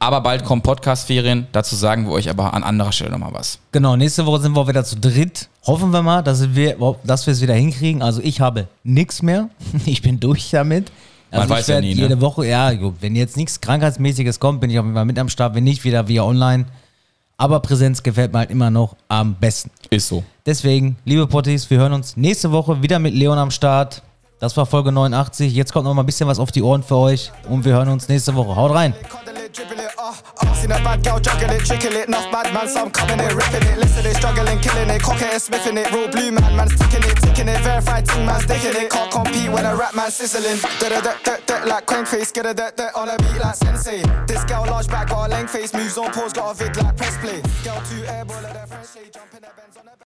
Aber 0.00 0.20
bald 0.20 0.44
kommen 0.44 0.62
Podcast-Ferien. 0.62 1.48
Dazu 1.52 1.74
sagen 1.74 2.06
wir 2.06 2.12
euch 2.12 2.30
aber 2.30 2.54
an 2.54 2.62
anderer 2.62 2.92
Stelle 2.92 3.10
nochmal 3.10 3.32
was. 3.34 3.58
Genau, 3.72 3.96
nächste 3.96 4.24
Woche 4.26 4.42
sind 4.42 4.54
wir 4.54 4.68
wieder 4.68 4.84
zu 4.84 4.96
dritt. 4.96 5.48
Hoffen 5.66 5.90
wir 5.90 6.02
mal, 6.02 6.22
dass 6.22 6.54
wir, 6.54 6.76
dass 7.04 7.26
wir 7.26 7.32
es 7.32 7.40
wieder 7.40 7.54
hinkriegen. 7.54 8.02
Also 8.02 8.20
ich 8.22 8.40
habe 8.40 8.68
nichts 8.84 9.22
mehr. 9.22 9.48
Ich 9.86 10.02
bin 10.02 10.20
durch 10.20 10.50
damit. 10.50 10.92
Also 11.30 11.48
Man 11.48 11.58
weiß 11.58 11.66
ja 11.66 11.80
nie, 11.80 11.94
ne? 11.94 12.02
jede 12.02 12.20
Woche, 12.20 12.46
ja, 12.46 12.72
gut, 12.72 12.94
wenn 13.00 13.14
jetzt 13.14 13.36
nichts 13.36 13.60
Krankheitsmäßiges 13.60 14.40
kommt, 14.40 14.60
bin 14.60 14.70
ich 14.70 14.78
auf 14.78 14.84
jeden 14.84 14.94
Fall 14.94 15.04
mit 15.04 15.18
am 15.18 15.28
Start. 15.28 15.54
Wenn 15.54 15.64
nicht, 15.64 15.84
wieder 15.84 16.08
via 16.08 16.22
online. 16.22 16.66
Aber 17.36 17.60
Präsenz 17.60 18.02
gefällt 18.02 18.32
mir 18.32 18.40
halt 18.40 18.50
immer 18.50 18.70
noch 18.70 18.96
am 19.08 19.34
besten. 19.34 19.70
Ist 19.90 20.08
so. 20.08 20.24
Deswegen, 20.46 20.96
liebe 21.04 21.26
Potties, 21.26 21.68
wir 21.70 21.78
hören 21.78 21.92
uns 21.92 22.16
nächste 22.16 22.50
Woche 22.50 22.82
wieder 22.82 22.98
mit 22.98 23.14
Leon 23.14 23.38
am 23.38 23.50
Start. 23.50 24.02
Das 24.40 24.56
war 24.56 24.66
Folge 24.66 24.90
89. 24.92 25.52
Jetzt 25.52 25.72
kommt 25.72 25.84
noch 25.84 25.94
mal 25.94 26.02
ein 26.02 26.06
bisschen 26.06 26.28
was 26.28 26.38
auf 26.38 26.50
die 26.52 26.62
Ohren 26.62 26.82
für 26.82 26.96
euch. 26.96 27.30
Und 27.48 27.64
wir 27.64 27.72
hören 27.72 27.88
uns 27.88 28.08
nächste 28.08 28.34
Woche. 28.34 28.56
Haut 28.56 28.72
rein. 28.72 28.94
It, 29.48 29.54
dribble 29.54 29.80
it, 29.80 29.92
uh. 29.96 30.14
I've 30.42 30.56
seen 30.56 30.70
a 30.72 30.78
bad 30.84 31.02
girl 31.02 31.18
juggle 31.18 31.50
it, 31.50 31.64
trickle 31.64 31.96
it. 31.96 32.08
Enough 32.08 32.30
bad 32.30 32.52
man, 32.52 32.68
so 32.68 32.82
I'm 32.82 32.90
coming 32.90 33.18
in, 33.18 33.34
ripping 33.34 33.64
it. 33.64 33.78
Listen, 33.78 34.04
they 34.04 34.12
struggling, 34.12 34.58
killing 34.60 34.90
it. 34.90 35.00
Cocking 35.00 35.28
it, 35.32 35.40
sniffing 35.40 35.78
it. 35.78 35.90
Real 35.92 36.08
blue 36.08 36.32
man, 36.32 36.54
man's 36.56 36.76
ticking 36.76 37.08
it, 37.08 37.16
ticking 37.16 37.48
it. 37.48 37.60
Verified 37.62 38.04
ting, 38.04 38.26
man's 38.26 38.44
sticking 38.44 38.76
it. 38.76 38.90
Can't 38.90 39.10
compete 39.10 39.50
when 39.50 39.64
a 39.64 39.74
rap 39.74 39.94
man 39.94 40.10
sizzling. 40.10 40.58
Da 40.80 40.88
da 40.90 41.00
da 41.00 41.14
da 41.24 41.36
da 41.46 41.64
like 41.64 41.86
crank 41.86 42.08
face. 42.08 42.30
Get 42.30 42.44
a 42.44 42.52
da 42.52 42.70
da 42.70 42.90
on 42.94 43.08
a 43.08 43.16
beat 43.16 43.40
like 43.40 43.54
sensei. 43.54 44.02
This 44.26 44.44
girl 44.44 44.66
large 44.66 44.88
back, 44.88 45.08
got 45.08 45.28
a 45.28 45.30
length 45.30 45.52
face. 45.52 45.72
Moves 45.72 45.96
on 45.96 46.12
pause, 46.12 46.32
got 46.34 46.50
a 46.50 46.54
vid 46.54 46.76
like 46.76 46.96
press 46.96 47.16
play. 47.18 47.40
Girl 47.64 47.80
two 47.88 48.02
airball 48.04 48.44
at 48.44 48.68
their 48.68 49.02
they 49.02 49.08
jumping 49.10 49.40
bends 49.40 49.76
on 49.78 50.07